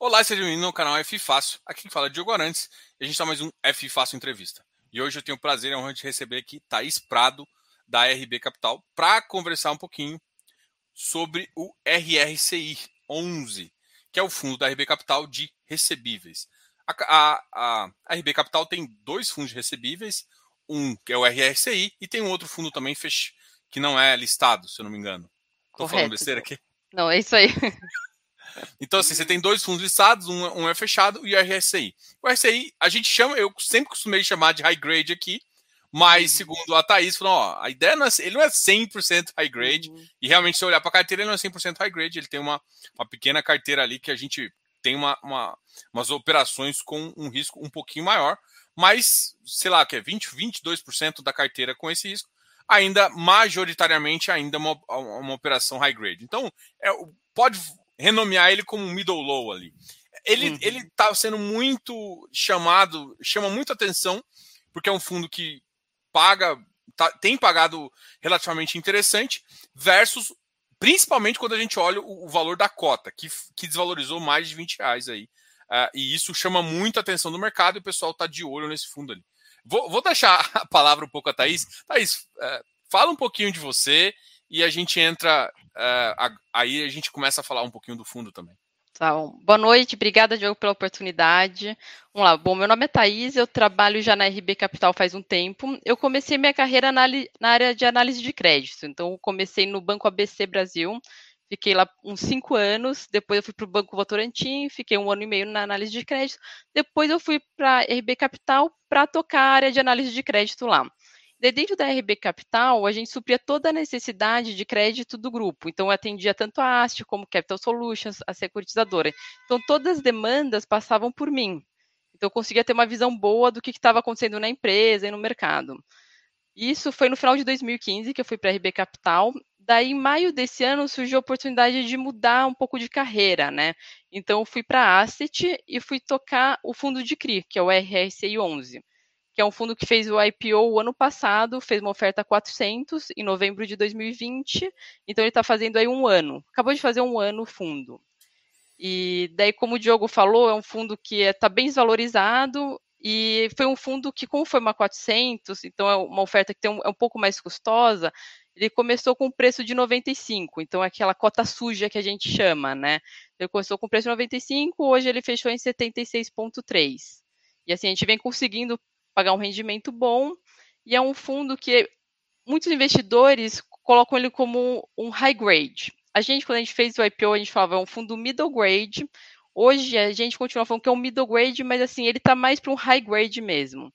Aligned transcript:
Olá, 0.00 0.22
seja 0.22 0.42
bem-vindo 0.42 0.64
ao 0.64 0.72
canal 0.72 0.96
F 0.98 1.18
Fácil. 1.18 1.58
Aqui 1.66 1.82
quem 1.82 1.90
fala 1.90 2.06
é 2.06 2.10
Diogo 2.10 2.30
Arantes 2.30 2.70
e 3.00 3.02
a 3.02 3.04
gente 3.04 3.14
está 3.14 3.26
mais 3.26 3.40
um 3.40 3.50
F 3.64 3.88
Fácil 3.88 4.16
Entrevista. 4.16 4.64
E 4.92 5.02
hoje 5.02 5.18
eu 5.18 5.22
tenho 5.24 5.34
o 5.34 5.40
prazer 5.40 5.72
e 5.72 5.74
a 5.74 5.78
honra 5.78 5.92
de 5.92 6.04
receber 6.04 6.36
aqui 6.36 6.60
Thaís 6.68 7.00
Prado, 7.00 7.44
da 7.84 8.04
RB 8.04 8.38
Capital, 8.38 8.84
para 8.94 9.20
conversar 9.20 9.72
um 9.72 9.76
pouquinho 9.76 10.20
sobre 10.94 11.50
o 11.56 11.74
RRCI 11.84 12.78
11, 13.10 13.72
que 14.12 14.20
é 14.20 14.22
o 14.22 14.30
fundo 14.30 14.56
da 14.56 14.68
RB 14.68 14.86
Capital 14.86 15.26
de 15.26 15.52
recebíveis. 15.66 16.48
A, 16.86 16.94
a, 17.52 17.90
a, 18.06 18.14
RB 18.14 18.32
Capital 18.32 18.66
tem 18.66 18.86
dois 19.02 19.28
fundos 19.28 19.50
de 19.50 19.56
recebíveis, 19.56 20.28
um 20.68 20.94
que 20.94 21.12
é 21.12 21.16
o 21.16 21.26
RRCI 21.26 21.92
e 22.00 22.06
tem 22.06 22.22
um 22.22 22.30
outro 22.30 22.46
fundo 22.46 22.70
também 22.70 22.96
que 23.68 23.80
não 23.80 23.98
é 23.98 24.14
listado, 24.14 24.68
se 24.68 24.80
eu 24.80 24.84
não 24.84 24.92
me 24.92 24.98
engano. 24.98 25.28
Estou 25.72 25.88
falando 25.88 26.10
besteira 26.10 26.38
aqui? 26.38 26.56
Não, 26.92 27.10
é 27.10 27.18
isso 27.18 27.34
aí. 27.34 27.48
Então, 28.80 29.00
assim, 29.00 29.14
você 29.14 29.24
tem 29.24 29.40
dois 29.40 29.62
fundos 29.62 29.82
listados, 29.82 30.28
um, 30.28 30.60
um, 30.60 30.68
é 30.68 30.74
fechado 30.74 31.26
e 31.26 31.34
o 31.34 31.40
RSI. 31.40 31.94
O 32.22 32.28
RSI, 32.28 32.72
a 32.80 32.88
gente 32.88 33.08
chama, 33.08 33.36
eu 33.36 33.52
sempre 33.58 33.90
costumei 33.90 34.22
chamar 34.22 34.52
de 34.52 34.62
high 34.62 34.76
grade 34.76 35.12
aqui, 35.12 35.40
mas 35.92 36.32
uhum. 36.32 36.36
segundo 36.38 36.74
a 36.74 36.82
Thaís, 36.82 37.16
falou, 37.16 37.32
ó, 37.32 37.58
a 37.60 37.70
ideia 37.70 37.96
não 37.96 38.06
é, 38.06 38.10
ele 38.18 38.34
não 38.34 38.42
é 38.42 38.48
100% 38.48 39.32
high 39.36 39.48
grade, 39.48 39.90
uhum. 39.90 40.06
e 40.20 40.28
realmente 40.28 40.58
se 40.58 40.64
olhar 40.64 40.80
para 40.80 40.90
a 40.90 40.92
carteira, 40.92 41.22
ele 41.22 41.28
não 41.28 41.34
é 41.34 41.38
100% 41.38 41.78
high 41.78 41.90
grade, 41.90 42.18
ele 42.18 42.26
tem 42.26 42.40
uma, 42.40 42.60
uma 42.98 43.08
pequena 43.08 43.42
carteira 43.42 43.82
ali 43.82 43.98
que 43.98 44.10
a 44.10 44.16
gente 44.16 44.52
tem 44.82 44.94
uma, 44.94 45.18
uma, 45.22 45.58
umas 45.92 46.10
operações 46.10 46.82
com 46.82 47.12
um 47.16 47.28
risco 47.28 47.64
um 47.64 47.70
pouquinho 47.70 48.04
maior, 48.04 48.36
mas, 48.76 49.34
sei 49.44 49.70
lá, 49.70 49.84
que 49.84 49.96
é 49.96 50.00
20, 50.00 50.28
22% 50.36 51.22
da 51.22 51.32
carteira 51.32 51.74
com 51.74 51.90
esse 51.90 52.08
risco, 52.08 52.30
ainda 52.68 53.08
majoritariamente 53.08 54.30
ainda 54.30 54.58
uma, 54.58 54.78
uma 54.88 55.32
operação 55.32 55.78
high 55.78 55.92
grade. 55.92 56.22
Então, 56.22 56.52
é, 56.82 56.90
pode 57.34 57.58
renomear 57.98 58.50
ele 58.50 58.62
como 58.62 58.84
um 58.84 58.92
middle 58.92 59.20
low 59.20 59.52
ali. 59.52 59.72
Ele 60.24 60.50
uhum. 60.50 60.58
ele 60.60 60.78
está 60.80 61.14
sendo 61.14 61.38
muito 61.38 62.28
chamado, 62.32 63.16
chama 63.22 63.48
muita 63.48 63.72
atenção 63.72 64.22
porque 64.72 64.88
é 64.88 64.92
um 64.92 65.00
fundo 65.00 65.28
que 65.28 65.62
paga 66.12 66.56
tá, 66.96 67.10
tem 67.12 67.36
pagado 67.36 67.90
relativamente 68.20 68.76
interessante 68.76 69.42
versus 69.74 70.32
principalmente 70.78 71.38
quando 71.38 71.54
a 71.54 71.58
gente 71.58 71.78
olha 71.78 72.00
o, 72.00 72.26
o 72.26 72.28
valor 72.28 72.56
da 72.56 72.68
cota 72.68 73.10
que, 73.10 73.28
que 73.56 73.66
desvalorizou 73.66 74.20
mais 74.20 74.48
de 74.48 74.54
20 74.54 74.78
reais 74.78 75.08
aí 75.08 75.24
uh, 75.70 75.90
e 75.94 76.14
isso 76.14 76.34
chama 76.34 76.62
muita 76.62 77.00
atenção 77.00 77.30
do 77.30 77.38
mercado 77.38 77.76
e 77.76 77.80
o 77.80 77.82
pessoal 77.82 78.10
está 78.10 78.26
de 78.26 78.44
olho 78.44 78.68
nesse 78.68 78.88
fundo 78.88 79.12
ali. 79.12 79.24
Vou, 79.64 79.88
vou, 79.90 80.02
deixar 80.02 80.50
a 80.54 80.66
palavra 80.66 81.04
um 81.04 81.08
pouco 81.08 81.28
a 81.28 81.34
Thaís. 81.34 81.66
Thaís, 81.86 82.26
uh, 82.36 82.64
fala 82.90 83.10
um 83.10 83.16
pouquinho 83.16 83.52
de 83.52 83.58
você 83.58 84.14
e 84.50 84.62
a 84.62 84.70
gente 84.70 84.98
entra, 84.98 85.52
uh, 85.78 86.36
aí 86.52 86.84
a 86.84 86.88
gente 86.88 87.10
começa 87.12 87.40
a 87.40 87.44
falar 87.44 87.62
um 87.62 87.70
pouquinho 87.70 87.96
do 87.96 88.04
fundo 88.04 88.32
também. 88.32 88.54
Tá. 88.98 89.12
Boa 89.44 89.56
noite, 89.56 89.94
obrigada, 89.94 90.36
Diogo, 90.36 90.56
pela 90.56 90.72
oportunidade. 90.72 91.78
Vamos 92.12 92.28
lá. 92.28 92.36
Bom, 92.36 92.56
meu 92.56 92.66
nome 92.66 92.84
é 92.84 92.88
Thaís, 92.88 93.36
eu 93.36 93.46
trabalho 93.46 94.02
já 94.02 94.16
na 94.16 94.26
RB 94.26 94.56
Capital 94.56 94.92
faz 94.92 95.14
um 95.14 95.22
tempo. 95.22 95.78
Eu 95.84 95.96
comecei 95.96 96.36
minha 96.36 96.52
carreira 96.52 96.90
na, 96.90 97.06
na 97.40 97.48
área 97.50 97.74
de 97.74 97.84
análise 97.84 98.20
de 98.20 98.32
crédito. 98.32 98.86
Então, 98.86 99.16
comecei 99.22 99.66
no 99.66 99.80
Banco 99.80 100.08
ABC 100.08 100.46
Brasil, 100.48 101.00
fiquei 101.48 101.74
lá 101.74 101.88
uns 102.04 102.18
cinco 102.18 102.56
anos. 102.56 103.06
Depois, 103.08 103.38
eu 103.38 103.42
fui 103.44 103.54
para 103.54 103.64
o 103.66 103.70
Banco 103.70 103.94
Votorantim, 103.94 104.68
fiquei 104.68 104.98
um 104.98 105.08
ano 105.12 105.22
e 105.22 105.26
meio 105.26 105.46
na 105.46 105.62
análise 105.62 105.92
de 105.92 106.04
crédito. 106.04 106.40
Depois, 106.74 107.08
eu 107.08 107.20
fui 107.20 107.40
para 107.56 107.78
a 107.78 107.82
RB 107.82 108.16
Capital 108.16 108.68
para 108.88 109.06
tocar 109.06 109.42
a 109.42 109.52
área 109.52 109.70
de 109.70 109.78
análise 109.78 110.12
de 110.12 110.24
crédito 110.24 110.66
lá. 110.66 110.90
De 111.40 111.52
dentro 111.52 111.76
da 111.76 111.86
RB 111.86 112.16
Capital, 112.16 112.84
a 112.84 112.90
gente 112.90 113.10
supria 113.10 113.38
toda 113.38 113.68
a 113.68 113.72
necessidade 113.72 114.56
de 114.56 114.64
crédito 114.64 115.16
do 115.16 115.30
grupo. 115.30 115.68
Então, 115.68 115.88
atendia 115.88 116.34
tanto 116.34 116.60
a 116.60 116.82
Ast 116.82 117.04
como 117.04 117.28
Capital 117.28 117.58
Solutions, 117.58 118.18
a 118.26 118.34
securitizadora. 118.34 119.12
Então, 119.44 119.60
todas 119.64 119.98
as 119.98 120.02
demandas 120.02 120.64
passavam 120.64 121.12
por 121.12 121.30
mim. 121.30 121.62
Então, 122.16 122.26
eu 122.26 122.30
conseguia 122.30 122.64
ter 122.64 122.72
uma 122.72 122.86
visão 122.86 123.16
boa 123.16 123.52
do 123.52 123.62
que 123.62 123.70
estava 123.70 124.00
acontecendo 124.00 124.40
na 124.40 124.48
empresa 124.48 125.06
e 125.06 125.12
no 125.12 125.18
mercado. 125.18 125.76
Isso 126.56 126.90
foi 126.90 127.08
no 127.08 127.16
final 127.16 127.36
de 127.36 127.44
2015 127.44 128.12
que 128.12 128.20
eu 128.20 128.24
fui 128.24 128.36
para 128.36 128.50
a 128.50 128.54
RB 128.54 128.72
Capital. 128.72 129.32
Daí, 129.60 129.92
em 129.92 129.94
maio 129.94 130.32
desse 130.32 130.64
ano, 130.64 130.88
surgiu 130.88 131.18
a 131.18 131.20
oportunidade 131.20 131.84
de 131.84 131.96
mudar 131.96 132.48
um 132.48 132.54
pouco 132.54 132.80
de 132.80 132.88
carreira, 132.88 133.48
né? 133.52 133.74
Então, 134.10 134.40
eu 134.40 134.44
fui 134.44 134.64
para 134.64 134.82
a 134.82 135.00
Asset 135.02 135.56
e 135.68 135.80
fui 135.80 136.00
tocar 136.00 136.58
o 136.64 136.74
fundo 136.74 137.00
de 137.04 137.14
CRI, 137.14 137.44
que 137.48 137.60
é 137.60 137.62
o 137.62 137.70
RRCI 137.70 138.38
11 138.40 138.82
que 139.38 139.42
é 139.42 139.44
um 139.44 139.52
fundo 139.52 139.76
que 139.76 139.86
fez 139.86 140.10
o 140.10 140.20
IPO 140.20 140.56
o 140.56 140.80
ano 140.80 140.92
passado, 140.92 141.60
fez 141.60 141.80
uma 141.80 141.92
oferta 141.92 142.22
a 142.22 142.24
400 142.24 143.12
em 143.16 143.22
novembro 143.22 143.64
de 143.64 143.76
2020, 143.76 144.68
então 145.06 145.22
ele 145.22 145.28
está 145.28 145.44
fazendo 145.44 145.76
aí 145.76 145.86
um 145.86 146.08
ano. 146.08 146.44
Acabou 146.50 146.74
de 146.74 146.80
fazer 146.80 147.02
um 147.02 147.20
ano 147.20 147.42
o 147.42 147.46
fundo. 147.46 148.00
E 148.76 149.30
daí, 149.36 149.52
como 149.52 149.76
o 149.76 149.78
Diogo 149.78 150.08
falou, 150.08 150.50
é 150.50 150.54
um 150.54 150.60
fundo 150.60 150.98
que 150.98 151.20
está 151.20 151.46
é, 151.46 151.50
bem 151.50 151.66
desvalorizado 151.66 152.80
e 153.00 153.48
foi 153.56 153.64
um 153.66 153.76
fundo 153.76 154.12
que, 154.12 154.26
como 154.26 154.44
foi 154.44 154.58
uma 154.58 154.74
400, 154.74 155.62
então 155.62 155.88
é 155.88 155.94
uma 155.94 156.22
oferta 156.22 156.52
que 156.52 156.60
tem 156.60 156.72
um, 156.72 156.80
é 156.84 156.88
um 156.88 156.94
pouco 156.94 157.16
mais 157.16 157.40
custosa, 157.40 158.12
ele 158.56 158.68
começou 158.68 159.14
com 159.14 159.26
o 159.26 159.32
preço 159.32 159.62
de 159.62 159.72
95, 159.72 160.60
então 160.60 160.82
é 160.82 160.88
aquela 160.88 161.14
cota 161.14 161.44
suja 161.44 161.88
que 161.88 161.96
a 161.96 162.02
gente 162.02 162.28
chama, 162.28 162.74
né? 162.74 162.98
Ele 163.38 163.48
começou 163.48 163.78
com 163.78 163.86
o 163.86 163.88
preço 163.88 164.06
de 164.06 164.10
95, 164.10 164.84
hoje 164.84 165.08
ele 165.08 165.22
fechou 165.22 165.48
em 165.48 165.56
76,3. 165.56 167.22
E 167.68 167.72
assim, 167.72 167.86
a 167.86 167.90
gente 167.90 168.04
vem 168.04 168.18
conseguindo 168.18 168.80
pagar 169.18 169.32
um 169.32 169.36
rendimento 169.36 169.90
bom, 169.90 170.32
e 170.86 170.94
é 170.94 171.00
um 171.00 171.12
fundo 171.12 171.56
que 171.56 171.90
muitos 172.46 172.70
investidores 172.70 173.60
colocam 173.82 174.16
ele 174.16 174.30
como 174.30 174.88
um 174.96 175.08
high 175.08 175.34
grade. 175.34 175.92
A 176.14 176.20
gente, 176.20 176.46
quando 176.46 176.58
a 176.58 176.60
gente 176.60 176.72
fez 176.72 176.96
o 176.96 177.04
IPO, 177.04 177.32
a 177.32 177.38
gente 177.38 177.50
falava 177.50 177.74
é 177.74 177.78
um 177.78 177.84
fundo 177.84 178.16
middle 178.16 178.48
grade. 178.48 179.10
Hoje 179.52 179.98
a 179.98 180.12
gente 180.12 180.38
continua 180.38 180.64
falando 180.64 180.82
que 180.82 180.88
é 180.88 180.92
um 180.92 180.96
middle 180.96 181.26
grade, 181.26 181.64
mas 181.64 181.82
assim, 181.82 182.06
ele 182.06 182.18
está 182.18 182.36
mais 182.36 182.60
para 182.60 182.70
um 182.70 182.76
high 182.76 183.00
grade 183.00 183.40
mesmo. 183.40 183.92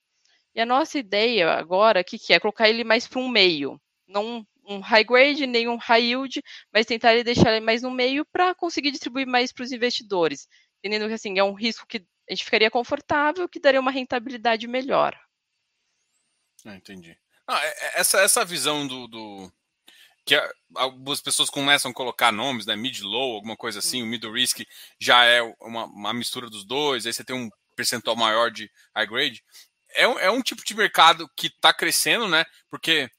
E 0.53 0.59
a 0.59 0.65
nossa 0.65 0.99
ideia 0.99 1.51
agora, 1.51 2.01
o 2.01 2.03
que, 2.03 2.19
que 2.19 2.33
é? 2.33 2.39
Colocar 2.41 2.67
ele 2.67 2.83
mais 2.83 3.07
para 3.07 3.21
um 3.21 3.29
meio. 3.29 3.79
Não 4.05 4.45
um 4.67 4.79
high 4.81 5.05
grade, 5.05 5.47
nem 5.47 5.69
um 5.69 5.77
high 5.77 6.03
yield, 6.03 6.43
mas 6.73 6.85
tentar 6.85 7.23
deixar 7.23 7.53
ele 7.55 7.65
mais 7.65 7.81
no 7.81 7.91
meio 7.91 8.25
para 8.25 8.53
conseguir 8.53 8.91
distribuir 8.91 9.25
mais 9.25 9.53
para 9.53 9.63
os 9.63 9.71
investidores. 9.71 10.49
Entendendo 10.79 11.07
que 11.07 11.13
assim, 11.13 11.39
é 11.39 11.43
um 11.45 11.53
risco 11.53 11.87
que 11.87 12.05
a 12.29 12.33
gente 12.33 12.45
ficaria 12.45 12.71
confortável, 12.71 13.47
que 13.49 13.59
daria 13.59 13.79
uma 13.79 13.91
rentabilidade 13.91 14.67
melhor. 14.67 15.17
Ah, 16.65 16.75
entendi. 16.75 17.17
Ah, 17.47 17.61
essa, 17.95 18.21
essa 18.21 18.45
visão 18.45 18.87
do, 18.87 19.07
do 19.07 19.51
que 20.25 20.35
algumas 20.75 21.21
pessoas 21.21 21.49
começam 21.49 21.91
a 21.91 21.93
colocar 21.93 22.31
nomes, 22.31 22.65
né? 22.65 22.75
Mid-low, 22.75 23.35
alguma 23.35 23.57
coisa 23.57 23.79
assim, 23.79 24.01
hum. 24.01 24.05
o 24.05 24.09
middle 24.09 24.31
risk 24.31 24.61
já 24.99 25.25
é 25.25 25.41
uma, 25.61 25.85
uma, 25.85 26.13
mistura 26.13 26.49
dos 26.49 26.65
dois, 26.65 27.05
aí 27.05 27.13
você 27.13 27.23
tem 27.23 27.35
um 27.35 27.49
percentual 27.75 28.15
maior 28.15 28.49
de 28.49 28.71
high 28.95 29.07
grade. 29.07 29.43
É 29.95 30.07
um, 30.07 30.19
é 30.19 30.31
um 30.31 30.41
tipo 30.41 30.63
de 30.63 30.73
mercado 30.73 31.29
que 31.35 31.47
está 31.47 31.73
crescendo, 31.73 32.27
né? 32.27 32.45
Porque 32.69 33.09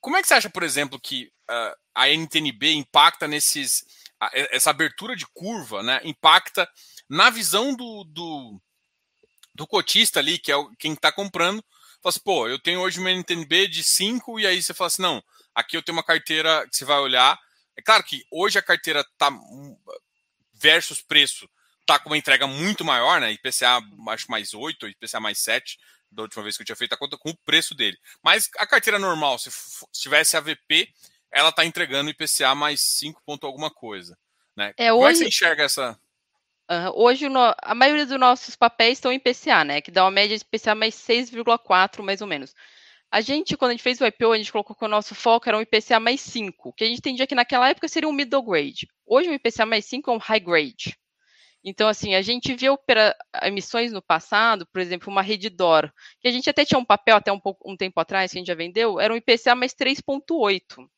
como 0.00 0.16
é 0.16 0.22
que 0.22 0.28
você 0.28 0.34
acha, 0.34 0.50
por 0.50 0.62
exemplo, 0.62 1.00
que 1.00 1.30
uh, 1.50 1.76
a 1.94 2.08
NTNB 2.08 2.74
impacta 2.74 3.26
nesses. 3.26 3.80
Uh, 4.22 4.30
essa 4.50 4.70
abertura 4.70 5.16
de 5.16 5.26
curva, 5.34 5.82
né? 5.82 6.00
Impacta 6.04 6.68
na 7.08 7.30
visão 7.30 7.74
do, 7.74 8.04
do, 8.04 8.60
do 9.54 9.66
cotista 9.66 10.20
ali, 10.20 10.38
que 10.38 10.52
é 10.52 10.56
quem 10.78 10.92
está 10.94 11.12
comprando, 11.12 11.62
fala 12.02 12.10
assim, 12.10 12.20
pô, 12.20 12.48
eu 12.48 12.58
tenho 12.58 12.80
hoje 12.80 12.98
uma 12.98 13.10
NTNB 13.10 13.68
de 13.68 13.84
5 13.84 14.40
e 14.40 14.46
aí 14.46 14.62
você 14.62 14.74
fala 14.74 14.88
assim, 14.88 15.02
não, 15.02 15.22
aqui 15.54 15.76
eu 15.76 15.82
tenho 15.82 15.96
uma 15.96 16.04
carteira 16.04 16.66
que 16.68 16.76
você 16.76 16.84
vai 16.84 16.98
olhar. 16.98 17.38
É 17.76 17.82
claro 17.82 18.02
que 18.02 18.24
hoje 18.30 18.58
a 18.58 18.62
carteira 18.62 19.04
tá 19.16 19.30
versus 20.54 21.00
preço 21.00 21.48
tá 21.84 21.98
com 21.98 22.08
uma 22.08 22.16
entrega 22.16 22.46
muito 22.46 22.84
maior, 22.84 23.20
né? 23.20 23.32
IPCA 23.32 23.80
acho 24.08 24.30
mais 24.30 24.54
8, 24.54 24.88
IPCA 24.88 25.20
mais 25.20 25.38
7, 25.38 25.78
da 26.10 26.22
última 26.22 26.42
vez 26.42 26.56
que 26.56 26.62
eu 26.62 26.66
tinha 26.66 26.76
feito 26.76 26.92
a 26.92 26.96
conta 26.96 27.18
com 27.18 27.30
o 27.30 27.36
preço 27.38 27.74
dele. 27.74 27.98
Mas 28.22 28.48
a 28.58 28.66
carteira 28.66 28.98
normal, 28.98 29.38
se, 29.38 29.50
se 29.50 30.02
tivesse 30.02 30.36
AVP, 30.36 30.88
ela 31.30 31.50
tá 31.50 31.64
entregando 31.64 32.10
IPCA 32.10 32.54
mais 32.54 32.80
5 32.80 33.22
ponto 33.24 33.46
alguma 33.46 33.70
coisa, 33.70 34.16
né? 34.56 34.72
É, 34.76 34.90
Como 34.90 35.02
hoje... 35.02 35.08
é 35.08 35.12
que 35.12 35.18
você 35.18 35.28
enxerga 35.28 35.64
essa 35.64 35.98
hoje 36.94 37.26
a 37.62 37.74
maioria 37.74 38.06
dos 38.06 38.18
nossos 38.18 38.56
papéis 38.56 38.98
estão 38.98 39.12
em 39.12 39.18
PCA, 39.18 39.64
né? 39.64 39.80
Que 39.80 39.90
dá 39.90 40.04
uma 40.04 40.10
média 40.10 40.36
de 40.36 40.44
PCA 40.44 40.74
mais 40.74 40.94
6,4, 40.94 42.02
mais 42.02 42.20
ou 42.20 42.26
menos. 42.26 42.54
A 43.10 43.20
gente, 43.20 43.56
quando 43.58 43.70
a 43.70 43.74
gente 43.74 43.82
fez 43.82 44.00
o 44.00 44.06
IPO, 44.06 44.32
a 44.32 44.38
gente 44.38 44.50
colocou 44.50 44.74
que 44.74 44.84
o 44.84 44.88
nosso 44.88 45.14
foco 45.14 45.46
era 45.46 45.58
um 45.58 45.60
IPCA 45.60 46.00
mais 46.00 46.20
5, 46.22 46.72
que 46.72 46.82
a 46.82 46.86
gente 46.86 46.98
entendia 46.98 47.26
que 47.26 47.34
naquela 47.34 47.68
época 47.68 47.86
seria 47.86 48.08
um 48.08 48.12
middle 48.12 48.42
grade. 48.42 48.88
Hoje 49.04 49.28
o 49.28 49.34
IPCA 49.34 49.66
mais 49.66 49.84
5 49.84 50.10
é 50.10 50.14
um 50.14 50.18
high 50.18 50.40
grade. 50.40 50.96
Então, 51.64 51.88
assim, 51.88 52.14
a 52.14 52.22
gente 52.22 52.54
viu 52.54 52.76
emissões 53.42 53.92
no 53.92 54.02
passado, 54.02 54.66
por 54.66 54.80
exemplo, 54.80 55.10
uma 55.10 55.22
Redditor, 55.22 55.92
que 56.20 56.26
a 56.26 56.30
gente 56.30 56.48
até 56.50 56.64
tinha 56.64 56.78
um 56.78 56.84
papel 56.84 57.16
até 57.16 57.30
um, 57.30 57.38
pouco, 57.38 57.70
um 57.70 57.76
tempo 57.76 58.00
atrás, 58.00 58.32
que 58.32 58.38
a 58.38 58.40
gente 58.40 58.48
já 58.48 58.54
vendeu, 58.54 58.98
era 58.98 59.12
um 59.12 59.16
IPCA 59.16 59.54
mais 59.54 59.74
3,8. 59.74 60.88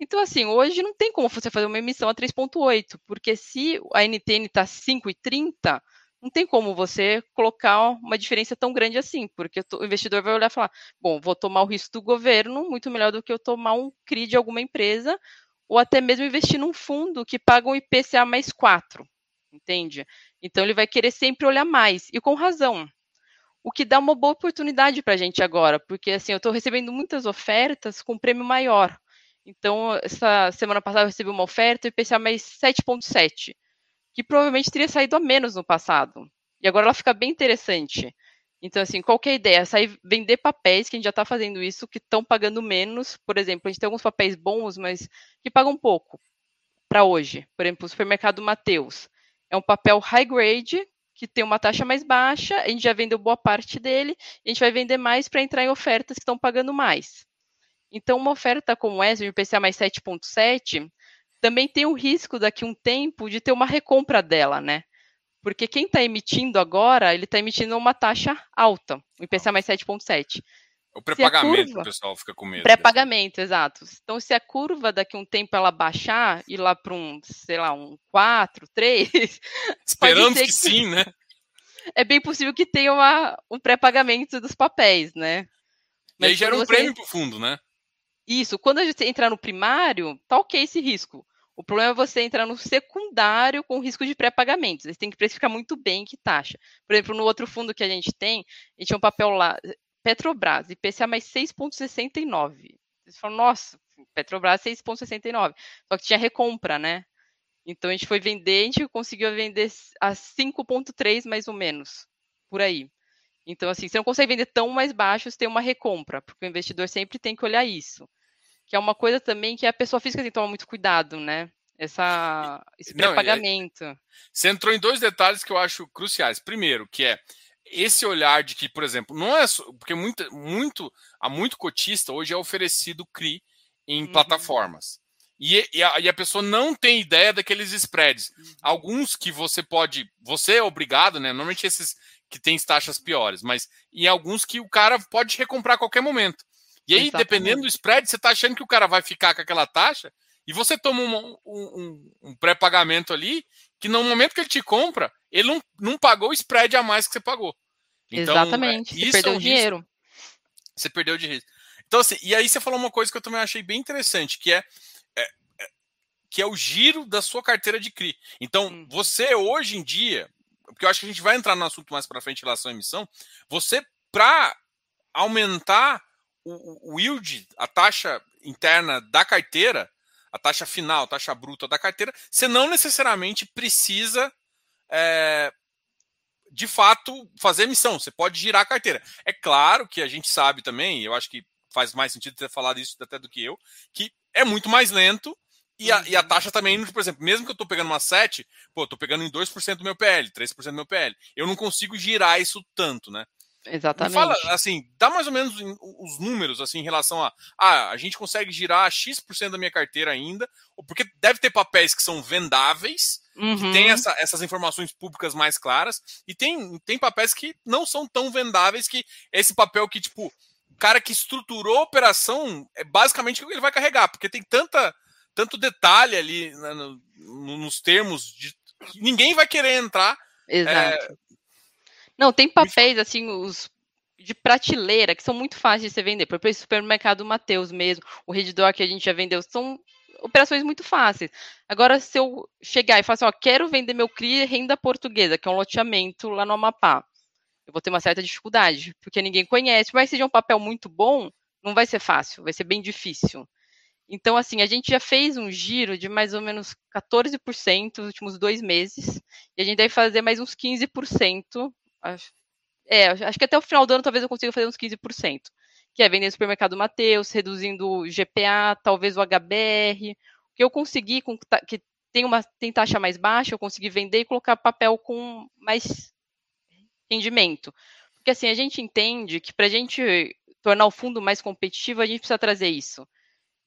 Então, 0.00 0.20
assim, 0.20 0.44
hoje 0.44 0.82
não 0.82 0.94
tem 0.94 1.12
como 1.12 1.28
você 1.28 1.50
fazer 1.50 1.66
uma 1.66 1.78
emissão 1.78 2.08
a 2.08 2.14
3,8, 2.14 2.98
porque 3.06 3.36
se 3.36 3.80
a 3.94 4.04
NTN 4.04 4.46
está 4.46 4.66
5,30, 4.66 5.80
não 6.22 6.30
tem 6.30 6.46
como 6.46 6.74
você 6.74 7.22
colocar 7.34 7.90
uma 7.90 8.18
diferença 8.18 8.56
tão 8.56 8.72
grande 8.72 8.98
assim, 8.98 9.28
porque 9.36 9.60
o 9.74 9.84
investidor 9.84 10.22
vai 10.22 10.34
olhar 10.34 10.46
e 10.48 10.50
falar: 10.50 10.70
bom, 11.00 11.20
vou 11.20 11.34
tomar 11.36 11.62
o 11.62 11.66
risco 11.66 11.92
do 11.92 12.02
governo 12.02 12.68
muito 12.68 12.90
melhor 12.90 13.12
do 13.12 13.22
que 13.22 13.32
eu 13.32 13.38
tomar 13.38 13.74
um 13.74 13.90
CRI 14.06 14.26
de 14.26 14.36
alguma 14.36 14.60
empresa, 14.60 15.18
ou 15.68 15.78
até 15.78 16.00
mesmo 16.00 16.24
investir 16.24 16.58
num 16.58 16.72
fundo 16.72 17.24
que 17.24 17.38
paga 17.38 17.68
um 17.68 17.76
IPCA 17.76 18.24
mais 18.24 18.50
4. 18.52 19.06
entende? 19.52 20.06
Então 20.42 20.64
ele 20.64 20.74
vai 20.74 20.86
querer 20.86 21.10
sempre 21.12 21.46
olhar 21.46 21.64
mais, 21.64 22.08
e 22.12 22.20
com 22.20 22.34
razão. 22.34 22.88
O 23.64 23.72
que 23.72 23.84
dá 23.84 23.98
uma 23.98 24.14
boa 24.14 24.32
oportunidade 24.34 25.02
para 25.02 25.14
a 25.14 25.16
gente 25.16 25.42
agora, 25.42 25.80
porque 25.80 26.12
assim, 26.12 26.32
eu 26.32 26.38
estou 26.38 26.52
recebendo 26.52 26.92
muitas 26.92 27.26
ofertas 27.26 28.02
com 28.02 28.18
prêmio 28.18 28.44
maior. 28.44 28.96
Então, 29.46 29.98
essa 30.02 30.50
semana 30.52 30.80
passada 30.80 31.02
eu 31.02 31.06
recebi 31.08 31.28
uma 31.28 31.42
oferta 31.42 31.88
IPCA 31.88 32.18
mais 32.18 32.42
7,7, 32.42 33.54
que 34.14 34.22
provavelmente 34.22 34.70
teria 34.70 34.88
saído 34.88 35.16
a 35.16 35.20
menos 35.20 35.54
no 35.54 35.64
passado. 35.64 36.26
E 36.60 36.68
agora 36.68 36.86
ela 36.86 36.94
fica 36.94 37.12
bem 37.12 37.30
interessante. 37.30 38.14
Então, 38.62 38.80
assim, 38.80 39.02
qual 39.02 39.18
que 39.18 39.28
é 39.28 39.32
a 39.32 39.34
ideia? 39.34 39.66
Sair 39.66 39.98
vender 40.02 40.38
papéis, 40.38 40.88
que 40.88 40.96
a 40.96 40.98
gente 40.98 41.04
já 41.04 41.10
está 41.10 41.24
fazendo 41.24 41.62
isso, 41.62 41.86
que 41.86 41.98
estão 41.98 42.24
pagando 42.24 42.62
menos. 42.62 43.18
Por 43.26 43.36
exemplo, 43.36 43.68
a 43.68 43.70
gente 43.70 43.78
tem 43.78 43.86
alguns 43.86 44.02
papéis 44.02 44.34
bons, 44.34 44.78
mas 44.78 45.06
que 45.42 45.50
pagam 45.50 45.76
pouco 45.76 46.18
para 46.88 47.04
hoje. 47.04 47.46
Por 47.56 47.66
exemplo, 47.66 47.84
o 47.84 47.88
supermercado 47.88 48.40
Mateus. 48.40 49.08
É 49.50 49.56
um 49.56 49.62
papel 49.62 49.98
high 49.98 50.24
grade, 50.24 50.88
que 51.14 51.28
tem 51.28 51.44
uma 51.44 51.58
taxa 51.58 51.84
mais 51.84 52.02
baixa, 52.02 52.56
a 52.56 52.68
gente 52.68 52.82
já 52.82 52.94
vendeu 52.94 53.18
boa 53.18 53.36
parte 53.36 53.78
dele, 53.78 54.16
e 54.44 54.48
a 54.48 54.54
gente 54.54 54.60
vai 54.60 54.72
vender 54.72 54.96
mais 54.96 55.28
para 55.28 55.42
entrar 55.42 55.62
em 55.62 55.68
ofertas 55.68 56.14
que 56.14 56.22
estão 56.22 56.38
pagando 56.38 56.72
mais. 56.72 57.26
Então, 57.94 58.16
uma 58.16 58.32
oferta 58.32 58.74
como 58.74 59.00
essa, 59.00 59.22
de 59.22 59.28
IPCA 59.28 59.60
mais 59.60 59.76
7,7, 59.76 60.90
também 61.40 61.68
tem 61.68 61.86
o 61.86 61.94
risco 61.94 62.40
daqui 62.40 62.64
a 62.64 62.66
um 62.66 62.74
tempo 62.74 63.30
de 63.30 63.40
ter 63.40 63.52
uma 63.52 63.64
recompra 63.64 64.20
dela, 64.20 64.60
né? 64.60 64.82
Porque 65.44 65.68
quem 65.68 65.84
está 65.84 66.02
emitindo 66.02 66.58
agora, 66.58 67.14
ele 67.14 67.24
está 67.24 67.38
emitindo 67.38 67.76
uma 67.76 67.94
taxa 67.94 68.36
alta, 68.56 68.96
o 69.20 69.24
IPCA 69.24 69.52
mais 69.52 69.64
7,7. 69.64 70.42
O 70.92 71.02
pré-pagamento, 71.02 71.66
curva... 71.66 71.80
o 71.80 71.84
pessoal 71.84 72.16
fica 72.16 72.34
com 72.34 72.46
medo. 72.46 72.62
Pré-pagamento, 72.64 73.40
exato. 73.40 73.84
Então, 74.02 74.18
se 74.18 74.34
a 74.34 74.40
curva 74.40 74.92
daqui 74.92 75.16
a 75.16 75.20
um 75.20 75.24
tempo 75.24 75.54
ela 75.56 75.70
baixar 75.70 76.42
e 76.48 76.56
lá 76.56 76.74
para 76.74 76.94
um, 76.94 77.20
sei 77.24 77.58
lá, 77.58 77.72
um 77.72 77.96
4, 78.10 78.66
3. 78.74 79.10
Esperamos 79.86 80.38
que, 80.38 80.46
que, 80.46 80.52
sim, 80.52 80.88
né? 80.88 81.04
É 81.94 82.04
bem 82.04 82.20
possível 82.20 82.54
que 82.54 82.64
tenha 82.66 82.92
uma, 82.92 83.36
um 83.50 83.60
pré-pagamento 83.60 84.40
dos 84.40 84.54
papéis, 84.54 85.12
né? 85.14 85.46
Mas 86.18 86.30
e 86.30 86.32
aí 86.32 86.34
gera 86.34 86.54
um 86.54 86.58
você... 86.58 86.66
prêmio 86.66 86.94
para 86.94 87.04
o 87.04 87.06
fundo, 87.06 87.38
né? 87.38 87.58
Isso. 88.26 88.58
Quando 88.58 88.78
a 88.78 88.84
gente 88.84 89.04
entrar 89.04 89.30
no 89.30 89.38
primário, 89.38 90.18
tá 90.26 90.38
ok 90.38 90.62
esse 90.62 90.80
risco. 90.80 91.26
O 91.56 91.62
problema 91.62 91.90
é 91.90 91.94
você 91.94 92.22
entrar 92.22 92.46
no 92.46 92.56
secundário 92.56 93.62
com 93.62 93.78
risco 93.80 94.04
de 94.04 94.14
pré-pagamentos. 94.14 94.86
Você 94.86 94.94
tem 94.94 95.10
que 95.10 95.16
precificar 95.16 95.48
muito 95.48 95.76
bem 95.76 96.04
que 96.04 96.16
taxa. 96.16 96.58
Por 96.86 96.94
exemplo, 96.94 97.14
no 97.14 97.22
outro 97.22 97.46
fundo 97.46 97.74
que 97.74 97.84
a 97.84 97.88
gente 97.88 98.12
tem, 98.12 98.40
a 98.40 98.80
gente 98.82 98.88
tinha 98.88 98.96
um 98.96 99.00
papel 99.00 99.30
lá, 99.30 99.56
Petrobras, 100.02 100.68
IPCA 100.70 101.06
mais 101.06 101.24
6,69. 101.24 102.76
Você 103.06 103.18
falam, 103.18 103.36
nossa, 103.36 103.78
Petrobras 104.14 104.62
6,69. 104.62 105.54
Só 105.90 105.98
que 105.98 106.04
tinha 106.04 106.18
recompra, 106.18 106.78
né? 106.78 107.04
Então 107.66 107.90
a 107.90 107.92
gente 107.92 108.06
foi 108.06 108.20
vender, 108.20 108.62
a 108.62 108.64
gente 108.66 108.88
conseguiu 108.88 109.34
vender 109.34 109.70
a 110.00 110.14
5,3 110.14 111.24
mais 111.26 111.48
ou 111.48 111.54
menos, 111.54 112.06
por 112.50 112.60
aí. 112.60 112.90
Então, 113.46 113.68
assim, 113.68 113.88
você 113.88 113.98
não 113.98 114.04
consegue 114.04 114.34
vender 114.34 114.46
tão 114.46 114.68
mais 114.70 114.92
baixo 114.92 115.30
se 115.30 115.36
tem 115.36 115.48
uma 115.48 115.60
recompra, 115.60 116.22
porque 116.22 116.46
o 116.46 116.48
investidor 116.48 116.88
sempre 116.88 117.18
tem 117.18 117.36
que 117.36 117.44
olhar 117.44 117.64
isso 117.64 118.08
que 118.66 118.76
é 118.76 118.78
uma 118.78 118.94
coisa 118.94 119.20
também 119.20 119.56
que 119.56 119.66
a 119.66 119.72
pessoa 119.72 120.00
física 120.00 120.22
tem 120.22 120.30
que 120.30 120.34
tomar 120.34 120.48
muito 120.48 120.66
cuidado, 120.66 121.20
né? 121.20 121.50
Essa, 121.76 122.64
esse 122.78 122.94
pré-pagamento. 122.94 123.84
Você 124.32 124.48
entrou 124.48 124.72
em 124.72 124.78
dois 124.78 125.00
detalhes 125.00 125.42
que 125.42 125.52
eu 125.52 125.58
acho 125.58 125.88
cruciais. 125.88 126.38
Primeiro, 126.38 126.88
que 126.88 127.04
é 127.04 127.18
esse 127.66 128.06
olhar 128.06 128.42
de 128.44 128.54
que, 128.54 128.68
por 128.68 128.84
exemplo, 128.84 129.16
não 129.16 129.36
é 129.36 129.44
porque 129.78 129.94
muito, 129.94 130.32
muito 130.32 130.92
há 131.20 131.28
muito 131.28 131.56
cotista 131.56 132.12
hoje 132.12 132.32
é 132.32 132.36
oferecido 132.36 133.06
CRI 133.06 133.42
em 133.88 134.04
uhum. 134.04 134.12
plataformas. 134.12 135.00
E, 135.38 135.68
e, 135.74 135.82
a, 135.82 135.98
e, 135.98 136.08
a, 136.08 136.14
pessoa 136.14 136.40
não 136.40 136.76
tem 136.76 137.00
ideia 137.00 137.32
daqueles 137.32 137.72
spreads. 137.72 138.30
Uhum. 138.30 138.54
Alguns 138.62 139.16
que 139.16 139.32
você 139.32 139.64
pode, 139.64 140.08
você 140.22 140.54
é 140.54 140.62
obrigado, 140.62 141.18
né? 141.18 141.32
Normalmente 141.32 141.66
esses 141.66 141.96
que 142.28 142.40
têm 142.40 142.58
taxas 142.58 142.98
piores, 142.98 143.42
mas 143.42 143.68
e 143.92 144.08
alguns 144.08 144.44
que 144.44 144.60
o 144.60 144.68
cara 144.68 144.98
pode 145.10 145.36
recomprar 145.36 145.76
a 145.76 145.78
qualquer 145.78 146.00
momento. 146.00 146.44
E 146.86 146.94
aí, 146.94 147.02
Exatamente. 147.02 147.24
dependendo 147.24 147.62
do 147.62 147.68
spread, 147.68 148.08
você 148.08 148.16
está 148.16 148.30
achando 148.30 148.54
que 148.54 148.62
o 148.62 148.66
cara 148.66 148.86
vai 148.86 149.02
ficar 149.02 149.34
com 149.34 149.40
aquela 149.40 149.66
taxa 149.66 150.12
e 150.46 150.52
você 150.52 150.76
toma 150.76 151.02
um, 151.02 151.36
um, 151.46 152.12
um 152.22 152.36
pré-pagamento 152.36 153.12
ali 153.12 153.44
que 153.80 153.88
no 153.88 154.02
momento 154.04 154.34
que 154.34 154.40
ele 154.40 154.48
te 154.48 154.62
compra, 154.62 155.10
ele 155.30 155.48
não, 155.48 155.62
não 155.80 155.98
pagou 155.98 156.30
o 156.30 156.34
spread 156.34 156.76
a 156.76 156.82
mais 156.82 157.06
que 157.06 157.14
você 157.14 157.20
pagou. 157.20 157.54
Então, 158.10 158.34
Exatamente. 158.34 158.94
Você 158.94 159.10
perdeu 159.10 159.32
é 159.32 159.36
um 159.36 159.38
dinheiro. 159.38 159.76
Risco. 159.76 159.90
Você 160.76 160.90
perdeu 160.90 161.16
de 161.16 161.26
risco. 161.26 161.50
Então, 161.86 162.00
assim, 162.00 162.16
e 162.22 162.34
aí 162.34 162.48
você 162.48 162.60
falou 162.60 162.78
uma 162.78 162.90
coisa 162.90 163.10
que 163.10 163.16
eu 163.16 163.22
também 163.22 163.40
achei 163.40 163.62
bem 163.62 163.78
interessante, 163.78 164.38
que 164.38 164.52
é, 164.52 164.62
é, 165.16 165.22
é 165.22 165.68
que 166.28 166.42
é 166.42 166.46
o 166.46 166.56
giro 166.56 167.06
da 167.06 167.22
sua 167.22 167.42
carteira 167.42 167.78
de 167.80 167.90
CRI. 167.90 168.16
Então, 168.40 168.68
hum. 168.68 168.86
você 168.90 169.34
hoje 169.34 169.76
em 169.76 169.82
dia, 169.82 170.28
porque 170.74 170.84
eu 170.84 170.90
acho 170.90 171.00
que 171.00 171.06
a 171.06 171.08
gente 171.08 171.22
vai 171.22 171.36
entrar 171.36 171.56
no 171.56 171.64
assunto 171.64 171.92
mais 171.92 172.06
para 172.06 172.20
frente 172.20 172.40
em 172.40 172.44
relação 172.44 172.70
à 172.70 172.74
emissão, 172.74 173.08
você, 173.48 173.84
para 174.12 174.54
aumentar 175.12 176.02
o, 176.44 176.94
o 176.94 177.00
yield, 177.00 177.46
a 177.56 177.66
taxa 177.66 178.20
interna 178.42 179.00
da 179.00 179.24
carteira, 179.24 179.90
a 180.30 180.38
taxa 180.38 180.66
final, 180.66 181.04
a 181.04 181.06
taxa 181.06 181.34
bruta 181.34 181.66
da 181.66 181.78
carteira, 181.78 182.12
você 182.30 182.48
não 182.48 182.68
necessariamente 182.68 183.46
precisa, 183.46 184.32
é, 184.90 185.52
de 186.50 186.66
fato, 186.66 187.30
fazer 187.40 187.62
emissão. 187.62 187.98
Você 187.98 188.10
pode 188.10 188.38
girar 188.38 188.62
a 188.62 188.66
carteira. 188.66 189.02
É 189.24 189.32
claro 189.32 189.88
que 189.88 190.02
a 190.02 190.08
gente 190.08 190.28
sabe 190.28 190.60
também, 190.60 191.02
eu 191.02 191.14
acho 191.14 191.30
que 191.30 191.44
faz 191.72 191.94
mais 191.94 192.12
sentido 192.12 192.36
ter 192.36 192.50
falado 192.50 192.78
isso 192.78 192.96
até 193.00 193.18
do 193.18 193.28
que 193.28 193.42
eu, 193.42 193.58
que 193.92 194.12
é 194.32 194.44
muito 194.44 194.68
mais 194.68 194.90
lento 194.90 195.36
e 195.78 195.90
a, 195.90 196.02
e 196.06 196.16
a, 196.16 196.20
uhum. 196.20 196.28
taxa 196.28 196.50
também, 196.50 196.84
por 196.86 197.00
exemplo, 197.00 197.24
mesmo 197.24 197.44
que 197.44 197.50
eu 197.50 197.54
estou 197.54 197.66
pegando 197.66 197.86
uma 197.86 198.00
7, 198.00 198.46
pô, 198.74 198.86
tô 198.86 198.96
pegando 198.96 199.24
em 199.24 199.30
2% 199.30 199.76
do 199.76 199.84
meu 199.84 199.96
PL, 199.96 200.30
3% 200.30 200.64
do 200.66 200.72
meu 200.72 200.86
PL. 200.86 201.14
Eu 201.34 201.46
não 201.46 201.56
consigo 201.56 201.96
girar 201.96 202.40
isso 202.40 202.64
tanto, 202.74 203.10
né? 203.10 203.24
Exatamente. 203.66 204.12
Me 204.12 204.14
fala, 204.14 204.36
assim, 204.52 204.84
dá 204.98 205.08
mais 205.08 205.26
ou 205.26 205.32
menos 205.32 205.54
os 205.56 206.20
números, 206.20 206.60
assim, 206.60 206.80
em 206.80 206.84
relação 206.84 207.22
a, 207.22 207.32
ah, 207.58 207.90
a 207.90 207.96
gente 207.96 208.18
consegue 208.18 208.52
girar 208.52 208.90
X% 208.90 209.50
da 209.50 209.58
minha 209.58 209.70
carteira 209.70 210.10
ainda, 210.10 210.48
porque 210.86 211.06
deve 211.16 211.38
ter 211.40 211.50
papéis 211.50 211.94
que 211.94 212.02
são 212.02 212.22
vendáveis, 212.22 213.20
uhum. 213.36 213.56
que 213.56 213.72
tem 213.72 213.86
uhum. 213.86 213.92
essa, 213.92 214.14
essas 214.18 214.42
informações 214.42 214.92
públicas 214.92 215.34
mais 215.34 215.56
claras, 215.56 216.00
e 216.28 216.34
tem, 216.34 216.78
tem 216.80 216.98
papéis 216.98 217.32
que 217.32 217.56
não 217.64 217.86
são 217.86 218.06
tão 218.06 218.30
vendáveis 218.30 218.86
que 218.86 219.04
esse 219.32 219.54
papel 219.54 219.88
que, 219.88 220.00
tipo, 220.00 220.26
o 220.70 220.76
cara 220.76 221.00
que 221.00 221.12
estruturou 221.12 221.78
a 221.78 221.82
operação 221.82 222.68
é 222.76 222.84
basicamente 222.84 223.42
o 223.42 223.46
que 223.46 223.54
ele 223.54 223.60
vai 223.60 223.72
carregar, 223.72 224.08
porque 224.08 224.28
tem 224.28 224.42
tanta, 224.42 224.94
tanto 225.34 225.56
detalhe 225.56 226.16
ali 226.16 226.50
né, 226.54 226.74
no, 226.74 227.00
no, 227.16 227.56
nos 227.58 227.80
termos 227.80 228.24
de 228.34 228.54
ninguém 228.96 229.34
vai 229.34 229.46
querer 229.46 229.82
entrar 229.82 230.16
Exato. 230.48 231.04
É, 231.04 231.08
não, 232.18 232.32
tem 232.32 232.48
papéis, 232.48 232.98
assim, 232.98 233.28
os 233.28 233.70
de 234.16 234.32
prateleira, 234.32 235.14
que 235.14 235.22
são 235.22 235.34
muito 235.34 235.56
fáceis 235.56 235.90
de 235.90 235.94
você 235.94 236.02
vender. 236.02 236.26
Por 236.26 236.36
exemplo, 236.36 236.50
o 236.50 236.54
supermercado 236.54 237.24
Mateus 237.24 237.70
mesmo, 237.70 238.04
o 238.26 238.32
Redditor 238.32 238.72
que 238.72 238.82
a 238.82 238.86
gente 238.86 239.04
já 239.04 239.12
vendeu, 239.12 239.42
são 239.42 239.78
operações 240.22 240.62
muito 240.62 240.82
fáceis. 240.82 241.30
Agora, 241.68 242.00
se 242.00 242.18
eu 242.18 242.48
chegar 242.62 242.98
e 242.98 243.02
falar 243.02 243.14
assim, 243.14 243.24
ó, 243.26 243.32
quero 243.32 243.68
vender 243.68 243.92
meu 243.92 244.08
CRI 244.08 244.44
renda 244.44 244.76
portuguesa, 244.76 245.36
que 245.36 245.46
é 245.46 245.50
um 245.50 245.56
loteamento 245.56 246.30
lá 246.30 246.46
no 246.46 246.54
Amapá, 246.54 247.04
eu 247.66 247.72
vou 247.72 247.82
ter 247.82 247.90
uma 247.90 248.00
certa 248.00 248.22
dificuldade, 248.22 248.94
porque 249.02 249.20
ninguém 249.20 249.44
conhece, 249.44 249.90
mas 249.92 250.08
seja 250.08 250.24
um 250.24 250.30
papel 250.30 250.58
muito 250.58 250.88
bom, 250.88 251.30
não 251.62 251.74
vai 251.74 251.84
ser 251.84 251.98
fácil, 251.98 252.44
vai 252.44 252.52
ser 252.52 252.64
bem 252.64 252.80
difícil. 252.80 253.46
Então, 254.08 254.36
assim, 254.36 254.60
a 254.62 254.66
gente 254.66 254.90
já 254.90 255.00
fez 255.00 255.36
um 255.36 255.50
giro 255.50 255.96
de 255.96 256.08
mais 256.08 256.34
ou 256.34 256.40
menos 256.40 256.74
14% 256.94 257.98
nos 257.98 258.06
últimos 258.08 258.38
dois 258.38 258.60
meses, 258.60 259.20
e 259.56 259.62
a 259.62 259.64
gente 259.64 259.76
deve 259.76 259.88
fazer 259.88 260.20
mais 260.22 260.38
uns 260.38 260.54
15% 260.54 261.72
Acho, 262.04 262.30
é, 262.86 263.06
acho 263.06 263.38
que 263.38 263.46
até 263.46 263.56
o 263.56 263.62
final 263.62 263.86
do 263.86 263.94
ano 263.94 264.02
talvez 264.02 264.22
eu 264.22 264.28
consiga 264.28 264.52
fazer 264.52 264.66
uns 264.66 264.76
15%. 264.76 265.40
Que 265.94 266.02
é 266.02 266.08
vender 266.08 266.26
no 266.26 266.32
supermercado 266.32 266.76
Mateus, 266.76 267.30
reduzindo 267.30 267.88
o 267.88 268.06
GPA, 268.06 268.76
talvez 268.82 269.16
o 269.16 269.22
HBR. 269.22 270.12
O 270.12 270.54
que 270.54 270.62
eu 270.64 270.70
consegui, 270.70 271.22
com, 271.22 271.38
que 271.66 271.80
tem, 272.12 272.24
uma, 272.24 272.42
tem 272.58 272.72
taxa 272.72 273.00
mais 273.00 273.16
baixa, 273.16 273.54
eu 273.54 273.58
consegui 273.58 273.88
vender 273.88 274.20
e 274.20 274.24
colocar 274.24 274.56
papel 274.56 274.98
com 274.98 275.48
mais 275.56 276.12
rendimento. 277.10 277.72
Porque 278.16 278.32
assim, 278.32 278.48
a 278.48 278.54
gente 278.54 278.82
entende 278.82 279.40
que 279.40 279.52
para 279.52 279.66
a 279.66 279.68
gente 279.68 280.36
tornar 280.62 280.86
o 280.86 280.90
fundo 280.90 281.22
mais 281.22 281.40
competitivo, 281.40 282.02
a 282.02 282.06
gente 282.06 282.20
precisa 282.20 282.38
trazer 282.38 282.68
isso. 282.68 283.06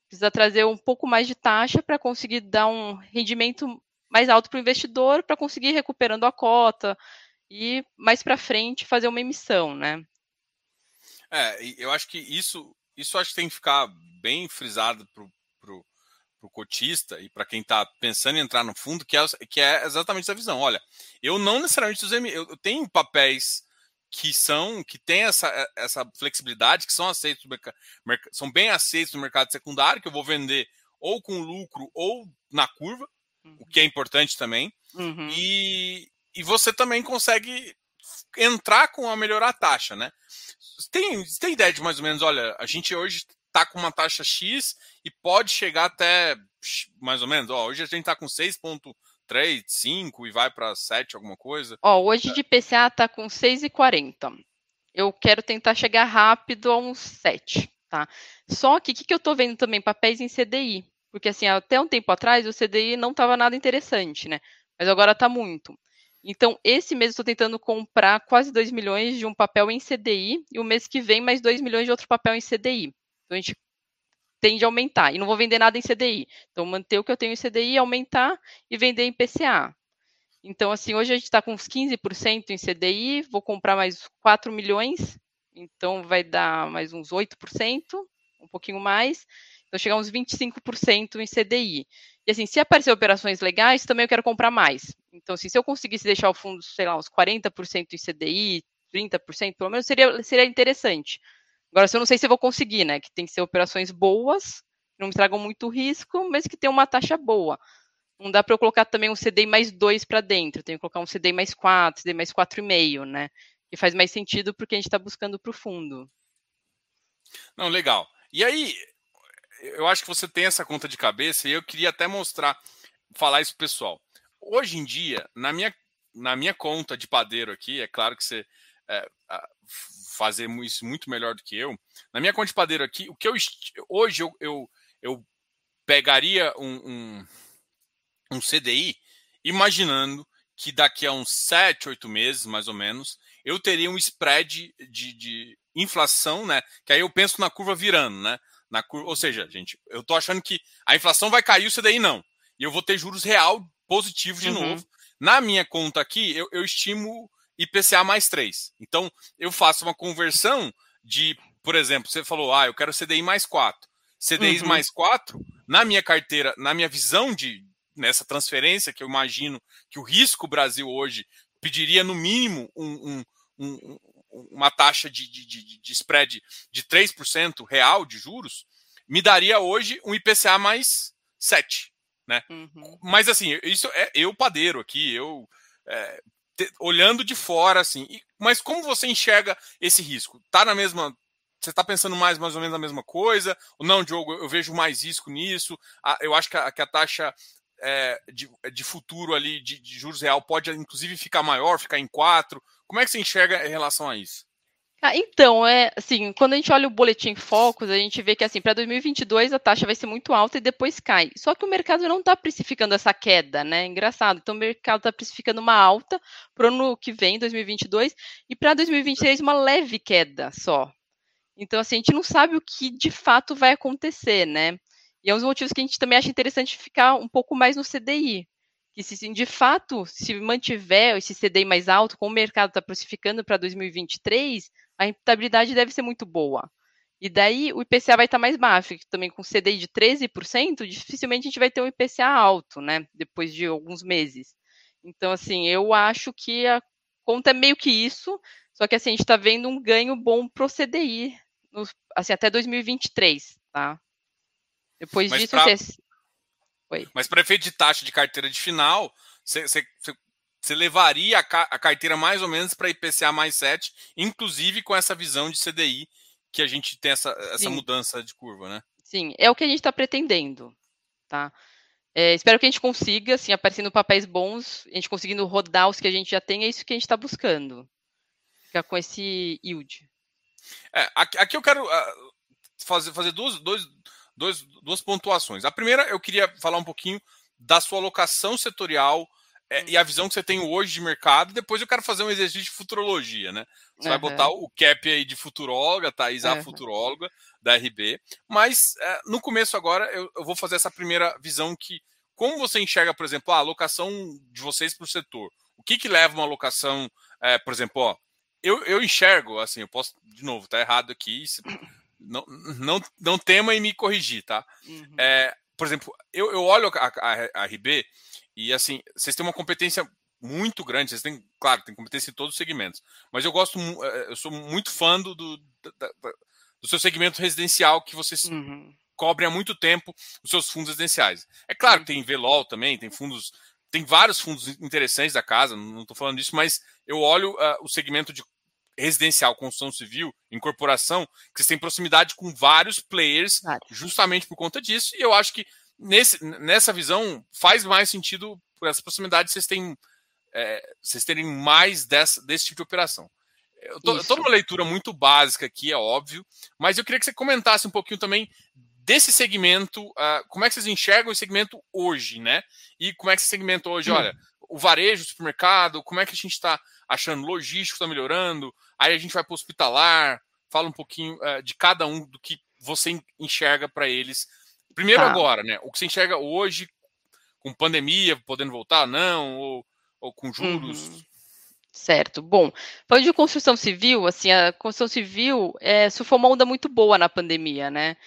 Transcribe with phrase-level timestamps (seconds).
[0.08, 4.58] Precisa trazer um pouco mais de taxa para conseguir dar um rendimento mais alto para
[4.58, 6.98] o investidor, para conseguir ir recuperando a cota,
[7.50, 10.02] e mais para frente fazer uma emissão, né?
[11.30, 13.88] É, eu acho que isso, isso acho que tem que ficar
[14.22, 15.30] bem frisado pro,
[16.40, 19.86] pro cotista e para quem está pensando em entrar no fundo, que é, que é
[19.86, 20.60] exatamente essa visão.
[20.60, 20.82] Olha,
[21.22, 23.64] eu não necessariamente eu tenho papéis
[24.10, 27.46] que são que têm essa, essa flexibilidade, que são aceitos
[28.32, 30.68] são bem aceitos no mercado secundário, que eu vou vender
[31.00, 33.08] ou com lucro ou na curva.
[33.60, 34.74] o que é importante também.
[34.94, 35.30] Uhum.
[35.32, 37.76] E, e você também consegue
[38.38, 40.12] entrar com a melhorar a taxa, né?
[40.92, 44.24] Tem, tem ideia de mais ou menos, olha, a gente hoje está com uma taxa
[44.24, 46.36] X e pode chegar até
[47.02, 48.28] mais ou menos, ó, hoje a gente está com
[49.28, 51.78] 6.3, 5 e vai para 7 alguma coisa.
[51.82, 54.34] Ó, hoje de PCA está com 6,40.
[54.94, 58.08] Eu quero tentar chegar rápido a uns 7, tá?
[58.50, 59.82] Só que o que, que eu estou vendo também?
[59.82, 60.86] Papéis em CDI.
[61.12, 64.40] Porque assim, até um tempo atrás o CDI não estava nada interessante, né?
[64.80, 65.78] Mas agora está muito.
[66.24, 70.60] Então, esse mês estou tentando comprar quase 2 milhões de um papel em CDI e
[70.60, 72.94] o mês que vem mais 2 milhões de outro papel em CDI.
[73.26, 73.56] Então, a gente
[74.40, 75.14] tende a aumentar.
[75.14, 76.28] E não vou vender nada em CDI.
[76.52, 78.40] Então, manter o que eu tenho em CDI, aumentar
[78.70, 79.76] e vender em PCA.
[80.44, 84.52] Então, assim, hoje a gente está com uns 15% em CDI, vou comprar mais 4
[84.52, 85.18] milhões,
[85.56, 87.82] então vai dar mais uns 8%,
[88.42, 89.26] um pouquinho mais.
[89.68, 91.88] Então, chegar uns 25% em CDI.
[92.26, 94.96] E assim, se aparecer operações legais, também eu quero comprar mais.
[95.12, 98.64] Então, assim, se eu conseguisse deixar o fundo, sei lá, uns 40% em CDI,
[98.94, 101.20] 30%, pelo menos, seria, seria interessante.
[101.78, 103.00] Agora, se eu não sei se eu vou conseguir, né?
[103.00, 104.62] Que tem que ser operações boas,
[104.96, 107.60] que não me tragam muito risco, mas que tenham uma taxa boa.
[108.20, 111.00] Não dá para eu colocar também um CDI mais 2 para dentro, tenho que colocar
[111.00, 113.30] um CDI mais 4, CDI mais 4,5, né?
[113.70, 116.10] Que faz mais sentido porque a gente está buscando para o fundo.
[117.56, 118.10] Não, legal.
[118.34, 118.74] E aí,
[119.62, 122.60] eu acho que você tem essa conta de cabeça e eu queria até mostrar,
[123.14, 124.02] falar isso pro pessoal.
[124.42, 125.72] Hoje em dia, na minha,
[126.16, 128.44] na minha conta de padeiro aqui, é claro que você
[128.90, 129.08] é,
[130.18, 131.78] fazer isso muito melhor do que eu.
[132.14, 133.34] Na minha conta de padeiro aqui, o que eu
[133.90, 134.70] hoje eu, eu,
[135.02, 135.26] eu
[135.86, 137.28] pegaria um, um,
[138.34, 138.96] um CDI
[139.44, 144.74] imaginando que daqui a uns 7, 8 meses, mais ou menos, eu teria um spread
[144.90, 146.62] de, de inflação, né?
[146.84, 148.40] Que aí eu penso na curva virando, né?
[148.70, 149.08] na curva.
[149.08, 152.24] Ou seja, gente, eu tô achando que a inflação vai cair, isso daí não.
[152.60, 154.70] E eu vou ter juros real positivos de uhum.
[154.70, 154.88] novo.
[155.20, 158.74] Na minha conta aqui, eu, eu estimo IPCA mais 3.
[158.80, 160.74] Então, eu faço uma conversão
[161.04, 163.80] de, por exemplo, você falou, ah, eu quero CDI mais 4.
[164.20, 164.68] CDI uhum.
[164.68, 167.64] mais 4, na minha carteira, na minha visão de
[167.96, 171.26] nessa transferência, que eu imagino que o risco Brasil hoje
[171.60, 173.26] pediria no mínimo um, um,
[173.60, 173.98] um,
[174.52, 178.66] uma taxa de, de, de, de spread de 3% real de juros,
[179.08, 181.92] me daria hoje um IPCA mais 7.
[182.28, 182.44] Né?
[182.50, 183.00] Uhum.
[183.02, 185.48] Mas assim, isso é eu padeiro aqui, eu
[185.88, 186.22] é,
[186.58, 188.08] te, olhando de fora, assim.
[188.10, 190.42] E, mas como você enxerga esse risco?
[190.52, 191.16] Tá na mesma.
[191.62, 193.58] Você está pensando mais, mais ou menos na mesma coisa?
[193.80, 195.78] Ou não, Diogo, eu vejo mais risco nisso.
[196.04, 197.34] Ah, eu acho que a, que a taxa
[197.82, 202.08] é, de, de, futuro ali de, de, juros real pode inclusive ficar maior, ficar em
[202.08, 202.62] 4.
[202.88, 204.46] Como é que você enxerga em relação a isso?
[205.02, 208.44] Ah, então, é assim, quando a gente olha o boletim Focus, a gente vê que
[208.44, 211.30] assim, para 2022 a taxa vai ser muito alta e depois cai.
[211.38, 213.86] Só que o mercado não está precificando essa queda, né?
[213.86, 214.40] Engraçado.
[214.42, 216.20] Então o mercado está precificando uma alta
[216.56, 218.16] para o ano que vem, 2022,
[218.50, 220.92] e para 2023 uma leve queda só.
[221.58, 224.80] Então, assim, a gente não sabe o que de fato vai acontecer, né?
[225.24, 227.76] E é um dos motivos que a gente também acha interessante ficar um pouco mais
[227.76, 228.48] no CDI.
[228.94, 233.44] Que se de fato se mantiver esse CDI mais alto, como o mercado está precificando
[233.44, 236.70] para 2023, a rentabilidade deve ser muito boa.
[237.20, 241.50] E daí o IPCA vai estar mais baixo, também com CDI de 13%, dificilmente a
[241.50, 243.08] gente vai ter um IPCA alto, né?
[243.14, 244.56] Depois de alguns meses.
[245.04, 246.82] Então, assim, eu acho que a
[247.26, 248.40] conta é meio que isso,
[248.74, 251.36] só que assim, a gente está vendo um ganho bom pro CDI,
[251.72, 251.84] no,
[252.16, 254.00] assim, até 2023, tá?
[255.00, 255.64] Depois Mas disso, pra...
[255.64, 255.96] você...
[257.14, 259.14] Mas para efeito de taxa de carteira de final,
[259.44, 259.86] você,
[260.68, 261.68] você, levaria a, ca...
[261.72, 266.10] a, carteira mais ou menos para IPCA mais 7, inclusive com essa visão de CDI,
[266.52, 268.84] que a gente tem essa, essa mudança de curva, né?
[269.04, 270.76] Sim, é o que a gente está pretendendo,
[271.28, 271.52] tá?
[272.14, 276.00] É, espero que a gente consiga, assim, aparecendo papéis bons, a gente conseguindo rodar os
[276.00, 277.88] que a gente já tem, é isso que a gente está buscando.
[278.64, 280.10] Ficar com esse yield.
[280.94, 282.34] É, aqui, eu quero uh,
[282.80, 283.88] fazer, fazer duas, dois,
[284.36, 285.64] dois, duas pontuações.
[285.64, 287.22] A primeira, eu queria falar um pouquinho
[287.60, 289.28] da sua alocação setorial
[289.70, 291.54] é, e a visão que você tem hoje de mercado.
[291.54, 293.66] Depois eu quero fazer um exercício de futurologia, né?
[293.98, 294.12] Você uhum.
[294.12, 296.64] vai botar o cap aí de futuróloga, Thaís, a uhum.
[296.64, 297.30] futuróloga
[297.62, 298.20] da RB.
[298.48, 302.02] Mas é, no começo agora eu, eu, vou fazer essa primeira visão que,
[302.36, 304.10] como você enxerga, por exemplo, a alocação
[304.52, 305.50] de vocês para o setor?
[305.76, 307.10] O que, que leva uma alocação,
[307.42, 308.16] é, por exemplo, ó,
[308.64, 311.44] eu, eu enxergo, assim, eu posso, de novo, tá errado aqui,
[312.20, 312.44] não,
[312.80, 314.66] não, não tema em me corrigir, tá?
[314.86, 315.16] Uhum.
[315.18, 318.06] É, por exemplo, eu, eu olho a, a, a, RB
[318.58, 320.10] e assim, vocês têm uma competência
[320.42, 324.32] muito grande, vocês têm, claro, tem competência em todos os segmentos, mas eu gosto, é,
[324.32, 325.58] eu sou muito fã do, do,
[326.00, 326.12] da,
[326.82, 328.92] do seu segmento residencial que vocês uhum.
[329.16, 331.48] cobrem há muito tempo os seus fundos residenciais.
[331.68, 333.52] É claro que tem VLOL também, tem fundos,
[333.92, 337.88] tem vários fundos interessantes da casa, não estou falando disso, mas eu olho uh, o
[337.88, 338.44] segmento de
[338.98, 343.62] residencial, construção civil, incorporação, que vocês têm proximidade com vários players,
[343.92, 345.64] justamente por conta disso, e eu acho que
[345.98, 349.98] nesse, nessa visão faz mais sentido por essa proximidade vocês têm
[350.54, 353.30] é, vocês terem mais dessa, desse tipo de operação.
[353.82, 356.46] Eu tô, eu tô numa leitura muito básica aqui, é óbvio,
[356.80, 358.50] mas eu queria que você comentasse um pouquinho também
[359.08, 362.62] desse segmento, uh, como é que vocês enxergam esse segmento hoje, né?
[363.00, 364.16] E como é que esse segmento hoje, hum.
[364.16, 364.36] olha,
[364.68, 369.14] o varejo, o supermercado, como é que a gente está achando logístico está melhorando, aí
[369.14, 372.60] a gente vai para o hospitalar, fala um pouquinho uh, de cada um do que
[372.80, 374.48] você enxerga para eles.
[374.98, 375.30] Primeiro tá.
[375.30, 375.78] agora, né?
[375.84, 376.90] O que você enxerga hoje,
[377.60, 379.86] com pandemia, podendo voltar, não, ou,
[380.20, 381.10] ou com juros.
[381.10, 381.22] Uhum.
[381.92, 382.42] Certo.
[382.42, 382.72] Bom,
[383.08, 387.30] falando de construção civil, assim, a construção civil é, sofreu uma onda muito boa na
[387.30, 388.18] pandemia, né?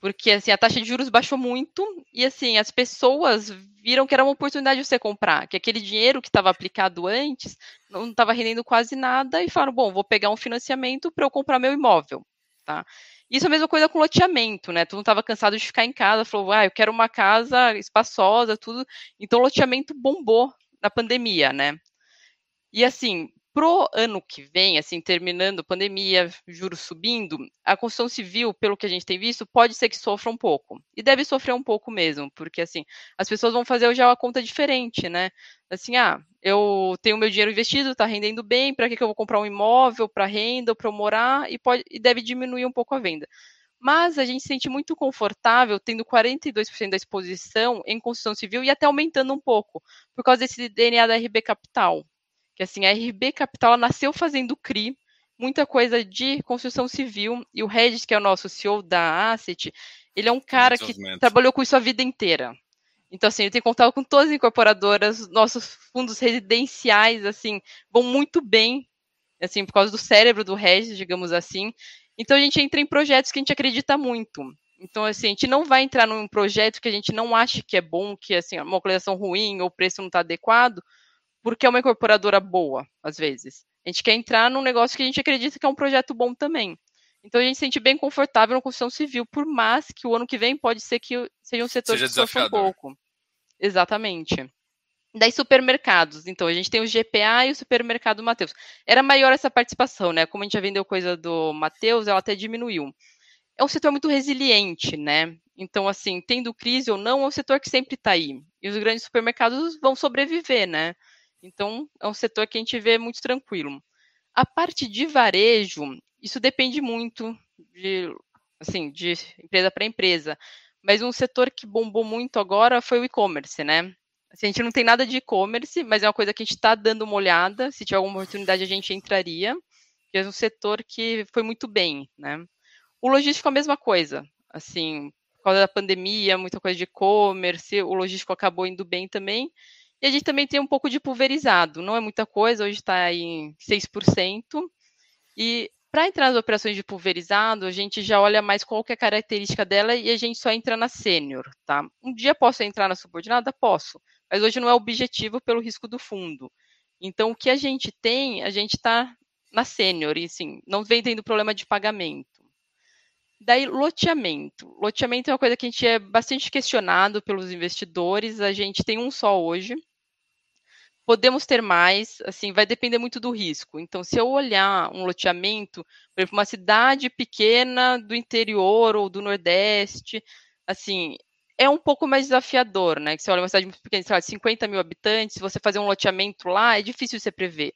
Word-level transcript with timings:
Porque 0.00 0.30
assim, 0.30 0.50
a 0.50 0.56
taxa 0.56 0.80
de 0.80 0.88
juros 0.88 1.10
baixou 1.10 1.36
muito 1.36 1.84
e 2.10 2.24
assim, 2.24 2.56
as 2.56 2.70
pessoas 2.70 3.50
viram 3.82 4.06
que 4.06 4.14
era 4.14 4.24
uma 4.24 4.32
oportunidade 4.32 4.80
de 4.80 4.86
você 4.86 4.98
comprar, 4.98 5.46
que 5.46 5.58
aquele 5.58 5.80
dinheiro 5.80 6.22
que 6.22 6.28
estava 6.28 6.48
aplicado 6.48 7.06
antes 7.06 7.54
não 7.90 8.08
estava 8.08 8.32
rendendo 8.32 8.64
quase 8.64 8.96
nada 8.96 9.42
e 9.42 9.50
falaram, 9.50 9.74
bom, 9.74 9.92
vou 9.92 10.04
pegar 10.04 10.30
um 10.30 10.36
financiamento 10.38 11.12
para 11.12 11.26
eu 11.26 11.30
comprar 11.30 11.58
meu 11.58 11.72
imóvel, 11.72 12.24
tá? 12.64 12.84
Isso 13.30 13.46
é 13.46 13.48
a 13.48 13.50
mesma 13.50 13.68
coisa 13.68 13.88
com 13.88 13.98
loteamento, 13.98 14.70
né? 14.72 14.84
Tu 14.84 14.94
não 14.96 15.00
estava 15.00 15.22
cansado 15.22 15.56
de 15.58 15.66
ficar 15.66 15.84
em 15.84 15.92
casa, 15.92 16.24
falou, 16.24 16.52
ah, 16.52 16.64
eu 16.66 16.70
quero 16.70 16.92
uma 16.92 17.08
casa 17.08 17.76
espaçosa, 17.76 18.56
tudo. 18.56 18.84
Então, 19.18 19.40
loteamento 19.40 19.94
bombou 19.94 20.52
na 20.82 20.90
pandemia, 20.90 21.52
né? 21.52 21.78
E 22.72 22.84
assim, 22.84 23.28
pro 23.54 23.88
ano 23.94 24.20
que 24.20 24.42
vem, 24.42 24.78
assim, 24.78 25.00
terminando 25.00 25.64
pandemia, 25.64 26.28
juros 26.48 26.80
subindo, 26.80 27.38
a 27.64 27.76
construção 27.76 28.08
civil, 28.08 28.52
pelo 28.52 28.76
que 28.76 28.84
a 28.84 28.88
gente 28.88 29.06
tem 29.06 29.16
visto, 29.18 29.46
pode 29.46 29.74
ser 29.74 29.88
que 29.88 29.96
sofra 29.96 30.28
um 30.30 30.36
pouco. 30.36 30.82
E 30.96 31.02
deve 31.02 31.24
sofrer 31.24 31.54
um 31.54 31.62
pouco 31.62 31.88
mesmo, 31.90 32.28
porque 32.32 32.60
assim, 32.60 32.84
as 33.16 33.28
pessoas 33.28 33.52
vão 33.52 33.64
fazer 33.64 33.94
já 33.94 34.08
uma 34.08 34.16
conta 34.16 34.42
diferente, 34.42 35.08
né? 35.08 35.30
Assim, 35.70 35.96
ah, 35.96 36.20
eu 36.42 36.96
tenho 37.00 37.16
meu 37.16 37.30
dinheiro 37.30 37.52
investido, 37.52 37.90
está 37.90 38.04
rendendo 38.06 38.42
bem, 38.42 38.74
para 38.74 38.88
que, 38.88 38.96
que 38.96 39.02
eu 39.02 39.08
vou 39.08 39.14
comprar 39.14 39.40
um 39.40 39.46
imóvel 39.46 40.08
para 40.08 40.26
renda 40.26 40.72
ou 40.72 40.76
para 40.76 40.90
morar? 40.90 41.50
E, 41.50 41.56
pode, 41.58 41.84
e 41.88 42.00
deve 42.00 42.20
diminuir 42.22 42.66
um 42.66 42.72
pouco 42.72 42.94
a 42.94 42.98
venda. 42.98 43.28
Mas 43.80 44.18
a 44.18 44.24
gente 44.24 44.42
se 44.42 44.48
sente 44.48 44.68
muito 44.68 44.96
confortável 44.96 45.78
tendo 45.78 46.04
42% 46.04 46.90
da 46.90 46.96
exposição 46.96 47.82
em 47.86 48.00
construção 48.00 48.34
civil 48.34 48.64
e 48.64 48.70
até 48.70 48.86
aumentando 48.86 49.32
um 49.32 49.40
pouco, 49.40 49.82
por 50.16 50.24
causa 50.24 50.40
desse 50.40 50.68
DNA 50.68 51.06
da 51.06 51.16
RB 51.16 51.42
Capital, 51.42 52.04
que 52.54 52.62
assim, 52.62 52.86
a 52.86 52.92
RB 52.92 53.32
Capital 53.32 53.76
nasceu 53.76 54.12
fazendo 54.12 54.56
CRI, 54.56 54.96
muita 55.38 55.66
coisa 55.66 56.04
de 56.04 56.42
construção 56.42 56.86
civil, 56.86 57.44
e 57.52 57.62
o 57.62 57.66
Regis, 57.66 58.04
que 58.04 58.14
é 58.14 58.16
o 58.16 58.20
nosso 58.20 58.48
CEO 58.48 58.82
da 58.82 59.32
Asset, 59.32 59.72
ele 60.14 60.28
é 60.28 60.32
um 60.32 60.40
cara 60.40 60.78
que 60.78 60.94
trabalhou 61.18 61.52
com 61.52 61.62
isso 61.62 61.74
a 61.74 61.80
vida 61.80 62.02
inteira. 62.02 62.54
Então, 63.10 63.28
assim, 63.28 63.44
ele 63.44 63.50
tem 63.50 63.62
contato 63.62 63.92
com 63.92 64.02
todas 64.02 64.28
as 64.28 64.34
incorporadoras, 64.34 65.28
nossos 65.28 65.76
fundos 65.92 66.18
residenciais, 66.18 67.24
assim, 67.24 67.60
vão 67.90 68.02
muito 68.02 68.40
bem, 68.40 68.88
assim, 69.40 69.64
por 69.64 69.72
causa 69.72 69.90
do 69.90 69.98
cérebro 69.98 70.42
do 70.42 70.54
Regis, 70.54 70.96
digamos 70.96 71.32
assim. 71.32 71.72
Então, 72.18 72.36
a 72.36 72.40
gente 72.40 72.60
entra 72.60 72.80
em 72.80 72.86
projetos 72.86 73.30
que 73.30 73.38
a 73.38 73.40
gente 73.40 73.52
acredita 73.52 73.96
muito. 73.96 74.42
Então, 74.80 75.04
assim, 75.04 75.28
a 75.28 75.30
gente 75.30 75.46
não 75.46 75.64
vai 75.64 75.82
entrar 75.82 76.06
num 76.06 76.26
projeto 76.26 76.80
que 76.80 76.88
a 76.88 76.92
gente 76.92 77.12
não 77.12 77.34
acha 77.34 77.62
que 77.64 77.76
é 77.76 77.80
bom, 77.80 78.16
que, 78.16 78.34
assim, 78.34 78.56
é 78.56 78.62
uma 78.62 78.72
localização 78.72 79.14
ruim 79.14 79.60
ou 79.60 79.68
o 79.68 79.70
preço 79.70 80.00
não 80.00 80.08
está 80.08 80.20
adequado, 80.20 80.82
porque 81.44 81.66
é 81.66 81.68
uma 81.68 81.80
incorporadora 81.80 82.40
boa, 82.40 82.88
às 83.02 83.18
vezes. 83.18 83.66
A 83.84 83.90
gente 83.90 84.02
quer 84.02 84.14
entrar 84.14 84.50
num 84.50 84.62
negócio 84.62 84.96
que 84.96 85.02
a 85.02 85.06
gente 85.06 85.20
acredita 85.20 85.58
que 85.58 85.66
é 85.66 85.68
um 85.68 85.74
projeto 85.74 86.14
bom 86.14 86.34
também. 86.34 86.76
Então 87.22 87.38
a 87.38 87.44
gente 87.44 87.56
se 87.56 87.60
sente 87.60 87.78
bem 87.78 87.98
confortável 87.98 88.56
na 88.56 88.62
construção 88.62 88.88
civil, 88.88 89.26
por 89.26 89.44
mais 89.44 89.88
que 89.94 90.06
o 90.06 90.16
ano 90.16 90.26
que 90.26 90.38
vem 90.38 90.56
pode 90.56 90.80
ser 90.80 90.98
que 90.98 91.30
seja 91.42 91.62
um 91.62 91.68
setor 91.68 91.92
seja 91.92 92.06
que 92.06 92.14
sofra 92.14 92.46
um 92.46 92.50
pouco. 92.50 92.98
Exatamente. 93.60 94.50
Daí 95.14 95.30
supermercados. 95.30 96.26
Então, 96.26 96.46
a 96.46 96.52
gente 96.52 96.70
tem 96.70 96.80
o 96.80 96.86
GPA 96.86 97.46
e 97.46 97.52
o 97.52 97.54
supermercado 97.54 98.22
Mateus. 98.22 98.52
Era 98.86 99.02
maior 99.02 99.32
essa 99.32 99.50
participação, 99.50 100.12
né? 100.12 100.26
Como 100.26 100.42
a 100.42 100.46
gente 100.46 100.54
já 100.54 100.60
vendeu 100.60 100.84
coisa 100.84 101.16
do 101.16 101.52
Mateus, 101.52 102.08
ela 102.08 102.18
até 102.18 102.34
diminuiu. 102.34 102.90
É 103.56 103.62
um 103.62 103.68
setor 103.68 103.92
muito 103.92 104.08
resiliente, 104.08 104.96
né? 104.96 105.36
Então, 105.56 105.86
assim, 105.86 106.20
tendo 106.20 106.52
crise 106.52 106.90
ou 106.90 106.98
não, 106.98 107.22
é 107.22 107.26
um 107.26 107.30
setor 107.30 107.60
que 107.60 107.70
sempre 107.70 107.94
está 107.94 108.12
aí. 108.12 108.42
E 108.60 108.68
os 108.68 108.76
grandes 108.76 109.04
supermercados 109.04 109.78
vão 109.80 109.94
sobreviver, 109.94 110.66
né? 110.66 110.94
Então, 111.44 111.86
é 112.00 112.08
um 112.08 112.14
setor 112.14 112.46
que 112.46 112.56
a 112.56 112.60
gente 112.60 112.80
vê 112.80 112.96
muito 112.96 113.20
tranquilo. 113.20 113.82
A 114.34 114.46
parte 114.46 114.88
de 114.88 115.04
varejo, 115.04 115.84
isso 116.20 116.40
depende 116.40 116.80
muito 116.80 117.36
de, 117.74 118.10
assim, 118.58 118.90
de 118.90 119.12
empresa 119.42 119.70
para 119.70 119.84
empresa. 119.84 120.38
Mas 120.82 121.02
um 121.02 121.12
setor 121.12 121.50
que 121.50 121.66
bombou 121.66 122.02
muito 122.02 122.38
agora 122.38 122.80
foi 122.80 122.98
o 122.98 123.04
e-commerce, 123.04 123.62
né? 123.62 123.94
Assim, 124.32 124.46
a 124.46 124.48
gente 124.48 124.62
não 124.62 124.72
tem 124.72 124.82
nada 124.82 125.06
de 125.06 125.18
e-commerce, 125.18 125.84
mas 125.84 126.02
é 126.02 126.06
uma 126.06 126.14
coisa 126.14 126.32
que 126.32 126.42
a 126.42 126.46
gente 126.46 126.56
está 126.56 126.74
dando 126.74 127.02
uma 127.02 127.14
olhada. 127.14 127.70
Se 127.70 127.84
tiver 127.84 127.98
alguma 127.98 128.16
oportunidade, 128.16 128.62
a 128.62 128.66
gente 128.66 128.94
entraria. 128.94 129.54
Que 130.10 130.18
é 130.18 130.26
um 130.26 130.32
setor 130.32 130.82
que 130.82 131.26
foi 131.32 131.42
muito 131.42 131.68
bem, 131.68 132.08
né? 132.18 132.42
O 133.02 133.08
logístico 133.08 133.48
é 133.48 133.50
a 133.50 133.52
mesma 133.52 133.76
coisa. 133.76 134.24
Assim, 134.50 135.12
por 135.36 135.44
causa 135.44 135.60
da 135.60 135.68
pandemia, 135.68 136.38
muita 136.38 136.58
coisa 136.58 136.76
de 136.76 136.84
e-commerce, 136.84 137.82
o 137.82 137.92
logístico 137.92 138.32
acabou 138.32 138.66
indo 138.66 138.84
bem 138.84 139.06
também. 139.06 139.50
E 140.04 140.06
a 140.06 140.10
gente 140.10 140.22
também 140.22 140.46
tem 140.46 140.60
um 140.60 140.66
pouco 140.66 140.90
de 140.90 141.00
pulverizado, 141.00 141.80
não 141.80 141.96
é 141.96 142.00
muita 142.00 142.26
coisa, 142.26 142.66
hoje 142.66 142.76
está 142.76 143.10
em 143.10 143.56
6%. 143.58 144.70
E 145.34 145.70
para 145.90 146.06
entrar 146.06 146.28
nas 146.28 146.36
operações 146.36 146.76
de 146.76 146.84
pulverizado, 146.84 147.64
a 147.64 147.70
gente 147.70 148.02
já 148.02 148.20
olha 148.20 148.42
mais 148.42 148.62
qual 148.62 148.84
é 148.86 148.92
a 148.92 148.96
característica 148.98 149.64
dela 149.64 149.94
e 149.94 150.10
a 150.10 150.16
gente 150.18 150.38
só 150.38 150.50
entra 150.50 150.76
na 150.76 150.88
sênior, 150.88 151.48
tá? 151.64 151.82
Um 152.02 152.12
dia 152.12 152.34
posso 152.34 152.62
entrar 152.62 152.86
na 152.86 152.94
subordinada? 152.94 153.50
Posso, 153.50 153.98
mas 154.30 154.42
hoje 154.42 154.60
não 154.60 154.68
é 154.68 154.74
objetivo 154.74 155.40
pelo 155.40 155.62
risco 155.62 155.88
do 155.88 155.98
fundo. 155.98 156.52
Então, 157.00 157.30
o 157.30 157.34
que 157.34 157.48
a 157.48 157.56
gente 157.56 157.90
tem, 158.02 158.42
a 158.42 158.50
gente 158.50 158.74
está 158.74 159.10
na 159.54 159.64
sênior, 159.64 160.18
e 160.18 160.28
sim, 160.28 160.60
não 160.66 160.84
vem 160.84 161.02
tendo 161.02 161.24
problema 161.24 161.54
de 161.54 161.64
pagamento. 161.64 162.44
Daí, 163.40 163.64
loteamento. 163.64 164.68
Loteamento 164.78 165.30
é 165.30 165.32
uma 165.32 165.38
coisa 165.38 165.56
que 165.56 165.64
a 165.64 165.70
gente 165.70 165.86
é 165.86 165.98
bastante 165.98 166.50
questionado 166.50 167.22
pelos 167.22 167.50
investidores. 167.50 168.42
A 168.42 168.52
gente 168.52 168.84
tem 168.84 168.98
um 168.98 169.10
só 169.10 169.42
hoje, 169.42 169.74
podemos 171.06 171.46
ter 171.46 171.62
mais, 171.62 172.18
assim, 172.26 172.52
vai 172.52 172.66
depender 172.66 172.98
muito 172.98 173.20
do 173.20 173.30
risco. 173.30 173.78
Então, 173.78 174.02
se 174.02 174.18
eu 174.18 174.28
olhar 174.28 174.90
um 174.94 175.04
loteamento, 175.04 175.84
por 176.14 176.20
exemplo, 176.22 176.36
uma 176.36 176.44
cidade 176.44 177.10
pequena 177.10 177.98
do 177.98 178.14
interior 178.14 178.96
ou 178.96 179.08
do 179.08 179.22
Nordeste, 179.22 180.22
assim, 180.66 181.16
é 181.58 181.68
um 181.68 181.78
pouco 181.78 182.06
mais 182.06 182.24
desafiador, 182.26 182.98
né? 183.00 183.16
Que 183.16 183.22
você 183.22 183.30
olha 183.30 183.42
uma 183.42 183.48
cidade 183.48 183.66
muito 183.66 183.82
pequena, 183.82 184.02
sei 184.02 184.14
lá, 184.14 184.20
50 184.20 184.66
mil 184.66 184.80
habitantes, 184.80 185.34
se 185.34 185.40
você 185.40 185.58
fazer 185.62 185.78
um 185.78 185.86
loteamento 185.86 186.48
lá, 186.48 186.78
é 186.78 186.82
difícil 186.82 187.20
você 187.20 187.30
prever. 187.30 187.74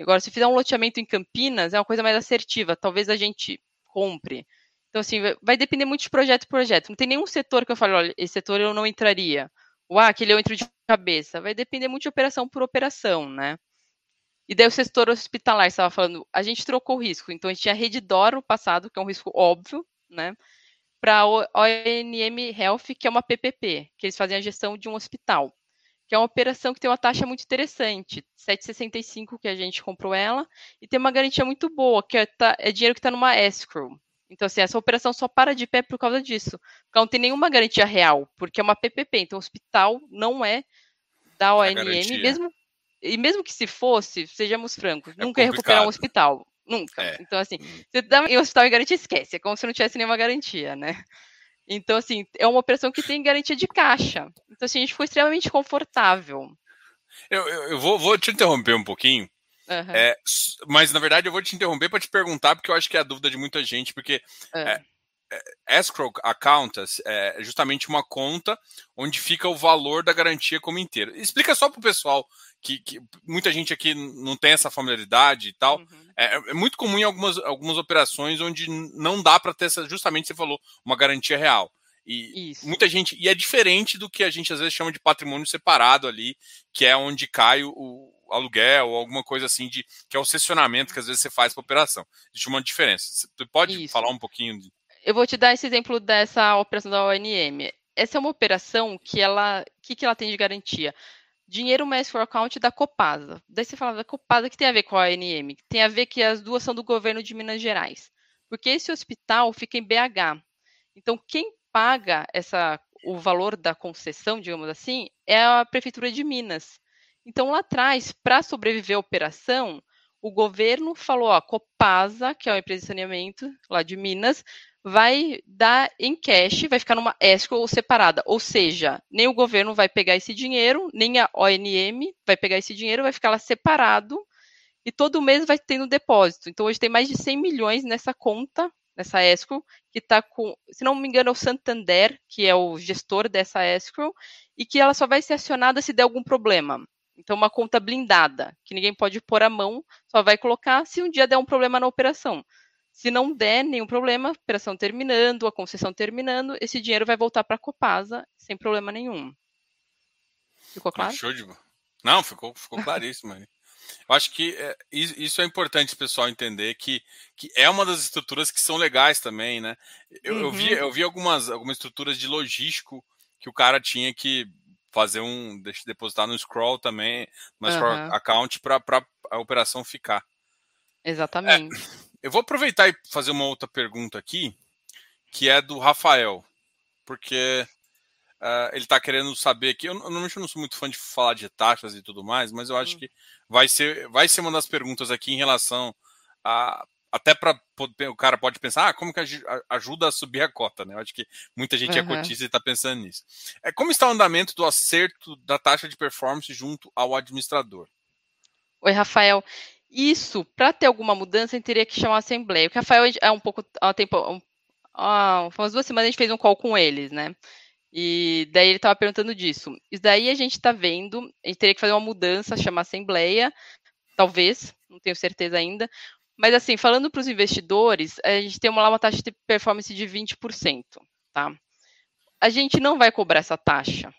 Agora, 0.00 0.20
se 0.20 0.30
fizer 0.30 0.46
um 0.46 0.54
loteamento 0.54 1.00
em 1.00 1.06
Campinas, 1.06 1.72
é 1.74 1.78
uma 1.78 1.84
coisa 1.84 2.02
mais 2.02 2.16
assertiva, 2.16 2.76
talvez 2.76 3.08
a 3.08 3.16
gente 3.16 3.60
compre. 3.86 4.46
Então, 4.90 5.00
assim, 5.00 5.20
vai 5.42 5.56
depender 5.56 5.84
muito 5.84 6.02
de 6.02 6.10
projeto 6.10 6.42
por 6.44 6.56
projeto. 6.56 6.88
Não 6.90 6.96
tem 6.96 7.06
nenhum 7.08 7.26
setor 7.26 7.64
que 7.66 7.72
eu 7.72 7.76
falo, 7.76 7.94
olha, 7.94 8.14
esse 8.16 8.34
setor 8.34 8.60
eu 8.60 8.74
não 8.74 8.86
entraria 8.86 9.50
o 9.88 9.98
ah, 9.98 10.08
aquele 10.08 10.32
eu 10.32 10.38
entro 10.38 10.56
de 10.56 10.66
cabeça. 10.88 11.40
Vai 11.40 11.54
depender 11.54 11.88
muito 11.88 12.02
de 12.02 12.08
operação 12.08 12.48
por 12.48 12.62
operação, 12.62 13.28
né? 13.28 13.58
E 14.48 14.54
daí 14.54 14.66
o 14.66 14.70
setor 14.70 15.08
hospitalar, 15.10 15.66
estava 15.66 15.90
falando, 15.90 16.26
a 16.32 16.42
gente 16.42 16.64
trocou 16.64 16.96
o 16.96 17.02
risco. 17.02 17.32
Então 17.32 17.50
a 17.50 17.52
gente 17.54 17.62
tinha 17.62 17.74
a 17.74 17.76
Reddor 17.76 18.34
no 18.34 18.42
passado, 18.42 18.90
que 18.90 18.98
é 18.98 19.02
um 19.02 19.06
risco 19.06 19.30
óbvio, 19.34 19.84
né? 20.08 20.36
Para 21.00 21.20
a 21.20 21.26
ONM 21.26 22.50
Health, 22.56 22.94
que 22.98 23.06
é 23.06 23.10
uma 23.10 23.22
PPP, 23.22 23.90
que 23.98 24.06
eles 24.06 24.16
fazem 24.16 24.36
a 24.36 24.40
gestão 24.40 24.78
de 24.78 24.88
um 24.88 24.94
hospital, 24.94 25.54
que 26.08 26.14
é 26.14 26.18
uma 26.18 26.24
operação 26.24 26.72
que 26.72 26.80
tem 26.80 26.90
uma 26.90 26.98
taxa 26.98 27.26
muito 27.26 27.42
interessante, 27.42 28.24
7,65 28.36 29.38
que 29.38 29.48
a 29.48 29.56
gente 29.56 29.82
comprou 29.82 30.14
ela, 30.14 30.48
e 30.80 30.88
tem 30.88 30.98
uma 30.98 31.10
garantia 31.10 31.44
muito 31.44 31.68
boa, 31.74 32.02
que 32.02 32.16
é, 32.18 32.26
tá, 32.26 32.56
é 32.58 32.72
dinheiro 32.72 32.94
que 32.94 33.00
está 33.00 33.10
numa 33.10 33.36
escrow. 33.36 33.90
Então, 34.28 34.46
assim, 34.46 34.60
essa 34.60 34.78
operação 34.78 35.12
só 35.12 35.28
para 35.28 35.54
de 35.54 35.66
pé 35.66 35.82
por 35.82 35.98
causa 35.98 36.20
disso. 36.20 36.58
Porque 36.58 36.98
não 36.98 37.06
tem 37.06 37.20
nenhuma 37.20 37.48
garantia 37.48 37.84
real, 37.84 38.28
porque 38.36 38.60
é 38.60 38.64
uma 38.64 38.74
PPP. 38.74 39.18
Então, 39.18 39.36
o 39.36 39.40
hospital 39.40 40.00
não 40.10 40.44
é 40.44 40.64
da 41.38 41.54
ONM, 41.54 42.18
mesmo, 42.20 42.50
e 43.02 43.16
mesmo 43.16 43.44
que 43.44 43.52
se 43.52 43.66
fosse, 43.66 44.26
sejamos 44.26 44.74
francos, 44.74 45.14
é 45.18 45.24
nunca 45.24 45.42
ia 45.42 45.50
recuperar 45.50 45.84
um 45.84 45.88
hospital. 45.88 46.46
Nunca. 46.66 47.02
É. 47.02 47.16
Então, 47.20 47.38
assim, 47.38 47.56
hum. 47.60 47.82
você 47.90 48.02
dá 48.02 48.22
um 48.22 48.40
hospital 48.40 48.66
em 48.66 48.70
garantia, 48.70 48.96
esquece. 48.96 49.36
É 49.36 49.38
como 49.38 49.56
se 49.56 49.66
não 49.66 49.72
tivesse 49.72 49.96
nenhuma 49.96 50.16
garantia, 50.16 50.74
né? 50.74 51.02
Então, 51.68 51.96
assim, 51.96 52.24
é 52.38 52.46
uma 52.46 52.60
operação 52.60 52.92
que 52.92 53.02
tem 53.02 53.22
garantia 53.22 53.56
de 53.56 53.66
caixa. 53.66 54.28
Então, 54.50 54.66
assim, 54.66 54.78
a 54.78 54.80
gente 54.82 54.92
ficou 54.92 55.04
extremamente 55.04 55.50
confortável. 55.50 56.48
Eu, 57.30 57.48
eu, 57.48 57.62
eu 57.70 57.80
vou, 57.80 57.98
vou, 57.98 58.18
te 58.18 58.30
interromper 58.30 58.74
um 58.74 58.84
pouquinho. 58.84 59.28
Uhum. 59.68 59.94
É, 59.94 60.16
mas, 60.66 60.92
na 60.92 61.00
verdade, 61.00 61.28
eu 61.28 61.32
vou 61.32 61.42
te 61.42 61.56
interromper 61.56 61.88
para 61.88 62.00
te 62.00 62.08
perguntar, 62.08 62.54
porque 62.54 62.70
eu 62.70 62.74
acho 62.74 62.88
que 62.88 62.96
é 62.96 63.00
a 63.00 63.04
dúvida 63.04 63.30
de 63.30 63.36
muita 63.36 63.64
gente, 63.64 63.92
porque 63.92 64.22
uhum. 64.54 64.60
é, 64.60 64.82
é, 65.30 65.80
escrow 65.80 66.12
account 66.22 66.80
é 67.04 67.36
justamente 67.40 67.88
uma 67.88 68.02
conta 68.02 68.58
onde 68.96 69.20
fica 69.20 69.48
o 69.48 69.56
valor 69.56 70.02
da 70.02 70.12
garantia 70.12 70.60
como 70.60 70.78
inteiro. 70.78 71.14
Explica 71.16 71.54
só 71.54 71.68
para 71.68 71.78
o 71.78 71.82
pessoal 71.82 72.26
que, 72.62 72.78
que, 72.78 73.00
muita 73.26 73.52
gente 73.52 73.72
aqui 73.72 73.94
não 73.94 74.36
tem 74.36 74.52
essa 74.52 74.70
familiaridade 74.70 75.48
e 75.48 75.52
tal. 75.52 75.78
Uhum. 75.78 76.12
É, 76.16 76.36
é, 76.36 76.54
muito 76.54 76.76
comum 76.76 76.98
em 76.98 77.02
algumas, 77.02 77.38
algumas 77.38 77.76
operações 77.76 78.40
onde 78.40 78.68
não 78.94 79.22
dá 79.22 79.38
para 79.40 79.52
ter 79.52 79.66
essa, 79.66 79.88
justamente 79.88 80.28
você 80.28 80.34
falou, 80.34 80.60
uma 80.84 80.96
garantia 80.96 81.36
real. 81.36 81.70
E 82.06 82.52
Isso. 82.52 82.66
muita 82.66 82.88
gente. 82.88 83.16
E 83.18 83.28
é 83.28 83.34
diferente 83.34 83.98
do 83.98 84.08
que 84.08 84.22
a 84.22 84.30
gente 84.30 84.52
às 84.52 84.60
vezes 84.60 84.72
chama 84.72 84.92
de 84.92 85.00
patrimônio 85.00 85.46
separado 85.46 86.06
ali, 86.06 86.36
que 86.72 86.86
é 86.86 86.96
onde 86.96 87.26
cai 87.26 87.64
o 87.64 88.15
aluguel 88.30 88.88
ou 88.88 88.96
alguma 88.96 89.22
coisa 89.22 89.46
assim 89.46 89.68
de 89.68 89.84
que 90.08 90.16
é 90.16 90.20
o 90.20 90.24
cessionamento 90.24 90.92
que 90.92 90.98
às 90.98 91.06
vezes 91.06 91.22
você 91.22 91.30
faz 91.30 91.54
para 91.54 91.60
operação. 91.60 92.04
Existe 92.32 92.48
uma 92.48 92.62
diferença. 92.62 93.28
Você 93.36 93.46
pode 93.46 93.84
Isso. 93.84 93.92
falar 93.92 94.10
um 94.10 94.18
pouquinho 94.18 94.58
de... 94.58 94.72
Eu 95.04 95.14
vou 95.14 95.26
te 95.26 95.36
dar 95.36 95.52
esse 95.52 95.66
exemplo 95.66 96.00
dessa 96.00 96.56
operação 96.56 96.90
da 96.90 97.04
ONM. 97.06 97.70
Essa 97.94 98.18
é 98.18 98.20
uma 98.20 98.30
operação 98.30 98.98
que 99.02 99.20
ela, 99.20 99.64
que 99.80 99.94
que 99.94 100.04
ela 100.04 100.16
tem 100.16 100.30
de 100.30 100.36
garantia? 100.36 100.94
Dinheiro 101.48 101.86
mais 101.86 102.10
for 102.10 102.20
account 102.20 102.58
da 102.58 102.72
Copasa. 102.72 103.40
Daí 103.48 103.64
você 103.64 103.76
fala 103.76 103.96
da 103.96 104.04
Copasa 104.04 104.50
que 104.50 104.56
tem 104.56 104.66
a 104.66 104.72
ver 104.72 104.82
com 104.82 104.96
a 104.96 105.04
ONM, 105.04 105.56
tem 105.68 105.82
a 105.82 105.88
ver 105.88 106.06
que 106.06 106.22
as 106.22 106.42
duas 106.42 106.62
são 106.62 106.74
do 106.74 106.82
governo 106.82 107.22
de 107.22 107.34
Minas 107.34 107.62
Gerais. 107.62 108.10
Porque 108.48 108.70
esse 108.70 108.90
hospital 108.90 109.52
fica 109.52 109.78
em 109.78 109.82
BH. 109.82 110.42
Então 110.94 111.18
quem 111.26 111.52
paga 111.72 112.26
essa, 112.32 112.80
o 113.04 113.18
valor 113.18 113.56
da 113.56 113.74
concessão, 113.74 114.40
digamos 114.40 114.68
assim, 114.68 115.08
é 115.26 115.44
a 115.44 115.64
Prefeitura 115.64 116.10
de 116.10 116.24
Minas. 116.24 116.80
Então, 117.26 117.50
lá 117.50 117.58
atrás, 117.58 118.12
para 118.12 118.40
sobreviver 118.40 118.96
à 118.96 119.00
operação, 119.00 119.82
o 120.22 120.30
governo 120.30 120.94
falou, 120.94 121.32
a 121.32 121.42
Copasa, 121.42 122.34
que 122.34 122.48
é 122.48 122.52
uma 122.52 122.58
empresa 122.58 122.82
de 122.82 122.86
saneamento 122.86 123.50
lá 123.68 123.82
de 123.82 123.96
Minas, 123.96 124.44
vai 124.84 125.40
dar 125.44 125.90
em 125.98 126.14
cash, 126.14 126.62
vai 126.70 126.78
ficar 126.78 126.94
numa 126.94 127.16
escrow 127.20 127.66
separada. 127.66 128.22
Ou 128.24 128.38
seja, 128.38 129.02
nem 129.10 129.26
o 129.26 129.34
governo 129.34 129.74
vai 129.74 129.88
pegar 129.88 130.14
esse 130.14 130.32
dinheiro, 130.32 130.88
nem 130.94 131.18
a 131.18 131.28
ONM 131.34 132.14
vai 132.24 132.36
pegar 132.36 132.58
esse 132.58 132.72
dinheiro, 132.72 133.02
vai 133.02 133.12
ficar 133.12 133.30
lá 133.30 133.38
separado 133.38 134.16
e 134.84 134.92
todo 134.92 135.20
mês 135.20 135.44
vai 135.44 135.58
tendo 135.58 135.88
depósito. 135.88 136.48
Então, 136.48 136.66
hoje 136.66 136.78
tem 136.78 136.88
mais 136.88 137.08
de 137.08 137.16
100 137.16 137.36
milhões 137.36 137.82
nessa 137.82 138.14
conta 138.14 138.70
nessa 138.96 139.22
escrow, 139.22 139.62
que 139.92 139.98
está 139.98 140.22
com, 140.22 140.56
se 140.70 140.82
não 140.82 140.94
me 140.94 141.06
engano, 141.06 141.28
é 141.28 141.32
o 141.32 141.34
Santander, 141.34 142.18
que 142.28 142.46
é 142.46 142.54
o 142.54 142.78
gestor 142.78 143.28
dessa 143.28 143.62
escrow, 143.64 144.14
e 144.56 144.64
que 144.64 144.78
ela 144.78 144.94
só 144.94 145.06
vai 145.06 145.20
ser 145.20 145.34
acionada 145.34 145.82
se 145.82 145.92
der 145.92 146.04
algum 146.04 146.22
problema. 146.22 146.86
Então, 147.16 147.34
uma 147.34 147.48
conta 147.48 147.80
blindada, 147.80 148.56
que 148.64 148.74
ninguém 148.74 148.94
pode 148.94 149.20
pôr 149.20 149.42
a 149.42 149.50
mão, 149.50 149.84
só 150.06 150.22
vai 150.22 150.36
colocar 150.36 150.86
se 150.86 151.02
um 151.02 151.10
dia 151.10 151.26
der 151.26 151.38
um 151.38 151.44
problema 151.44 151.80
na 151.80 151.86
operação. 151.86 152.44
Se 152.92 153.10
não 153.10 153.34
der 153.34 153.62
nenhum 153.62 153.86
problema, 153.86 154.30
operação 154.30 154.76
terminando, 154.76 155.46
a 155.46 155.52
concessão 155.52 155.92
terminando, 155.92 156.56
esse 156.60 156.80
dinheiro 156.80 157.06
vai 157.06 157.16
voltar 157.16 157.44
para 157.44 157.56
a 157.56 157.58
Copasa 157.58 158.26
sem 158.36 158.56
problema 158.56 158.90
nenhum. 158.90 159.34
Ficou 160.72 160.92
claro? 160.92 161.12
show 161.12 161.32
de... 161.32 161.46
Não, 162.04 162.22
ficou, 162.22 162.54
ficou 162.54 162.82
claríssimo. 162.82 163.34
Eu 163.34 164.14
acho 164.14 164.30
que 164.30 164.54
é, 164.56 164.76
isso 164.92 165.40
é 165.40 165.44
importante 165.44 165.94
o 165.94 165.98
pessoal 165.98 166.28
entender 166.28 166.74
que, 166.74 167.02
que 167.36 167.50
é 167.56 167.68
uma 167.68 167.84
das 167.84 168.00
estruturas 168.00 168.50
que 168.50 168.60
são 168.60 168.76
legais 168.76 169.20
também, 169.20 169.60
né? 169.60 169.76
Eu, 170.22 170.34
uhum. 170.34 170.40
eu 170.40 170.52
vi, 170.52 170.72
eu 170.72 170.92
vi 170.92 171.02
algumas, 171.02 171.50
algumas 171.50 171.76
estruturas 171.76 172.18
de 172.18 172.26
logístico 172.26 173.04
que 173.38 173.48
o 173.48 173.52
cara 173.52 173.80
tinha 173.80 174.12
que 174.14 174.46
fazer 174.96 175.20
um 175.20 175.60
depositar 175.84 176.26
no 176.26 176.38
scroll 176.38 176.78
também, 176.78 177.28
no 177.60 177.70
scroll 177.70 177.92
uhum. 177.92 178.14
account 178.14 178.60
para 178.60 178.80
a 179.30 179.38
operação 179.38 179.84
ficar. 179.84 180.24
Exatamente. 181.04 181.76
É, 181.76 181.88
eu 182.24 182.30
vou 182.30 182.40
aproveitar 182.40 182.88
e 182.88 182.96
fazer 183.10 183.30
uma 183.30 183.44
outra 183.44 183.68
pergunta 183.68 184.18
aqui, 184.18 184.56
que 185.30 185.50
é 185.50 185.60
do 185.60 185.78
Rafael, 185.78 186.42
porque 187.04 187.68
Uh, 188.38 188.68
ele 188.72 188.84
está 188.84 189.00
querendo 189.00 189.34
saber 189.34 189.70
aqui. 189.70 189.86
Eu, 189.86 189.94
normalmente 189.94 190.36
eu 190.36 190.40
não 190.42 190.46
sou 190.46 190.60
muito 190.60 190.76
fã 190.76 190.90
de 190.90 190.98
falar 190.98 191.32
de 191.32 191.48
taxas 191.48 191.94
e 191.94 192.02
tudo 192.02 192.22
mais, 192.22 192.52
mas 192.52 192.68
eu 192.68 192.76
acho 192.76 192.94
hum. 192.94 192.98
que 192.98 193.10
vai 193.48 193.66
ser, 193.66 194.06
vai 194.10 194.28
ser 194.28 194.42
uma 194.42 194.52
das 194.52 194.66
perguntas 194.66 195.10
aqui 195.10 195.32
em 195.32 195.38
relação 195.38 195.94
a. 196.44 196.86
Até 197.10 197.34
para 197.34 197.58
o 198.08 198.16
cara 198.16 198.36
pode 198.36 198.58
pensar, 198.58 198.88
ah, 198.88 198.94
como 198.94 199.12
que 199.12 199.20
ajuda 199.70 200.08
a 200.08 200.12
subir 200.12 200.42
a 200.42 200.50
cota, 200.50 200.84
né? 200.84 200.94
Eu 200.94 200.98
acho 200.98 201.14
que 201.14 201.26
muita 201.56 201.78
gente 201.78 201.98
uhum. 201.98 202.04
é 202.04 202.16
cotista 202.16 202.44
e 202.44 202.46
está 202.46 202.60
pensando 202.60 203.02
nisso. 203.02 203.22
É, 203.62 203.72
como 203.72 203.90
está 203.90 204.08
o 204.08 204.10
andamento 204.10 204.54
do 204.54 204.64
acerto 204.64 205.36
da 205.36 205.58
taxa 205.58 205.88
de 205.88 205.96
performance 205.96 206.52
junto 206.52 206.90
ao 206.94 207.14
administrador? 207.14 207.88
Oi, 208.82 208.92
Rafael. 208.92 209.42
Isso, 209.90 210.44
para 210.44 210.72
ter 210.72 210.86
alguma 210.86 211.14
mudança, 211.14 211.60
teria 211.60 211.86
que 211.86 211.98
chamar 211.98 212.16
a 212.16 212.18
Assembleia. 212.18 212.68
O 212.68 212.74
Rafael 212.74 213.04
é 213.22 213.30
um 213.30 213.40
pouco. 213.40 213.64
Há 213.80 213.90
um 213.90 213.94
tempo, 213.94 214.18
um, 214.30 214.40
há 214.92 215.48
umas 215.56 215.72
duas 215.72 215.86
semanas 215.86 216.08
a 216.08 216.10
gente 216.10 216.18
fez 216.18 216.30
um 216.30 216.36
call 216.36 216.56
com 216.56 216.76
eles, 216.76 217.10
né? 217.10 217.34
E 217.92 218.48
daí 218.52 218.68
ele 218.68 218.76
estava 218.76 218.96
perguntando 218.96 219.34
disso. 219.34 219.74
Isso 219.90 220.02
daí 220.02 220.28
a 220.28 220.34
gente 220.34 220.52
está 220.52 220.72
vendo, 220.72 221.32
a 221.44 221.48
gente 221.48 221.58
teria 221.58 221.74
que 221.74 221.80
fazer 221.80 221.92
uma 221.92 222.00
mudança, 222.00 222.56
chamar 222.56 222.82
assembleia, 222.82 223.52
talvez, 224.16 224.74
não 224.88 225.00
tenho 225.00 225.16
certeza 225.16 225.56
ainda. 225.56 225.88
Mas 226.36 226.54
assim, 226.54 226.76
falando 226.76 227.10
para 227.10 227.20
os 227.20 227.28
investidores, 227.28 228.20
a 228.24 228.40
gente 228.40 228.60
tem 228.60 228.70
lá 228.70 228.88
uma 228.88 228.98
taxa 228.98 229.22
de 229.22 229.32
performance 229.46 229.92
de 229.94 230.06
20%, 230.06 230.84
tá? 231.32 231.54
A 232.40 232.48
gente 232.48 232.78
não 232.78 232.98
vai 232.98 233.10
cobrar 233.10 233.40
essa 233.40 233.56
taxa, 233.56 234.12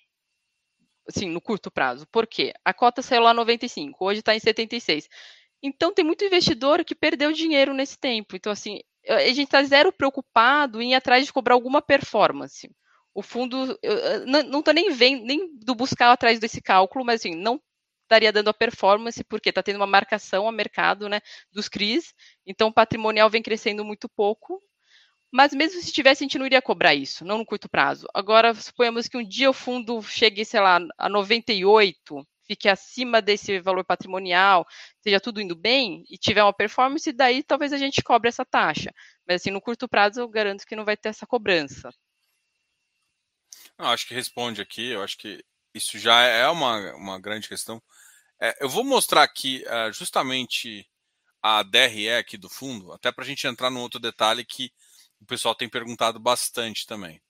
assim, 1.08 1.30
no 1.30 1.40
curto 1.40 1.70
prazo. 1.70 2.08
Por 2.08 2.26
quê? 2.26 2.54
A 2.66 2.74
cota 2.74 3.02
saiu 3.02 3.22
lá 3.22 3.34
95, 3.34 4.04
hoje 4.04 4.20
está 4.22 4.36
em 4.36 4.40
76. 4.40 5.08
Então 5.62 5.94
tem 5.94 6.04
muito 6.04 6.26
investidor 6.26 6.84
que 6.84 6.96
perdeu 6.96 7.32
dinheiro 7.32 7.74
nesse 7.74 7.98
tempo. 7.98 8.36
Então, 8.36 8.52
assim, 8.52 8.80
a 9.08 9.20
gente 9.30 9.44
está 9.44 9.64
zero 9.64 9.92
preocupado 9.92 10.82
em 10.82 10.92
ir 10.92 10.96
atrás 10.96 11.26
de 11.26 11.34
cobrar 11.34 11.54
alguma 11.54 11.82
performance 11.82 12.70
o 13.18 13.24
fundo, 13.24 13.76
eu, 13.82 14.28
não 14.28 14.60
estou 14.60 14.72
nem 14.72 14.92
vendo, 14.92 15.26
nem 15.26 15.50
do 15.58 15.74
buscar 15.74 16.12
atrás 16.12 16.40
desse 16.40 16.62
cálculo, 16.62 17.04
mas 17.04 17.20
assim, 17.20 17.34
não 17.34 17.60
estaria 18.08 18.32
dando 18.32 18.50
a 18.50 18.54
performance, 18.54 19.24
porque 19.26 19.50
está 19.50 19.62
tendo 19.62 19.76
uma 19.76 19.86
marcação 19.86 20.48
a 20.48 20.52
mercado 20.52 21.10
né, 21.10 21.20
dos 21.52 21.68
CRIs, 21.68 22.14
então 22.46 22.70
o 22.70 22.74
patrimonial 22.74 23.30
vem 23.30 23.44
crescendo 23.44 23.84
muito 23.84 24.08
pouco, 24.10 24.64
mas 25.32 25.54
mesmo 25.54 25.82
se 25.82 25.92
tivesse, 25.92 26.24
a 26.24 26.26
gente 26.26 26.40
não 26.40 26.46
iria 26.46 26.62
cobrar 26.62 26.96
isso, 26.96 27.26
não 27.26 27.38
no 27.38 27.46
curto 27.46 27.70
prazo. 27.70 28.08
Agora, 28.14 28.56
suponhamos 28.56 29.10
que 29.10 29.18
um 29.18 29.28
dia 29.28 29.50
o 29.50 29.54
fundo 29.54 30.02
chegue, 30.02 30.46
sei 30.46 30.62
lá, 30.62 30.80
a 30.98 31.10
98, 31.10 32.26
fique 32.48 32.70
acima 32.70 33.22
desse 33.22 33.60
valor 33.60 33.84
patrimonial, 33.84 34.66
esteja 34.96 35.20
tudo 35.20 35.42
indo 35.42 35.56
bem 35.56 36.06
e 36.10 36.18
tiver 36.18 36.42
uma 36.42 36.54
performance, 36.54 37.12
daí 37.12 37.44
talvez 37.44 37.74
a 37.74 37.78
gente 37.78 38.02
cobre 38.02 38.30
essa 38.30 38.46
taxa. 38.46 38.90
Mas 39.28 39.42
assim, 39.42 39.52
no 39.52 39.60
curto 39.60 39.88
prazo 39.88 40.22
eu 40.22 40.30
garanto 40.30 40.66
que 40.66 40.78
não 40.78 40.86
vai 40.86 40.96
ter 40.96 41.10
essa 41.10 41.28
cobrança. 41.28 41.90
Não, 43.78 43.88
acho 43.88 44.08
que 44.08 44.14
responde 44.14 44.62
aqui, 44.62 44.92
eu 44.92 45.04
acho 45.04 45.18
que 45.18 45.44
isso 45.78 45.98
já 46.00 46.22
é 46.22 46.48
uma, 46.50 46.94
uma 46.96 47.20
grande 47.20 47.48
questão. 47.48 47.82
É, 48.40 48.58
eu 48.64 48.70
vou 48.70 48.84
mostrar 48.84 49.24
aqui 49.24 49.64
uh, 49.68 49.92
justamente 49.92 50.88
a 51.42 51.64
DRE 51.64 52.10
aqui 52.14 52.38
do 52.38 52.50
fundo, 52.50 52.92
até 52.92 53.12
para 53.12 53.24
a 53.24 53.28
gente 53.28 53.48
entrar 53.48 53.70
num 53.70 53.82
outro 53.82 54.00
detalhe 54.00 54.44
que 54.46 54.72
o 55.20 55.26
pessoal 55.26 55.56
tem 55.56 55.70
perguntado 55.70 56.20
bastante 56.20 56.86
também, 56.86 57.22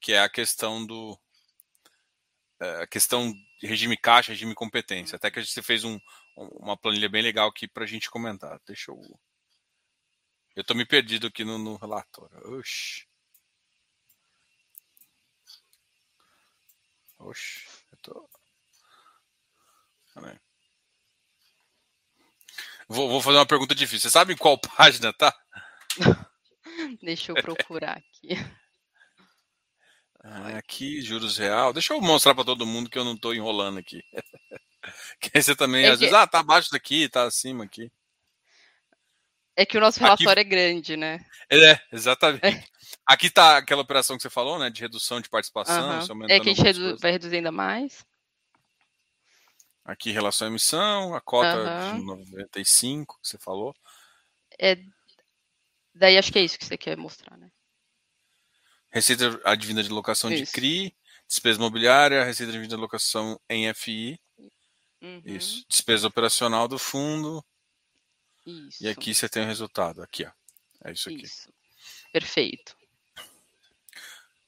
que 0.00 0.12
é 0.12 0.20
a 0.20 0.28
questão 0.28 0.86
do 0.86 1.18
uh, 2.60 2.82
a 2.82 2.86
questão 2.86 3.32
de 3.60 3.66
regime 3.66 3.96
caixa, 3.96 4.32
regime 4.32 4.54
competência. 4.54 5.16
Até 5.16 5.30
que 5.30 5.38
a 5.38 5.42
gente 5.42 5.62
fez 5.62 5.84
um, 5.84 5.98
uma 6.36 6.76
planilha 6.76 7.08
bem 7.08 7.22
legal 7.22 7.48
aqui 7.48 7.66
para 7.66 7.84
a 7.84 7.86
gente 7.86 8.10
comentar. 8.10 8.60
Deixa 8.66 8.90
eu. 8.90 9.00
Eu 10.54 10.62
estou 10.62 10.76
me 10.76 10.86
perdido 10.86 11.26
aqui 11.26 11.44
no, 11.44 11.58
no 11.58 11.76
relatório. 11.76 12.58
Oxi. 12.58 13.05
Oxe, 17.26 17.66
eu 17.90 17.98
tô. 18.02 18.30
Vou, 22.88 23.08
vou, 23.08 23.20
fazer 23.20 23.38
uma 23.38 23.46
pergunta 23.46 23.74
difícil. 23.74 24.08
Você 24.08 24.10
sabe 24.10 24.32
em 24.32 24.36
qual 24.36 24.56
página 24.76 25.12
tá? 25.12 25.36
Deixa 27.02 27.32
eu 27.32 27.42
procurar 27.42 27.96
aqui. 27.96 28.28
Ah, 30.28 30.58
aqui, 30.58 31.00
juros 31.02 31.38
real. 31.38 31.72
Deixa 31.72 31.94
eu 31.94 32.00
mostrar 32.00 32.34
para 32.34 32.42
todo 32.42 32.66
mundo 32.66 32.90
que 32.90 32.98
eu 32.98 33.04
não 33.04 33.14
estou 33.14 33.32
enrolando 33.32 33.78
aqui. 33.78 34.02
que 35.20 35.40
você 35.40 35.54
também, 35.54 35.84
é 35.84 35.90
às 35.90 35.94
que... 35.94 36.06
vezes, 36.06 36.14
ah, 36.14 36.26
tá 36.26 36.40
abaixo 36.40 36.68
daqui, 36.72 37.08
tá 37.08 37.22
acima 37.22 37.62
aqui. 37.62 37.92
É 39.54 39.64
que 39.64 39.78
o 39.78 39.80
nosso 39.80 40.00
relatório 40.00 40.40
aqui... 40.40 40.40
é 40.40 40.44
grande, 40.44 40.96
né? 40.96 41.24
É, 41.48 41.80
exatamente. 41.92 42.68
Aqui 43.06 43.28
está 43.28 43.58
aquela 43.58 43.82
operação 43.82 44.16
que 44.16 44.22
você 44.22 44.30
falou, 44.30 44.58
né? 44.58 44.68
De 44.68 44.80
redução 44.80 45.20
de 45.20 45.28
participação. 45.28 46.00
Uhum. 46.16 46.26
É 46.28 46.40
que 46.40 46.50
a 46.50 46.54
gente 46.54 46.62
redu 46.62 46.98
vai 46.98 47.12
reduzir 47.12 47.36
ainda 47.36 47.52
mais. 47.52 48.04
Aqui, 49.84 50.10
relação 50.10 50.48
à 50.48 50.50
emissão, 50.50 51.14
a 51.14 51.20
cota 51.20 51.92
uhum. 51.92 52.00
de 52.00 52.04
95 52.04 53.20
que 53.22 53.28
você 53.28 53.38
falou. 53.38 53.72
É, 54.58 54.76
daí 55.94 56.18
acho 56.18 56.32
que 56.32 56.40
é 56.40 56.42
isso 56.42 56.58
que 56.58 56.64
você 56.64 56.76
quer 56.76 56.96
mostrar, 56.96 57.36
né? 57.36 57.48
Receita 58.90 59.40
advinda 59.44 59.82
de 59.82 59.90
locação 59.90 60.32
Isso. 60.32 60.44
de 60.44 60.50
CRI, 60.50 60.96
despesa 61.28 61.58
imobiliária, 61.58 62.24
receita 62.24 62.50
advinda 62.50 62.74
de 62.74 62.80
locação 62.80 63.38
em 63.48 63.72
FI. 63.74 64.18
Uhum. 65.02 65.22
Isso. 65.24 65.64
Despesa 65.68 66.08
operacional 66.08 66.66
do 66.66 66.78
fundo. 66.78 67.44
Isso. 68.46 68.82
E 68.82 68.88
aqui 68.88 69.14
você 69.14 69.28
tem 69.28 69.42
o 69.42 69.46
resultado. 69.46 70.02
Aqui, 70.02 70.24
ó. 70.24 70.30
É 70.84 70.92
isso 70.92 71.08
aqui. 71.08 71.22
Isso. 71.22 71.52
Perfeito. 72.12 72.76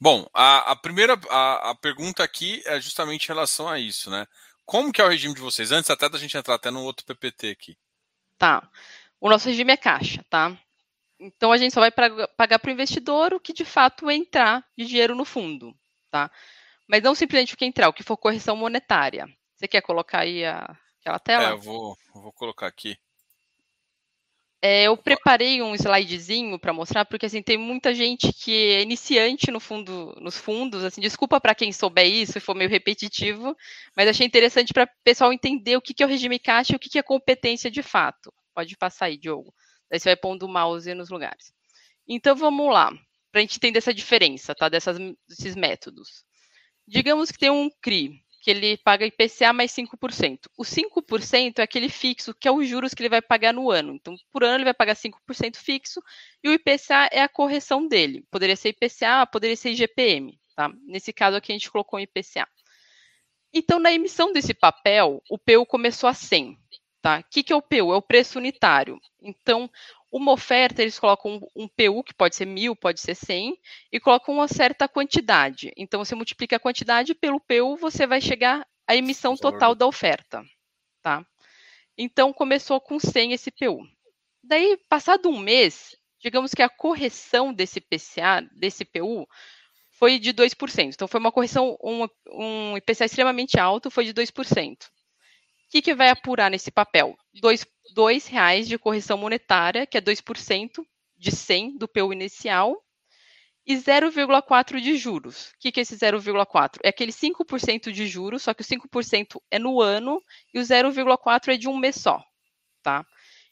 Bom, 0.01 0.29
a, 0.33 0.73
a 0.73 0.77
primeira 0.77 1.19
a, 1.29 1.71
a, 1.71 1.75
pergunta 1.75 2.23
aqui 2.23 2.63
é 2.67 2.81
justamente 2.81 3.25
em 3.25 3.29
relação 3.29 3.69
a 3.69 3.79
isso, 3.79 4.11
né? 4.11 4.27
Como 4.65 4.93
que 4.93 5.01
é 5.01 5.05
o 5.05 5.09
regime 5.09 5.35
de 5.35 5.41
vocês? 5.41 5.73
Antes 5.73 5.91
até 5.91 6.09
da 6.09 6.19
gente 6.19 6.37
entrar 6.37 6.55
até 6.55 6.71
no 6.71 6.83
outro 6.83 7.05
PPT 7.05 7.51
aqui. 7.51 7.77
Tá. 8.37 8.69
O 9.21 9.29
nosso 9.29 9.49
regime 9.49 9.73
é 9.73 9.77
caixa, 9.77 10.25
tá? 10.31 10.57
Então 11.19 11.51
a 11.51 11.57
gente 11.57 11.75
só 11.75 11.81
vai 11.81 11.91
pagar 11.91 12.61
para 12.61 12.69
o 12.69 12.73
investidor 12.73 13.35
o 13.35 13.41
que 13.41 13.53
de 13.53 13.65
fato 13.65 14.09
entrar 14.09 14.65
de 14.77 14.87
dinheiro 14.87 15.17
no 15.17 15.25
fundo, 15.25 15.75
tá? 16.11 16.31
Mas 16.87 17.03
não 17.03 17.15
simplesmente 17.15 17.55
o 17.55 17.57
que 17.57 17.65
entrar, 17.65 17.89
o 17.89 17.93
que 17.93 18.05
for 18.05 18.17
correção 18.17 18.57
monetária. 18.57 19.27
Você 19.57 19.67
quer 19.67 19.83
colocar 19.83 20.21
aí 20.21 20.45
a, 20.45 20.77
aquela 21.01 21.19
tela? 21.19 21.49
É, 21.49 21.53
eu 21.53 21.61
vou, 21.61 21.99
eu 22.15 22.23
vou 22.23 22.33
colocar 22.33 22.69
aqui. 22.69 22.97
É, 24.61 24.85
eu 24.85 24.97
preparei 24.97 25.63
um 25.63 25.73
slidezinho 25.75 26.59
para 26.59 26.73
mostrar, 26.73 27.05
porque 27.05 27.27
assim 27.27 27.41
tem 27.41 27.57
muita 27.57 27.95
gente 27.95 28.33
que 28.33 28.73
é 28.73 28.83
iniciante 28.83 29.53
no 29.53 29.61
fundo, 29.61 30.17
nos 30.21 30.37
fundos. 30.37 30.83
Assim, 30.83 31.01
desculpa 31.01 31.41
para 31.41 31.55
quem 31.55 31.73
souber 31.73 32.07
isso 32.07 32.39
e 32.39 32.41
for 32.41 32.57
meio 32.57 32.69
repetitivo, 32.69 33.57
mas 33.97 34.09
achei 34.09 34.27
interessante 34.27 34.73
para 34.73 34.85
o 34.85 34.89
pessoal 35.05 35.33
entender 35.33 35.77
o 35.77 35.81
que, 35.81 35.95
que 35.95 36.03
é 36.03 36.07
o 36.07 36.09
regime 36.09 36.41
caixa 36.41 36.73
e 36.73 36.77
o 36.77 36.79
que, 36.79 36.89
que 36.89 36.99
é 36.99 37.03
competência 37.03 37.71
de 37.71 37.83
fato. 37.83 38.33
Pode 38.53 38.77
passar 38.77 39.07
aí, 39.07 39.17
Diogo. 39.17 39.55
Daí 39.89 40.01
você 40.01 40.09
vai 40.09 40.17
pondo 40.17 40.45
o 40.45 40.49
mouse 40.49 40.93
nos 40.93 41.09
lugares. 41.09 41.53
Então 42.09 42.35
vamos 42.35 42.73
lá, 42.73 42.91
para 43.31 43.41
a 43.41 43.41
gente 43.41 43.57
entender 43.57 43.79
essa 43.79 43.95
diferença, 43.95 44.55
tá? 44.55 44.69
Dessas, 44.69 44.99
desses 45.29 45.55
métodos. 45.55 46.25
Digamos 46.87 47.31
que 47.31 47.39
tem 47.39 47.51
um 47.51 47.71
CRI, 47.83 48.21
que 48.41 48.51
ele 48.51 48.77
paga 48.79 49.07
IPCA 49.07 49.53
mais 49.53 49.73
5%. 49.73 50.49
O 50.57 50.65
5% 50.65 51.59
é 51.59 51.63
aquele 51.63 51.89
fixo, 51.89 52.35
que 52.35 52.47
é 52.47 52.53
os 52.53 52.69
juros 52.69 52.95
que 52.95 53.03
ele 53.03 53.09
vai 53.09 53.21
pagar 53.21 53.53
no 53.53 53.71
ano. 53.71 53.95
Então, 53.95 54.15
por 54.31 54.45
ano 54.45 54.57
ele 54.57 54.65
vai 54.65 54.75
pagar 54.75 54.95
5% 54.95 55.57
fixo, 55.57 56.01
e 56.43 56.49
o 56.49 56.53
IPCA 56.53 57.09
é 57.11 57.21
a 57.21 57.29
correção 57.29 57.87
dele. 57.87 58.25
Poderia 58.31 58.57
ser 58.57 58.71
IPCA, 58.71 59.27
poderia 59.27 59.57
ser 59.57 59.71
IGPM, 59.71 60.39
tá? 60.55 60.71
Nesse 60.87 61.13
caso 61.13 61.37
aqui 61.37 61.53
a 61.53 61.55
gente 61.55 61.71
colocou 61.71 61.99
IPCA. 61.99 62.49
Então, 63.53 63.79
na 63.79 63.93
emissão 63.93 64.33
desse 64.33 64.55
papel, 64.55 65.23
o 65.29 65.39
PU 65.39 65.65
começou 65.67 66.09
a 66.09 66.15
100, 66.15 66.57
tá? 67.01 67.21
O 67.21 67.25
que, 67.31 67.43
que 67.43 67.53
é 67.53 67.57
o 67.57 67.63
PU? 67.63 67.93
É 67.93 67.97
o 67.97 68.03
preço 68.03 68.39
unitário. 68.39 69.01
Então, 69.21 69.71
uma 70.11 70.33
oferta, 70.33 70.83
eles 70.83 70.99
colocam 70.99 71.37
um, 71.55 71.65
um, 71.65 71.69
PU, 71.69 72.03
que 72.03 72.15
pode 72.15 72.35
ser 72.35 72.47
mil, 72.47 72.75
pode 72.75 73.01
ser 73.01 73.15
100, 73.15 73.57
e 73.93 74.01
colocam 74.01 74.35
uma 74.35 74.49
certa 74.49 74.89
quantidade. 74.89 75.73
Então, 75.77 76.05
você 76.05 76.15
multiplica 76.15 76.57
a 76.57 76.61
quantidade 76.61 77.15
pelo 77.15 77.41
PU, 77.41 77.77
você 77.77 78.07
vai 78.07 78.21
chegar 78.21 78.67
à 78.87 78.97
emissão 78.97 79.37
total 79.37 79.75
da 79.75 79.87
oferta. 79.87 80.43
Tá? 81.03 81.25
Então, 81.97 82.33
começou 82.33 82.81
com 82.81 82.99
100 82.99 83.33
esse 83.33 83.51
PU. 83.51 83.87
Daí, 84.43 84.79
passado 84.89 85.29
um 85.29 85.39
mês, 85.39 85.95
digamos 86.21 86.55
que 86.55 86.63
a 86.63 86.69
correção 86.69 87.53
desse 87.53 87.81
PCA, 87.81 88.41
desse 88.53 88.85
PU, 88.85 89.29
foi 89.91 90.19
de 90.19 90.33
2%. 90.33 90.95
Então, 90.95 91.09
foi 91.09 91.21
uma 91.21 91.33
correção, 91.33 91.77
um, 91.83 92.07
um 92.33 92.77
IPCA 92.77 93.05
extremamente 93.05 93.59
alto, 93.59 93.91
foi 93.91 94.05
de 94.05 94.15
2%. 94.15 94.89
O 95.69 95.71
que, 95.71 95.83
que 95.83 95.95
vai 95.95 96.09
apurar 96.09 96.51
nesse 96.51 96.71
papel? 96.71 97.15
Dois 97.95 98.27
reais 98.27 98.67
de 98.67 98.79
correção 98.79 99.19
monetária, 99.19 99.87
que 99.87 99.99
é 99.99 100.01
2% 100.01 100.83
de 101.15 101.31
100 101.31 101.77
do 101.77 101.87
PU 101.87 102.11
inicial, 102.11 102.83
e 103.67 103.75
0,4 103.77 104.81
de 104.81 104.97
juros. 104.97 105.51
O 105.51 105.59
que, 105.61 105.71
que 105.71 105.81
é 105.81 105.83
esse 105.83 105.95
0,4? 105.95 106.79
É 106.83 106.89
aquele 106.89 107.13
5% 107.13 107.93
de 107.93 108.07
juros, 108.07 108.45
só 108.45 108.55
que 108.55 108.63
o 108.63 108.65
5% 108.65 109.43
é 109.51 109.59
no 109.59 109.83
ano 109.83 110.23
e 110.55 110.59
o 110.59 110.63
0,4 110.63 111.53
é 111.53 111.57
de 111.59 111.69
um 111.69 111.77
mês 111.77 111.97
só. 111.97 112.25
Tá? 112.83 113.05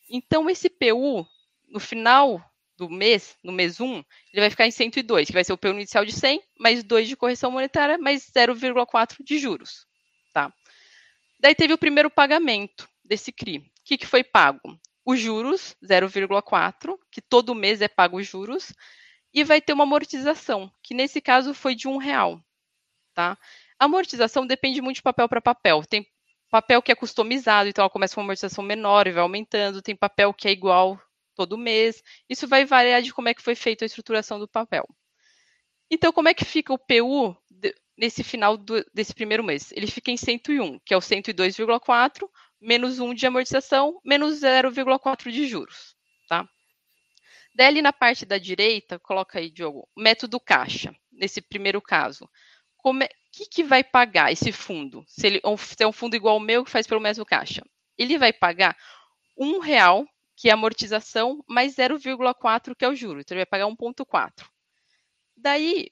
Então, 0.08 0.48
esse 0.48 0.70
PU, 0.70 1.26
no 1.68 1.78
final 1.78 2.42
do 2.78 2.88
mês, 2.88 3.36
no 3.44 3.52
mês 3.52 3.78
1, 3.78 3.94
ele 4.32 4.40
vai 4.40 4.48
ficar 4.48 4.66
em 4.66 4.70
102, 4.70 5.26
que 5.26 5.34
vai 5.34 5.44
ser 5.44 5.52
o 5.52 5.58
PU 5.58 5.68
inicial 5.68 6.04
de 6.06 6.12
100, 6.12 6.42
mais 6.58 6.82
2 6.82 7.08
de 7.08 7.16
correção 7.16 7.50
monetária, 7.50 7.98
mais 7.98 8.30
0,4 8.30 9.22
de 9.22 9.38
juros. 9.38 9.85
Daí 11.40 11.54
teve 11.54 11.72
o 11.74 11.78
primeiro 11.78 12.10
pagamento 12.10 12.88
desse 13.04 13.32
CRI. 13.32 13.58
O 13.58 13.62
que, 13.84 13.98
que 13.98 14.06
foi 14.06 14.24
pago? 14.24 14.78
Os 15.04 15.20
juros, 15.20 15.76
0,4, 15.84 16.98
que 17.10 17.20
todo 17.20 17.54
mês 17.54 17.80
é 17.80 17.88
pago 17.88 18.18
os 18.18 18.26
juros, 18.26 18.72
e 19.32 19.44
vai 19.44 19.60
ter 19.60 19.72
uma 19.72 19.84
amortização, 19.84 20.72
que 20.82 20.94
nesse 20.94 21.20
caso 21.20 21.54
foi 21.54 21.74
de 21.74 21.86
um 21.86 21.98
real. 21.98 22.40
Tá? 23.14 23.38
A 23.78 23.84
amortização 23.84 24.46
depende 24.46 24.80
muito 24.80 24.96
de 24.96 25.02
papel 25.02 25.28
para 25.28 25.40
papel. 25.40 25.84
Tem 25.84 26.06
papel 26.50 26.80
que 26.80 26.90
é 26.90 26.94
customizado, 26.94 27.68
então 27.68 27.82
ela 27.82 27.90
começa 27.90 28.14
com 28.14 28.20
uma 28.20 28.26
amortização 28.26 28.64
menor 28.64 29.06
e 29.06 29.12
vai 29.12 29.22
aumentando. 29.22 29.82
Tem 29.82 29.94
papel 29.94 30.32
que 30.32 30.48
é 30.48 30.50
igual 30.50 31.00
todo 31.34 31.58
mês. 31.58 32.02
Isso 32.28 32.48
vai 32.48 32.64
variar 32.64 33.02
de 33.02 33.12
como 33.12 33.28
é 33.28 33.34
que 33.34 33.42
foi 33.42 33.54
feita 33.54 33.84
a 33.84 33.86
estruturação 33.86 34.38
do 34.38 34.48
papel. 34.48 34.88
Então, 35.90 36.12
como 36.12 36.28
é 36.28 36.34
que 36.34 36.44
fica 36.44 36.72
o 36.72 36.78
PU 36.78 37.36
nesse 37.96 38.22
final 38.22 38.56
do, 38.56 38.84
desse 38.92 39.14
primeiro 39.14 39.42
mês? 39.42 39.72
Ele 39.72 39.86
fica 39.86 40.10
em 40.10 40.16
101, 40.16 40.78
que 40.80 40.92
é 40.92 40.96
o 40.96 41.00
102,4, 41.00 42.28
menos 42.60 42.98
1 42.98 43.14
de 43.14 43.26
amortização, 43.26 44.00
menos 44.04 44.40
0,4 44.40 45.30
de 45.30 45.46
juros. 45.46 45.96
Tá? 46.28 46.48
Daí, 47.54 47.66
ali 47.68 47.82
na 47.82 47.92
parte 47.92 48.26
da 48.26 48.36
direita, 48.36 48.98
coloca 48.98 49.38
aí, 49.38 49.50
Diogo, 49.50 49.88
método 49.96 50.38
caixa, 50.38 50.94
nesse 51.10 51.40
primeiro 51.40 51.80
caso. 51.80 52.28
Como 52.76 53.02
é, 53.02 53.08
que, 53.32 53.46
que 53.46 53.64
vai 53.64 53.82
pagar 53.82 54.30
esse 54.30 54.52
fundo? 54.52 55.04
Se, 55.08 55.26
ele, 55.26 55.40
se 55.58 55.82
é 55.82 55.86
um 55.86 55.92
fundo 55.92 56.14
igual 56.14 56.34
ao 56.34 56.40
meu, 56.40 56.64
que 56.64 56.70
faz 56.70 56.86
pelo 56.86 57.00
método 57.00 57.24
caixa. 57.24 57.62
Ele 57.96 58.18
vai 58.18 58.32
pagar 58.32 58.76
um 59.38 59.58
real, 59.58 60.06
que 60.36 60.50
é 60.50 60.52
amortização, 60.52 61.42
mais 61.48 61.74
0,4, 61.74 62.74
que 62.76 62.84
é 62.84 62.88
o 62.88 62.94
juro. 62.94 63.20
Então, 63.20 63.34
ele 63.34 63.44
vai 63.44 63.46
pagar 63.46 63.66
1,4. 63.66 64.46
Daí, 65.34 65.88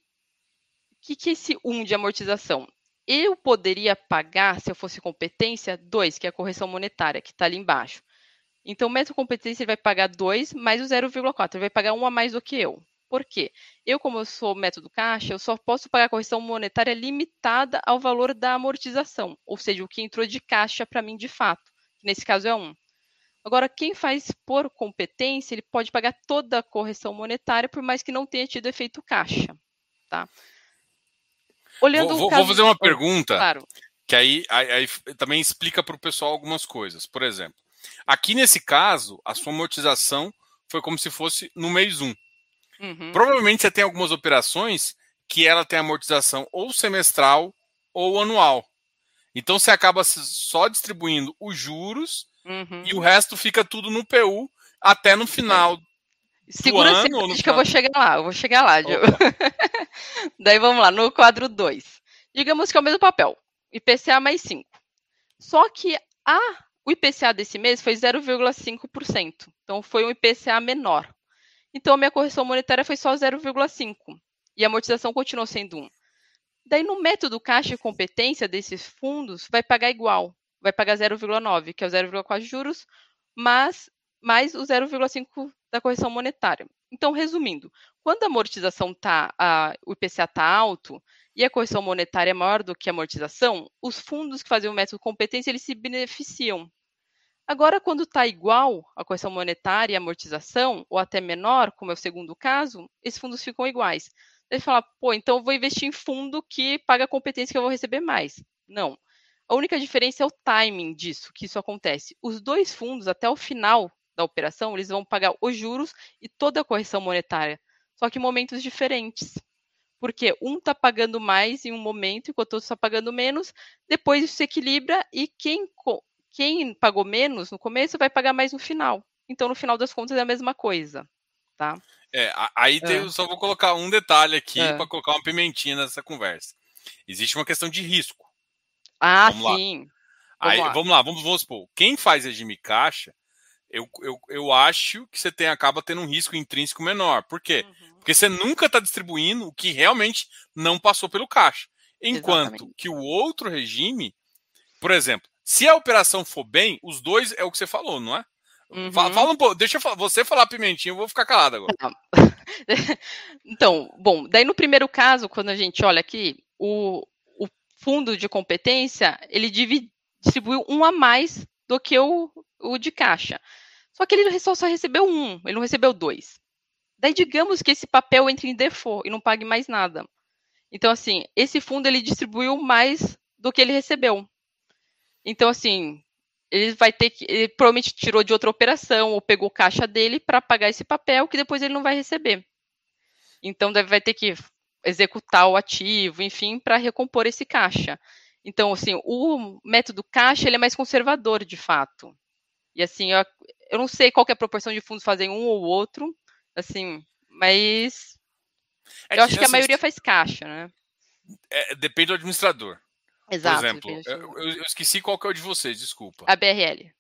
que, 1.05 1.15
que 1.15 1.29
é 1.29 1.33
esse 1.35 1.55
1 1.63 1.71
um 1.71 1.85
de 1.85 1.95
amortização? 1.95 2.67
Eu 3.07 3.37
poderia 3.37 3.95
pagar, 3.95 4.59
se 4.61 4.71
eu 4.71 4.75
fosse 4.75 5.03
competência, 5.03 5.77
2, 5.77 6.19
que 6.19 6.27
é 6.27 6.31
a 6.31 6.33
correção 6.33 6.67
monetária, 6.67 7.21
que 7.21 7.31
está 7.31 7.45
ali 7.45 7.59
embaixo. 7.59 8.03
Então, 8.65 8.89
o 8.89 8.91
método 8.91 9.15
competência 9.15 9.63
ele 9.63 9.67
vai 9.67 9.77
pagar 9.77 10.09
2 10.09 10.55
mais 10.55 10.81
o 10.81 10.85
0,4. 10.85 11.57
Ele 11.57 11.61
vai 11.61 11.71
pagar 11.71 11.93
1 11.93 11.99
um 11.99 12.07
a 12.07 12.11
mais 12.11 12.33
do 12.33 12.41
que 12.41 12.57
eu. 12.57 12.83
Por 13.11 13.23
quê? 13.23 13.53
Eu, 13.85 14.01
como 14.01 14.19
eu 14.19 14.25
sou 14.25 14.55
método 14.55 14.89
caixa, 14.89 15.35
eu 15.35 15.39
só 15.39 15.59
posso 15.59 15.91
pagar 15.91 16.07
a 16.07 16.09
correção 16.09 16.41
monetária 16.41 16.95
limitada 16.95 17.83
ao 17.85 18.01
valor 18.01 18.33
da 18.33 18.55
amortização, 18.55 19.37
ou 19.45 19.59
seja, 19.59 19.85
o 19.85 19.89
que 19.89 20.01
entrou 20.01 20.27
de 20.27 20.41
caixa 20.41 20.87
para 20.87 21.03
mim 21.03 21.17
de 21.17 21.29
fato, 21.29 21.71
que 22.01 22.07
nesse 22.07 22.25
caso 22.25 22.49
é 22.49 22.55
1. 22.55 22.59
Um. 22.59 22.75
Agora, 23.45 23.69
quem 23.69 23.95
faz 23.95 24.33
por 24.47 24.71
competência, 24.71 25.55
ele 25.55 25.63
pode 25.63 25.93
pagar 25.93 26.17
toda 26.27 26.61
a 26.61 26.63
correção 26.63 27.13
monetária, 27.13 27.69
por 27.69 27.83
mais 27.83 28.03
que 28.03 28.11
não 28.11 28.25
tenha 28.25 28.47
tido 28.47 28.67
efeito 28.67 29.03
caixa. 29.03 29.55
Tá? 30.09 30.27
Olhando 31.81 32.17
vou, 32.17 32.31
vou 32.31 32.47
fazer 32.47 32.63
uma 32.63 32.77
pergunta 32.77 33.37
claro. 33.37 33.67
que 34.07 34.15
aí, 34.17 34.45
aí, 34.49 34.71
aí 34.71 34.89
também 35.17 35.41
explica 35.41 35.83
para 35.83 35.97
o 35.97 36.01
pessoal 36.01 36.33
algumas 36.33 36.65
coisas. 36.65 37.07
Por 37.07 37.23
exemplo, 37.23 37.57
aqui 38.07 38.35
nesse 38.35 38.61
caso, 38.61 39.21
a 39.25 39.35
sua 39.35 39.53
amortização 39.53 40.33
foi 40.69 40.81
como 40.81 40.99
se 40.99 41.11
fosse 41.11 41.51
no 41.55 41.71
mês 41.71 42.01
1. 42.01 42.15
Uhum. 42.81 43.13
Provavelmente 43.13 43.63
você 43.63 43.71
tem 43.71 43.85
algumas 43.85 44.11
operações 44.11 44.95
que 45.29 45.47
ela 45.47 45.65
tem 45.65 45.79
amortização 45.79 46.47
ou 46.53 46.73
semestral 46.73 47.55
ou 47.93 48.21
anual. 48.21 48.65
Então 49.35 49.59
você 49.59 49.71
acaba 49.71 50.05
só 50.05 50.69
distribuindo 50.69 51.35
os 51.41 51.57
juros 51.57 52.27
uhum. 52.45 52.83
e 52.85 52.95
o 52.95 53.01
resto 53.01 53.37
fica 53.37 53.65
tudo 53.65 53.91
no 53.91 54.05
PU 54.05 54.51
até 54.81 55.17
no 55.17 55.27
final 55.27 55.79
Segura 56.49 56.91
ano. 56.91 57.33
Acho 57.33 57.43
que 57.43 57.51
eu 57.51 57.55
vou 57.55 57.65
chegar 57.65 57.99
lá, 57.99 58.17
eu 58.17 58.23
vou 58.23 58.33
chegar 58.33 58.63
lá, 58.63 58.81
Diogo. 58.81 59.07
Daí 60.39 60.59
vamos 60.59 60.83
lá, 60.83 60.91
no 60.91 61.11
quadro 61.11 61.49
2. 61.49 62.03
Digamos 62.35 62.71
que 62.71 62.77
é 62.77 62.81
o 62.81 62.85
mesmo 62.85 62.99
papel, 62.99 63.37
IPCA 63.73 64.21
mais 64.21 64.41
5. 64.43 64.69
Só 65.39 65.69
que 65.69 65.97
a, 66.27 66.39
o 66.85 66.93
IPCA 66.93 67.33
desse 67.33 67.59
mês 67.59 67.81
foi 67.81 67.95
0,5%. 67.95 69.49
Então 69.63 69.83
foi 69.83 70.05
um 70.05 70.11
IPCA 70.11 70.61
menor. 70.61 71.09
Então 71.73 71.95
a 71.95 71.97
minha 71.97 72.11
correção 72.11 72.45
monetária 72.45 72.85
foi 72.85 72.97
só 72.97 73.15
0,5. 73.15 73.97
E 74.57 74.65
a 74.65 74.69
amortização 74.69 75.13
continuou 75.13 75.47
sendo 75.47 75.79
1. 75.79 75.89
Daí 76.67 76.83
no 76.83 77.01
método 77.01 77.41
caixa 77.41 77.75
e 77.75 77.79
competência 77.79 78.49
desses 78.49 78.87
fundos 78.87 79.49
vai 79.51 79.63
pagar 79.63 79.91
igual. 79.91 80.35
Vai 80.61 80.73
pagar 80.73 80.97
0,9, 80.97 81.75
que 81.75 81.85
é 81.85 81.87
o 81.87 81.91
0,4 81.91 82.41
juros, 82.41 82.87
mas 83.37 83.91
mais 84.25 84.55
o 84.55 84.63
0,5 84.63 85.53
da 85.71 85.81
correção 85.81 86.09
monetária. 86.09 86.67
Então, 86.91 87.13
resumindo, 87.13 87.71
quando 88.03 88.23
a 88.23 88.27
amortização 88.27 88.93
está, 88.93 89.35
o 89.87 89.93
IPCA 89.93 90.25
está 90.25 90.45
alto 90.45 91.03
e 91.37 91.45
a 91.45 91.51
correção 91.51 91.83
monetária 91.83 92.31
é 92.31 92.35
maior 92.35 92.63
do 92.63 92.75
que 92.75 92.89
a 92.89 92.93
amortização, 92.93 93.71
os 93.83 94.01
fundos 94.01 94.43
que 94.43 94.49
fazem 94.49 94.71
o 94.71 94.73
método 94.73 94.99
competência, 94.99 95.51
eles 95.51 95.63
se 95.63 95.75
beneficiam. 95.75 96.71
Agora, 97.47 97.79
quando 97.81 98.05
está 98.05 98.27
igual 98.27 98.83
a 98.97 99.05
correção 99.05 99.31
monetária 99.31 99.93
e 99.93 99.97
a 99.97 99.99
amortização, 99.99 100.87
ou 100.89 100.99
até 100.99 101.21
menor, 101.21 101.73
como 101.73 101.91
é 101.91 101.95
o 101.95 101.97
segundo 101.97 102.35
caso, 102.35 102.89
esses 103.03 103.21
fundos 103.21 103.45
ficam 103.45 103.67
iguais. 103.67 104.09
Ele 104.51 104.61
fala, 104.61 104.83
pô, 105.01 105.13
então 105.13 105.43
vou 105.43 105.53
investir 105.53 105.89
em 105.89 105.93
fundo 105.93 106.43
que 106.43 106.79
paga 106.87 107.05
a 107.05 107.09
competência 107.09 107.53
que 107.53 107.59
eu 107.59 107.63
vou 107.63 107.71
receber 107.71 108.01
mais. 108.01 108.43
Não. 108.67 108.97
A 109.47 109.55
única 109.55 109.79
diferença 109.79 110.23
é 110.23 110.27
o 110.27 110.33
timing 110.43 110.95
disso, 110.95 111.31
que 111.35 111.45
isso 111.45 111.59
acontece. 111.59 112.17
Os 112.23 112.41
dois 112.41 112.73
fundos, 112.75 113.07
até 113.07 113.29
o 113.29 113.37
final 113.37 113.93
da 114.17 114.25
operação, 114.25 114.75
eles 114.75 114.89
vão 114.89 115.05
pagar 115.05 115.35
os 115.41 115.57
juros 115.57 115.93
e 116.21 116.29
toda 116.29 116.61
a 116.61 116.65
correção 116.65 117.01
monetária, 117.01 117.61
só 117.97 118.09
que 118.09 118.19
em 118.19 118.23
momentos 118.23 118.63
diferentes. 118.63 119.35
Porque 120.01 120.37
um 120.43 120.59
está 120.59 120.75
pagando 120.75 121.19
mais 121.19 121.65
em 121.65 121.73
um 121.73 121.79
momento, 121.79 122.31
enquanto 122.31 122.53
o 122.53 122.57
outro 122.57 122.65
está 122.65 122.77
pagando 122.77 123.13
menos, 123.13 123.55
depois 123.89 124.23
isso 124.23 124.37
se 124.37 124.45
equilibra 124.45 125.05
e 125.13 125.27
quem, 125.27 125.67
quem 126.31 126.75
pagou 126.75 127.05
menos 127.05 127.51
no 127.51 127.59
começo 127.59 127.97
vai 127.97 128.11
pagar 128.11 128.33
mais 128.33 128.53
no 128.53 128.59
final. 128.59 129.03
Então, 129.29 129.49
no 129.49 129.55
final 129.55 129.79
das 129.79 129.95
contas, 129.95 130.19
é 130.19 130.21
a 130.21 130.27
mesma 130.27 130.53
coisa. 130.55 131.09
Tá? 131.57 131.81
É, 132.13 132.33
aí 132.55 132.81
é. 132.83 132.99
eu 132.99 133.11
só 133.11 133.27
vou 133.27 133.39
colocar 133.39 133.75
um 133.75 133.89
detalhe 133.89 134.37
aqui 134.37 134.61
é. 134.61 134.77
para 134.77 134.87
colocar 134.87 135.13
uma 135.13 135.23
pimentinha 135.23 135.77
nessa 135.77 136.03
conversa. 136.03 136.55
Existe 137.09 137.37
uma 137.37 137.45
questão 137.45 137.69
de 137.69 137.81
risco. 137.81 138.27
Ah, 139.01 139.31
vamos 139.31 139.57
sim. 139.57 139.87
Lá. 140.41 140.51
Aí, 140.51 140.59
vamos 140.59 140.67
lá, 140.67 140.73
vamos, 140.73 140.91
lá 140.91 141.03
vamos, 141.03 141.23
vamos 141.23 141.41
supor. 141.41 141.69
Quem 141.75 141.97
faz 141.97 142.25
regime 142.25 142.57
caixa, 142.57 143.15
eu, 143.75 143.89
eu, 144.03 144.21
eu 144.29 144.53
acho 144.53 145.07
que 145.09 145.21
você 145.21 145.33
tem, 145.33 145.49
acaba 145.49 145.83
tendo 145.83 146.01
um 146.01 146.07
risco 146.07 146.37
intrínseco 146.37 146.83
menor. 146.83 147.25
Por 147.25 147.41
quê? 147.41 147.67
Uhum. 147.67 147.95
Porque 147.97 148.15
você 148.15 148.29
nunca 148.29 148.67
está 148.67 148.79
distribuindo 148.79 149.49
o 149.49 149.53
que 149.53 149.73
realmente 149.73 150.29
não 150.55 150.79
passou 150.79 151.09
pelo 151.09 151.27
caixa. 151.27 151.67
Enquanto 152.01 152.55
Exatamente. 152.55 152.75
que 152.77 152.89
o 152.89 152.97
outro 152.97 153.51
regime, 153.51 154.15
por 154.81 154.93
exemplo, 154.93 155.29
se 155.43 155.67
a 155.67 155.75
operação 155.75 156.25
for 156.25 156.45
bem, 156.45 156.79
os 156.83 157.01
dois 157.01 157.33
é 157.33 157.43
o 157.43 157.51
que 157.51 157.59
você 157.59 157.67
falou, 157.67 157.99
não 157.99 158.17
é? 158.17 158.25
Uhum. 158.71 158.93
Fala, 158.93 159.13
fala, 159.13 159.31
um 159.33 159.37
pouco, 159.37 159.55
deixa 159.55 159.79
você 159.79 160.25
falar 160.25 160.47
pimentinha, 160.47 160.93
eu 160.93 160.97
vou 160.97 161.09
ficar 161.09 161.27
calado 161.27 161.57
agora. 161.57 161.75
então, 163.45 163.93
bom, 163.99 164.29
daí 164.29 164.45
no 164.45 164.55
primeiro 164.55 164.89
caso, 164.89 165.29
quando 165.29 165.49
a 165.49 165.57
gente 165.57 165.85
olha 165.85 166.01
aqui, 166.01 166.37
o, 166.59 167.07
o 167.39 167.49
fundo 167.79 168.17
de 168.17 168.29
competência, 168.29 169.19
ele 169.29 169.51
divide, 169.51 169.91
distribuiu 170.23 170.65
um 170.69 170.85
a 170.85 170.93
mais 170.93 171.47
do 171.69 171.81
que 171.81 171.99
o, 171.99 172.31
o 172.61 172.79
de 172.79 172.91
caixa. 172.91 173.41
Só 173.95 174.05
que 174.05 174.15
ele 174.15 174.39
só, 174.39 174.55
só 174.55 174.67
recebeu 174.67 175.07
um, 175.09 175.41
ele 175.45 175.55
não 175.55 175.63
recebeu 175.63 175.93
dois. 175.93 176.39
Daí 176.99 177.15
digamos 177.15 177.63
que 177.63 177.71
esse 177.71 177.87
papel 177.87 178.29
entre 178.29 178.49
em 178.49 178.55
default 178.55 179.09
e 179.09 179.11
não 179.11 179.21
pague 179.21 179.45
mais 179.45 179.69
nada. 179.69 180.05
Então, 180.71 180.91
assim, 180.91 181.25
esse 181.37 181.61
fundo 181.61 181.87
ele 181.87 182.03
distribuiu 182.03 182.57
mais 182.57 183.17
do 183.39 183.53
que 183.53 183.61
ele 183.63 183.73
recebeu. 183.73 184.29
Então, 185.25 185.49
assim, 185.49 186.03
ele 186.51 186.73
vai 186.75 186.93
ter 186.93 187.11
que. 187.11 187.25
Ele 187.29 187.49
provavelmente 187.49 187.95
tirou 187.95 188.23
de 188.23 188.33
outra 188.33 188.51
operação 188.51 189.13
ou 189.13 189.21
pegou 189.21 189.51
caixa 189.51 189.87
dele 189.87 190.21
para 190.21 190.43
pagar 190.43 190.69
esse 190.69 190.85
papel 190.85 191.29
que 191.29 191.37
depois 191.37 191.63
ele 191.63 191.75
não 191.75 191.83
vai 191.83 191.95
receber. 191.95 192.45
Então 193.43 193.73
deve, 193.73 193.89
vai 193.89 194.01
ter 194.01 194.15
que 194.15 194.35
executar 194.85 195.49
o 195.49 195.57
ativo, 195.57 196.23
enfim, 196.23 196.59
para 196.59 196.77
recompor 196.77 197.27
esse 197.27 197.45
caixa. 197.45 197.99
Então, 198.45 198.73
assim, 198.73 199.01
o 199.05 199.59
método 199.65 200.05
caixa 200.05 200.49
ele 200.49 200.57
é 200.57 200.59
mais 200.59 200.75
conservador, 200.75 201.45
de 201.45 201.57
fato. 201.57 202.17
E 202.75 202.83
assim, 202.83 203.13
eu, 203.13 203.25
eu 203.71 203.79
não 203.79 203.89
sei 203.89 204.11
qual 204.11 204.27
é 204.29 204.33
a 204.33 204.37
proporção 204.37 204.73
de 204.73 204.81
fundos 204.81 205.05
fazem 205.05 205.31
um 205.31 205.45
ou 205.47 205.63
outro, 205.63 206.17
assim, 206.57 207.05
mas 207.29 208.19
é 209.09 209.19
eu 209.19 209.25
acho 209.25 209.39
que 209.39 209.45
a 209.45 209.49
maioria 209.49 209.79
faz 209.79 209.99
caixa, 209.99 210.47
né? 210.47 210.71
É, 211.51 211.75
depende 211.77 212.09
do 212.09 212.15
administrador. 212.15 212.79
Exato. 213.31 213.61
Por 213.61 213.67
exemplo, 213.67 214.03
eu, 214.07 214.39
eu, 214.39 214.63
esqueci 214.63 215.01
qual 215.01 215.19
que 215.19 215.27
é 215.27 215.31
o 215.31 215.35
de 215.35 215.41
vocês, 215.41 215.79
desculpa. 215.79 216.25
A 216.29 216.37
BRL. 216.37 216.93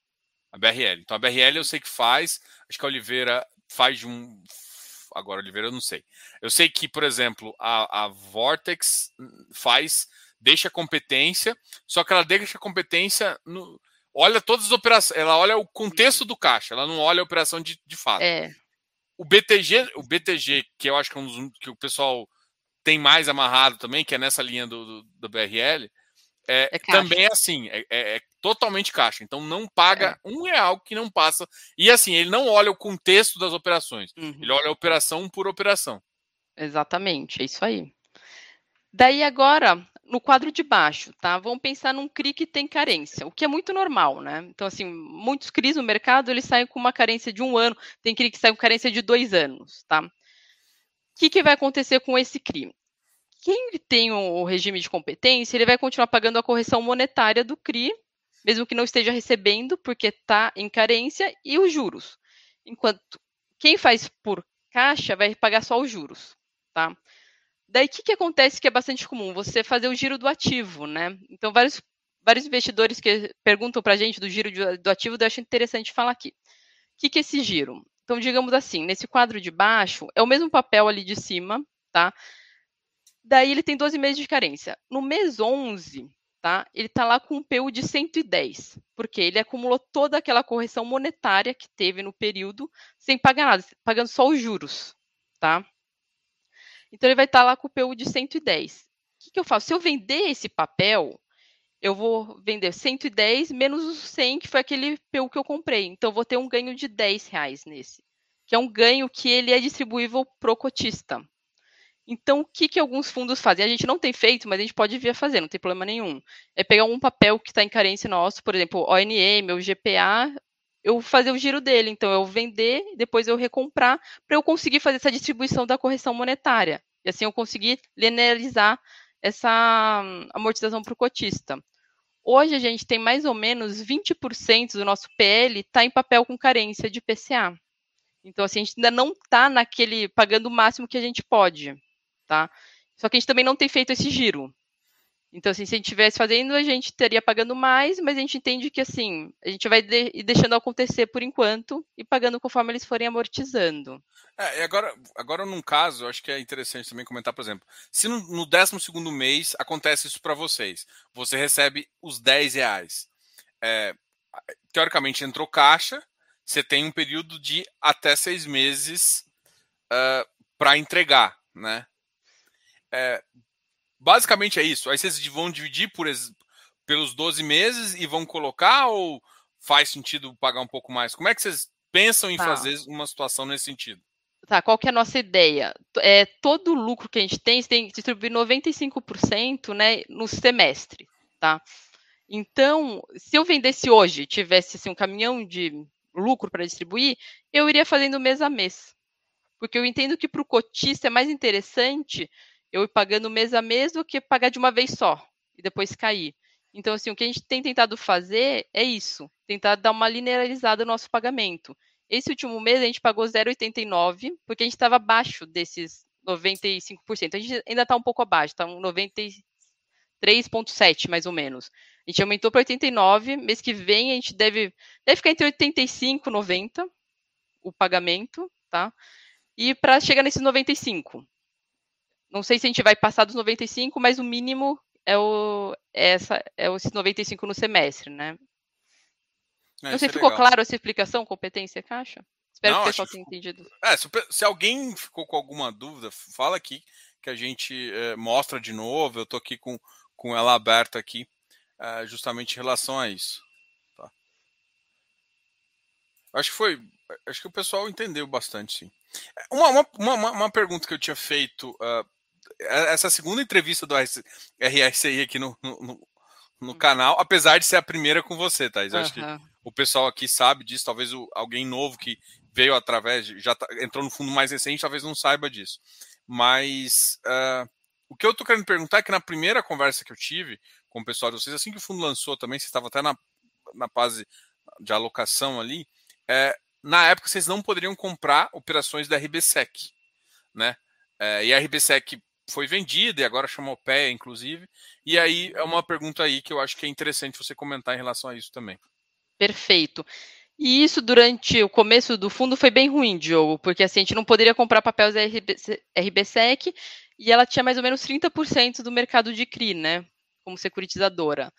A 0.51 0.59
BRL. 0.59 1.01
Então 1.01 1.17
a 1.17 1.19
BRL 1.19 1.57
eu 1.57 1.65
sei 1.65 1.81
que 1.81 1.89
faz, 1.89 2.41
acho 2.69 2.79
que 2.79 2.85
a 2.85 2.89
Oliveira 2.89 3.47
faz 3.69 3.99
de 3.99 4.07
um. 4.07 4.43
Agora, 5.15 5.41
Oliveira 5.41 5.69
eu 5.69 5.73
não 5.73 5.81
sei. 5.81 6.05
Eu 6.41 6.51
sei 6.51 6.69
que, 6.69 6.89
por 6.89 7.05
exemplo, 7.05 7.55
a, 7.61 8.05
a 8.05 8.09
Vortex 8.09 9.13
faz, 9.53 10.09
deixa 10.41 10.69
a 10.69 10.71
competência, 10.71 11.57
só 11.87 12.03
que 12.03 12.13
ela 12.13 12.25
deixa 12.25 12.57
a 12.57 12.61
competência 12.61 13.39
no. 13.45 13.81
Olha 14.15 14.41
todas 14.41 14.67
as 14.67 14.71
operações, 14.71 15.19
ela 15.19 15.37
olha 15.37 15.57
o 15.57 15.67
contexto 15.67 16.25
do 16.25 16.37
caixa, 16.37 16.75
ela 16.75 16.87
não 16.87 16.99
olha 16.99 17.21
a 17.21 17.25
operação 17.25 17.61
de, 17.61 17.81
de 17.85 17.97
fato. 17.97 18.23
É. 18.23 18.55
O 19.19 19.25
BTG, 19.25 19.91
o 19.97 20.03
BTG, 20.03 20.65
que 20.79 20.89
eu 20.89 20.97
acho 20.97 21.11
que 21.11 21.19
é 21.19 21.21
um 21.21 21.27
dos 21.27 21.59
que 21.59 21.71
o 21.71 21.77
pessoal 21.77 22.29
tem 22.85 22.99
mais 22.99 23.29
amarrado 23.29 23.79
também, 23.79 24.05
que 24.05 24.15
é 24.15 24.19
nessa 24.19 24.43
linha 24.43 24.67
do, 24.67 24.85
do, 24.85 25.09
do 25.21 25.29
BRL, 25.29 25.91
é, 26.47 26.69
é 26.73 26.79
também 26.79 27.25
é 27.25 27.33
assim, 27.33 27.69
é, 27.69 27.79
é, 27.91 28.17
é, 28.17 28.21
totalmente 28.41 28.93
caixa. 28.93 29.25
Então 29.25 29.41
não 29.41 29.67
paga 29.67 30.19
é. 30.25 30.29
um 30.29 30.43
real 30.43 30.79
que 30.81 30.95
não 30.95 31.11
passa. 31.11 31.49
E 31.77 31.91
assim, 31.91 32.15
ele 32.15 32.31
não 32.31 32.47
olha 32.47 32.71
o 32.71 32.77
contexto 32.77 33.39
das 33.39 33.53
operações. 33.53 34.13
Uhum. 34.17 34.37
Ele 34.41 34.53
olha 34.53 34.69
a 34.69 34.73
operação 34.73 35.29
por 35.29 35.49
operação. 35.49 36.03
Exatamente, 36.57 37.43
é 37.43 37.45
isso 37.45 37.65
aí. 37.65 37.93
Daí 38.93 39.25
agora, 39.25 39.85
no 40.07 40.21
quadro 40.21 40.53
de 40.53 40.63
baixo, 40.63 41.13
tá? 41.21 41.39
Vamos 41.39 41.61
pensar 41.61 41.95
num 41.95 42.09
CRI 42.09 42.35
que 42.35 42.47
tem 42.47 42.67
carência, 42.67 43.27
o 43.27 43.33
que 43.33 43.45
é 43.45 43.49
muito 43.49 43.73
normal, 43.73 44.21
né? 44.21 44.47
Então, 44.51 44.67
assim, 44.67 44.85
muitos 44.85 45.51
CRIs 45.51 45.77
no 45.77 45.83
mercado, 45.83 46.31
eles 46.31 46.45
saem 46.45 46.67
com 46.67 46.79
uma 46.79 46.93
carência 46.93 47.33
de 47.33 47.43
um 47.43 47.57
ano, 47.57 47.77
tem 48.03 48.15
CRI 48.15 48.31
que 48.31 48.39
sai 48.39 48.51
com 48.51 48.57
carência 48.57 48.91
de 48.91 49.03
dois 49.03 49.33
anos, 49.33 49.85
tá? 49.89 50.03
O 50.03 50.11
que, 51.19 51.31
que 51.31 51.43
vai 51.43 51.55
acontecer 51.55 52.01
com 52.01 52.19
esse 52.19 52.39
CRI? 52.39 52.75
quem 53.45 53.73
tem 53.87 54.11
o 54.11 54.43
regime 54.43 54.81
de 54.81 54.89
competência, 54.89 55.55
ele 55.55 55.67
vai 55.67 55.77
continuar 55.77 56.07
pagando 56.07 56.39
a 56.39 56.43
correção 56.43 56.81
monetária 56.81 57.45
do 57.45 57.59
CRI, 57.59 57.93
mesmo 58.43 58.65
que 58.65 58.75
não 58.75 58.85
esteja 58.85 59.13
recebendo, 59.13 59.77
porque 59.77 60.07
está 60.07 60.51
em 60.57 60.67
carência, 60.67 61.31
e 61.45 61.59
os 61.59 61.71
juros. 61.71 62.19
Enquanto 62.65 63.21
quem 63.59 63.77
faz 63.77 64.09
por 64.23 64.43
caixa 64.71 65.15
vai 65.15 65.35
pagar 65.35 65.63
só 65.63 65.79
os 65.79 65.91
juros, 65.91 66.35
tá? 66.73 66.97
Daí, 67.75 67.87
o 67.87 67.89
que, 67.89 68.05
que 68.05 68.13
acontece 68.13 68.61
que 68.61 68.69
é 68.69 68.71
bastante 68.71 69.09
comum? 69.09 69.35
Você 69.35 69.65
fazer 69.65 69.89
o 69.89 69.95
giro 69.97 70.17
do 70.17 70.29
ativo, 70.29 70.87
né? 70.87 71.19
Então, 71.29 71.53
vários, 71.53 71.83
vários 72.23 72.47
investidores 72.47 73.01
que 73.01 73.35
perguntam 73.43 73.83
para 73.83 73.95
a 73.95 73.97
gente 73.97 74.21
do 74.21 74.29
giro 74.29 74.49
do 74.79 74.89
ativo, 74.89 75.17
eu 75.19 75.27
acho 75.27 75.41
interessante 75.41 75.93
falar 75.93 76.13
aqui. 76.13 76.29
O 76.29 76.33
que, 76.99 77.11
que 77.11 77.19
é 77.19 77.23
esse 77.23 77.43
giro? 77.43 77.85
Então, 78.05 78.21
digamos 78.21 78.53
assim, 78.53 78.85
nesse 78.85 79.09
quadro 79.09 79.41
de 79.41 79.51
baixo, 79.51 80.07
é 80.15 80.23
o 80.23 80.27
mesmo 80.27 80.49
papel 80.49 80.87
ali 80.87 81.03
de 81.03 81.17
cima, 81.17 81.67
tá? 81.91 82.15
Daí 83.25 83.51
ele 83.51 83.63
tem 83.63 83.77
12 83.77 83.99
meses 83.99 84.19
de 84.19 84.29
carência. 84.29 84.79
No 84.89 85.03
mês 85.03 85.41
11, 85.41 86.09
tá? 86.41 86.65
Ele 86.73 86.87
está 86.87 87.05
lá 87.05 87.19
com 87.19 87.39
um 87.39 87.43
PU 87.43 87.73
de 87.73 87.83
110, 87.83 88.79
porque 88.95 89.21
ele 89.21 89.41
acumulou 89.41 89.81
toda 89.81 90.19
aquela 90.19 90.45
correção 90.45 90.85
monetária 90.85 91.53
que 91.53 91.69
teve 91.75 92.05
no 92.05 92.13
período 92.13 92.71
sem 93.01 93.19
pagar 93.19 93.47
nada, 93.47 93.65
pagando 93.83 94.07
só 94.07 94.29
os 94.29 94.41
juros, 94.41 94.95
tá? 95.41 95.67
Então 96.95 97.09
ele 97.09 97.17
vai 97.17 97.25
estar 97.25 97.43
lá 97.43 97.57
com 97.57 97.67
o 97.67 97.71
PU 97.71 97.95
de 97.95 98.09
110. 98.09 98.83
O 98.83 99.25
que, 99.25 99.31
que 99.33 99.41
eu 99.41 99.45
faço? 99.45 99.67
Se 99.67 99.75
eu 99.75 99.81
vender 99.81 100.31
esse 100.31 100.49
papel, 100.49 101.21
eu 101.83 101.93
vou 101.93 102.41
vender 102.43 102.73
110 102.73 103.51
menos 103.51 103.85
os 103.85 103.99
100, 103.99 104.39
que 104.39 104.49
foi 104.49 104.61
aquele 104.61 104.97
PU 105.11 105.29
que 105.29 105.37
eu 105.37 105.43
comprei. 105.43 105.87
Então 105.87 106.11
eu 106.11 106.15
vou 106.15 106.25
ter 106.25 106.37
um 106.37 106.49
ganho 106.49 106.73
de 106.75 106.87
10 106.87 107.27
reais 107.27 107.65
nesse, 107.67 108.01
que 108.47 108.55
é 108.55 108.59
um 108.59 108.71
ganho 108.71 109.09
que 109.09 109.29
ele 109.29 109.53
é 109.53 109.59
distribuível 109.59 110.25
pro 110.39 110.57
cotista. 110.57 111.21
Então, 112.07 112.41
o 112.41 112.45
que, 112.45 112.69
que 112.69 112.79
alguns 112.79 113.11
fundos 113.11 113.41
fazem? 113.41 113.65
A 113.65 113.69
gente 113.69 113.87
não 113.87 113.99
tem 113.99 114.13
feito, 114.13 114.47
mas 114.47 114.59
a 114.59 114.63
gente 114.63 114.75
pode 114.75 114.97
vir 114.99 115.09
a 115.09 115.15
fazer, 115.15 115.41
não 115.41 115.49
tem 115.49 115.59
problema 115.59 115.87
nenhum. 115.87 116.21
É 116.55 116.63
pegar 116.63 116.85
um 116.85 117.01
papel 117.01 117.41
que 117.41 117.51
está 117.51 117.63
em 117.63 117.69
carência 117.69 118.09
nosso, 118.09 118.43
por 118.45 118.55
exemplo, 118.55 118.87
ONM 118.89 119.51
ou 119.51 119.59
GPA, 119.59 120.31
eu 120.85 121.01
fazer 121.01 121.33
o 121.33 121.39
giro 121.39 121.61
dele. 121.61 121.91
Então, 121.91 122.13
eu 122.13 122.25
vender, 122.25 122.85
depois 122.97 123.27
eu 123.27 123.37
recomprar, 123.37 123.99
para 124.29 124.37
eu 124.37 124.43
conseguir 124.43 124.81
fazer 124.81 124.97
essa 124.97 125.11
distribuição 125.11 125.67
da 125.67 125.79
correção 125.79 126.15
monetária. 126.15 126.83
E 127.05 127.09
assim 127.11 127.25
eu 127.25 127.33
conseguir 127.33 127.81
linearizar 127.97 128.79
essa 129.23 130.03
hum, 130.05 130.29
amortização 130.35 130.83
para 130.83 130.93
o 130.93 130.97
cotista. 130.97 131.59
Hoje 132.23 132.55
a 132.55 132.59
gente 132.59 132.87
tem 132.87 132.99
mais 132.99 133.25
ou 133.25 133.35
menos 133.35 133.83
20% 133.83 134.75
do 134.75 134.85
nosso 134.85 135.09
PL 135.17 135.61
está 135.61 135.85
em 135.85 135.91
papel 135.91 136.25
com 136.25 136.39
carência 136.39 136.91
de 136.91 137.01
PCA. 137.01 137.55
Então, 138.23 138.45
assim, 138.45 138.61
a 138.61 138.65
gente 138.65 138.75
ainda 138.79 138.91
não 138.91 139.13
está 139.13 139.51
naquele 139.51 140.09
pagando 140.09 140.47
o 140.47 140.51
máximo 140.51 140.89
que 140.89 140.97
a 140.97 141.01
gente 141.01 141.23
pode 141.23 141.77
tá? 142.27 142.51
Só 142.97 143.09
que 143.09 143.17
a 143.17 143.21
gente 143.21 143.27
também 143.27 143.45
não 143.45 143.57
tem 143.57 143.69
feito 143.69 143.93
esse 143.93 144.11
giro. 144.11 144.55
Então, 145.37 145.51
assim, 145.51 145.67
se 145.67 145.75
a 145.75 145.79
gente 145.79 145.87
estivesse 145.87 146.17
fazendo, 146.17 146.55
a 146.55 146.63
gente 146.63 146.87
estaria 146.87 147.21
pagando 147.21 147.57
mais, 147.57 147.99
mas 147.99 148.17
a 148.17 148.21
gente 148.21 148.39
entende 148.39 148.71
que, 148.71 148.81
assim, 148.81 149.35
a 149.45 149.51
gente 149.51 149.69
vai 149.69 149.83
de 149.83 150.23
deixando 150.23 150.55
acontecer 150.55 151.09
por 151.09 151.25
enquanto 151.25 151.85
e 151.99 152.05
pagando 152.05 152.39
conforme 152.39 152.71
eles 152.71 152.85
forem 152.85 153.09
amortizando. 153.09 154.01
É, 154.39 154.61
e 154.61 154.63
agora, 154.63 154.95
agora, 155.17 155.45
num 155.45 155.61
caso, 155.61 156.07
acho 156.07 156.23
que 156.23 156.31
é 156.31 156.39
interessante 156.39 156.89
também 156.89 157.05
comentar, 157.05 157.35
por 157.35 157.43
exemplo, 157.43 157.67
se 157.91 158.07
no, 158.07 158.21
no 158.29 158.47
12 158.47 158.77
mês 159.11 159.57
acontece 159.59 160.07
isso 160.07 160.23
para 160.23 160.35
vocês, 160.35 160.87
você 161.13 161.37
recebe 161.37 161.89
os 162.01 162.21
10 162.21 162.55
reais. 162.55 163.09
É, 163.61 163.93
teoricamente, 164.73 165.25
entrou 165.25 165.49
caixa, 165.49 166.01
você 166.45 166.63
tem 166.63 166.85
um 166.85 166.93
período 166.93 167.41
de 167.41 167.65
até 167.81 168.15
seis 168.15 168.47
meses 168.47 169.25
uh, 169.93 170.29
para 170.57 170.79
entregar, 170.79 171.37
né? 171.53 171.87
É, 172.93 173.21
basicamente 174.05 174.61
é 174.61 174.63
isso. 174.63 174.91
Aí 174.91 174.99
vocês 174.99 175.27
vão 175.27 175.51
dividir 175.51 175.91
por, 175.91 176.07
pelos 176.85 177.15
12 177.15 177.43
meses 177.43 177.95
e 177.95 178.07
vão 178.07 178.27
colocar 178.27 178.89
ou 178.89 179.23
faz 179.59 179.89
sentido 179.89 180.37
pagar 180.37 180.61
um 180.61 180.67
pouco 180.67 180.93
mais? 180.93 181.15
Como 181.15 181.29
é 181.29 181.35
que 181.35 181.41
vocês 181.41 181.71
pensam 181.91 182.31
em 182.31 182.37
tá. 182.37 182.45
fazer 182.45 182.79
uma 182.87 183.07
situação 183.07 183.47
nesse 183.47 183.65
sentido? 183.65 184.01
tá, 184.47 184.61
qual 184.61 184.77
que 184.77 184.87
é 184.87 184.91
a 184.91 184.93
nossa 184.93 185.19
ideia? 185.19 185.75
É, 185.99 186.27
todo 186.27 186.73
o 186.73 186.75
lucro 186.75 187.09
que 187.09 187.19
a 187.19 187.23
gente 187.23 187.39
tem, 187.39 187.63
tem 187.63 187.87
que 187.89 187.95
distribuir 187.95 188.31
95% 188.31 189.75
né, 189.75 190.03
no 190.07 190.29
semestre, 190.29 191.09
tá? 191.41 191.63
Então, 192.29 193.03
se 193.17 193.37
eu 193.39 193.45
vendesse 193.45 193.89
hoje, 193.89 194.27
tivesse 194.27 194.77
assim, 194.77 194.91
um 194.91 194.95
caminhão 194.95 195.43
de 195.43 195.73
lucro 196.15 196.51
para 196.51 196.65
distribuir, 196.65 197.17
eu 197.51 197.71
iria 197.71 197.87
fazendo 197.87 198.21
mês 198.21 198.43
a 198.43 198.51
mês. 198.51 198.95
Porque 199.59 199.79
eu 199.79 199.85
entendo 199.87 200.17
que 200.19 200.29
para 200.29 200.43
o 200.43 200.45
cotista 200.45 201.07
é 201.07 201.11
mais 201.11 201.31
interessante 201.31 202.31
eu 202.75 202.83
ir 202.83 202.89
pagando 202.89 203.31
mês 203.31 203.55
a 203.55 203.63
mês 203.63 203.93
do 203.93 204.05
que 204.05 204.21
pagar 204.21 204.49
de 204.49 204.59
uma 204.59 204.73
vez 204.73 204.91
só 204.91 205.25
e 205.57 205.63
depois 205.63 205.95
cair. 205.95 206.35
Então, 206.73 206.95
assim, 206.95 207.09
o 207.09 207.15
que 207.15 207.23
a 207.23 207.27
gente 207.29 207.41
tem 207.41 207.63
tentado 207.63 207.97
fazer 207.97 208.67
é 208.75 208.83
isso, 208.83 209.31
tentar 209.47 209.77
dar 209.77 209.93
uma 209.93 210.09
linearizada 210.09 210.85
no 210.85 210.91
nosso 210.91 211.09
pagamento. 211.09 211.77
Esse 212.11 212.31
último 212.31 212.61
mês 212.61 212.83
a 212.83 212.85
gente 212.85 213.01
pagou 213.01 213.25
0,89, 213.25 214.33
porque 214.45 214.65
a 214.65 214.67
gente 214.67 214.75
estava 214.75 214.97
abaixo 214.97 215.47
desses 215.47 216.05
95%. 216.27 217.37
A 217.37 217.39
gente 217.39 217.63
ainda 217.65 217.83
está 217.83 217.95
um 217.95 218.03
pouco 218.03 218.23
abaixo, 218.23 218.55
está 218.55 218.67
um 218.67 218.81
93,7 218.81 221.09
mais 221.09 221.27
ou 221.27 221.33
menos. 221.33 221.71
A 222.05 222.11
gente 222.11 222.23
aumentou 222.23 222.51
para 222.51 222.59
89, 222.59 223.37
mês 223.37 223.61
que 223.61 223.73
vem 223.73 224.11
a 224.11 224.17
gente 224.17 224.35
deve, 224.35 224.75
deve 225.07 225.17
ficar 225.17 225.31
entre 225.31 225.47
85 225.47 226.29
e 226.29 226.33
90 226.33 226.85
o 227.63 227.73
pagamento, 227.73 228.51
tá? 228.69 228.93
E 229.57 229.77
para 229.77 230.01
chegar 230.01 230.25
nesses 230.25 230.43
95. 230.43 231.25
Não 232.35 232.43
sei 232.43 232.59
se 232.59 232.67
a 232.67 232.69
gente 232.69 232.83
vai 232.83 232.97
passar 232.97 233.25
dos 233.25 233.37
95, 233.37 234.01
mas 234.01 234.19
o 234.19 234.25
mínimo 234.25 234.77
é 235.07 235.17
o 235.17 235.73
é 235.95 236.11
essa 236.11 236.45
é 236.57 236.69
esses 236.75 236.91
95 236.91 237.47
no 237.47 237.55
semestre, 237.55 238.11
né? 238.11 238.37
É, 239.85 239.93
não 239.93 239.99
sei 239.99 240.09
se 240.09 240.15
ficou 240.15 240.31
legal. 240.31 240.45
claro 240.45 240.61
essa 240.61 240.75
explicação, 240.75 241.25
competência 241.25 241.81
caixa? 241.81 242.27
Espero 242.53 242.75
Não, 242.75 242.83
que 242.83 242.89
o 242.89 242.91
pessoal 242.91 243.09
tenha 243.09 243.23
entendido. 243.23 243.65
É, 243.85 243.97
se, 243.97 244.09
se, 244.31 244.45
alguém 244.45 244.97
ficou 244.97 245.25
com 245.27 245.37
alguma 245.37 245.71
dúvida, 245.71 246.11
fala 246.11 246.57
aqui 246.57 246.83
que 247.23 247.31
a 247.31 247.37
gente 247.37 247.93
é, 247.93 248.17
mostra 248.17 248.61
de 248.61 248.73
novo. 248.73 249.21
Eu 249.21 249.27
tô 249.27 249.37
aqui 249.37 249.57
com, 249.57 249.79
com 250.17 250.37
ela 250.37 250.55
aberta 250.55 250.99
aqui, 250.99 251.29
é, 251.79 252.05
justamente 252.07 252.53
em 252.53 252.57
relação 252.57 252.99
a 252.99 253.09
isso. 253.09 253.41
Tá. 253.97 254.11
Acho 256.33 256.51
que 256.51 256.57
foi. 256.57 256.81
Acho 257.27 257.43
que 257.43 257.49
o 257.49 257.53
pessoal 257.53 257.89
entendeu 257.89 258.27
bastante, 258.27 258.79
sim. 258.79 258.91
Uma, 259.53 259.69
uma, 259.69 259.87
uma, 259.99 260.31
uma 260.33 260.51
pergunta 260.51 260.89
que 260.89 260.95
eu 260.95 260.99
tinha 260.99 261.15
feito. 261.15 261.71
Uh, 261.73 262.15
essa 262.61 263.11
segunda 263.11 263.43
entrevista 263.43 263.87
do 263.87 263.95
RSI 263.97 265.21
aqui 265.21 265.39
no, 265.39 265.57
no, 265.63 266.01
no 266.61 266.73
hum. 266.73 266.79
canal, 266.79 267.17
apesar 267.19 267.59
de 267.59 267.67
ser 267.67 267.77
a 267.77 267.83
primeira 267.83 268.23
com 268.23 268.37
você, 268.37 268.71
Thais. 268.71 268.93
Eu 268.93 268.99
uhum. 268.99 269.05
acho 269.05 269.15
que 269.15 269.21
o 269.63 269.73
pessoal 269.73 270.07
aqui 270.07 270.29
sabe 270.29 270.65
disso, 270.65 270.85
talvez 270.85 271.13
o, 271.13 271.29
alguém 271.35 271.67
novo 271.67 271.99
que 271.99 272.19
veio 272.53 272.75
através, 272.75 273.27
já 273.27 273.55
tá, 273.55 273.67
entrou 273.81 274.05
no 274.05 274.11
fundo 274.11 274.31
mais 274.31 274.51
recente, 274.51 274.81
talvez 274.81 275.03
não 275.03 275.15
saiba 275.15 275.51
disso. 275.51 275.81
Mas 276.27 277.19
uh, 277.27 277.69
o 278.09 278.17
que 278.17 278.27
eu 278.27 278.35
tô 278.35 278.45
querendo 278.45 278.65
perguntar 278.65 278.99
é 278.99 279.03
que 279.03 279.11
na 279.11 279.21
primeira 279.21 279.63
conversa 279.63 280.05
que 280.05 280.13
eu 280.13 280.17
tive 280.17 280.61
com 280.89 281.01
o 281.01 281.05
pessoal 281.05 281.33
de 281.33 281.41
vocês, 281.41 281.55
assim 281.55 281.73
que 281.73 281.79
o 281.79 281.81
fundo 281.81 282.03
lançou 282.03 282.37
também, 282.37 282.59
vocês 282.59 282.69
estavam 282.69 282.89
até 282.89 283.03
na, 283.03 283.17
na 283.75 283.89
fase 283.89 284.27
de 284.81 284.93
alocação 284.93 285.61
ali, 285.61 285.87
é, 286.29 286.57
na 286.83 287.07
época 287.09 287.29
vocês 287.29 287.47
não 287.47 287.61
poderiam 287.61 287.95
comprar 287.97 288.49
operações 288.53 289.09
da 289.09 289.17
RBSEC, 289.17 289.91
né? 290.55 290.77
É, 291.19 291.45
e 291.45 291.55
a 291.55 291.59
RBSEC 291.59 292.23
foi 292.51 292.67
vendida 292.67 293.23
e 293.23 293.25
agora 293.25 293.49
chamou 293.49 293.77
pé, 293.77 294.11
inclusive. 294.11 294.67
E 295.05 295.19
aí 295.19 295.53
é 295.55 295.63
uma 295.63 295.83
pergunta 295.83 296.23
aí 296.23 296.43
que 296.43 296.53
eu 296.53 296.61
acho 296.61 296.77
que 296.77 296.87
é 296.87 296.89
interessante 296.89 297.39
você 297.39 297.55
comentar 297.55 297.95
em 297.95 297.99
relação 297.99 298.31
a 298.31 298.35
isso 298.35 298.53
também. 298.53 298.79
Perfeito. 299.39 300.05
E 300.59 300.85
isso 300.85 301.03
durante 301.03 301.63
o 301.63 301.69
começo 301.69 302.17
do 302.17 302.31
fundo 302.31 302.57
foi 302.57 302.71
bem 302.71 302.89
ruim, 302.89 303.19
Diogo, 303.19 303.59
porque 303.59 303.83
assim, 303.83 304.01
a 304.01 304.03
gente 304.03 304.15
não 304.15 304.25
poderia 304.25 304.55
comprar 304.55 304.83
papéis 304.83 305.15
da 305.15 305.21
RBSEC 306.01 306.73
e 307.19 307.33
ela 307.33 307.47
tinha 307.47 307.63
mais 307.63 307.77
ou 307.77 307.83
menos 307.83 308.03
30% 308.03 308.83
do 308.83 308.93
mercado 308.93 309.33
de 309.33 309.45
CRI, 309.45 309.75
né? 309.75 310.07
Como 310.45 310.57
securitizadora. 310.57 311.53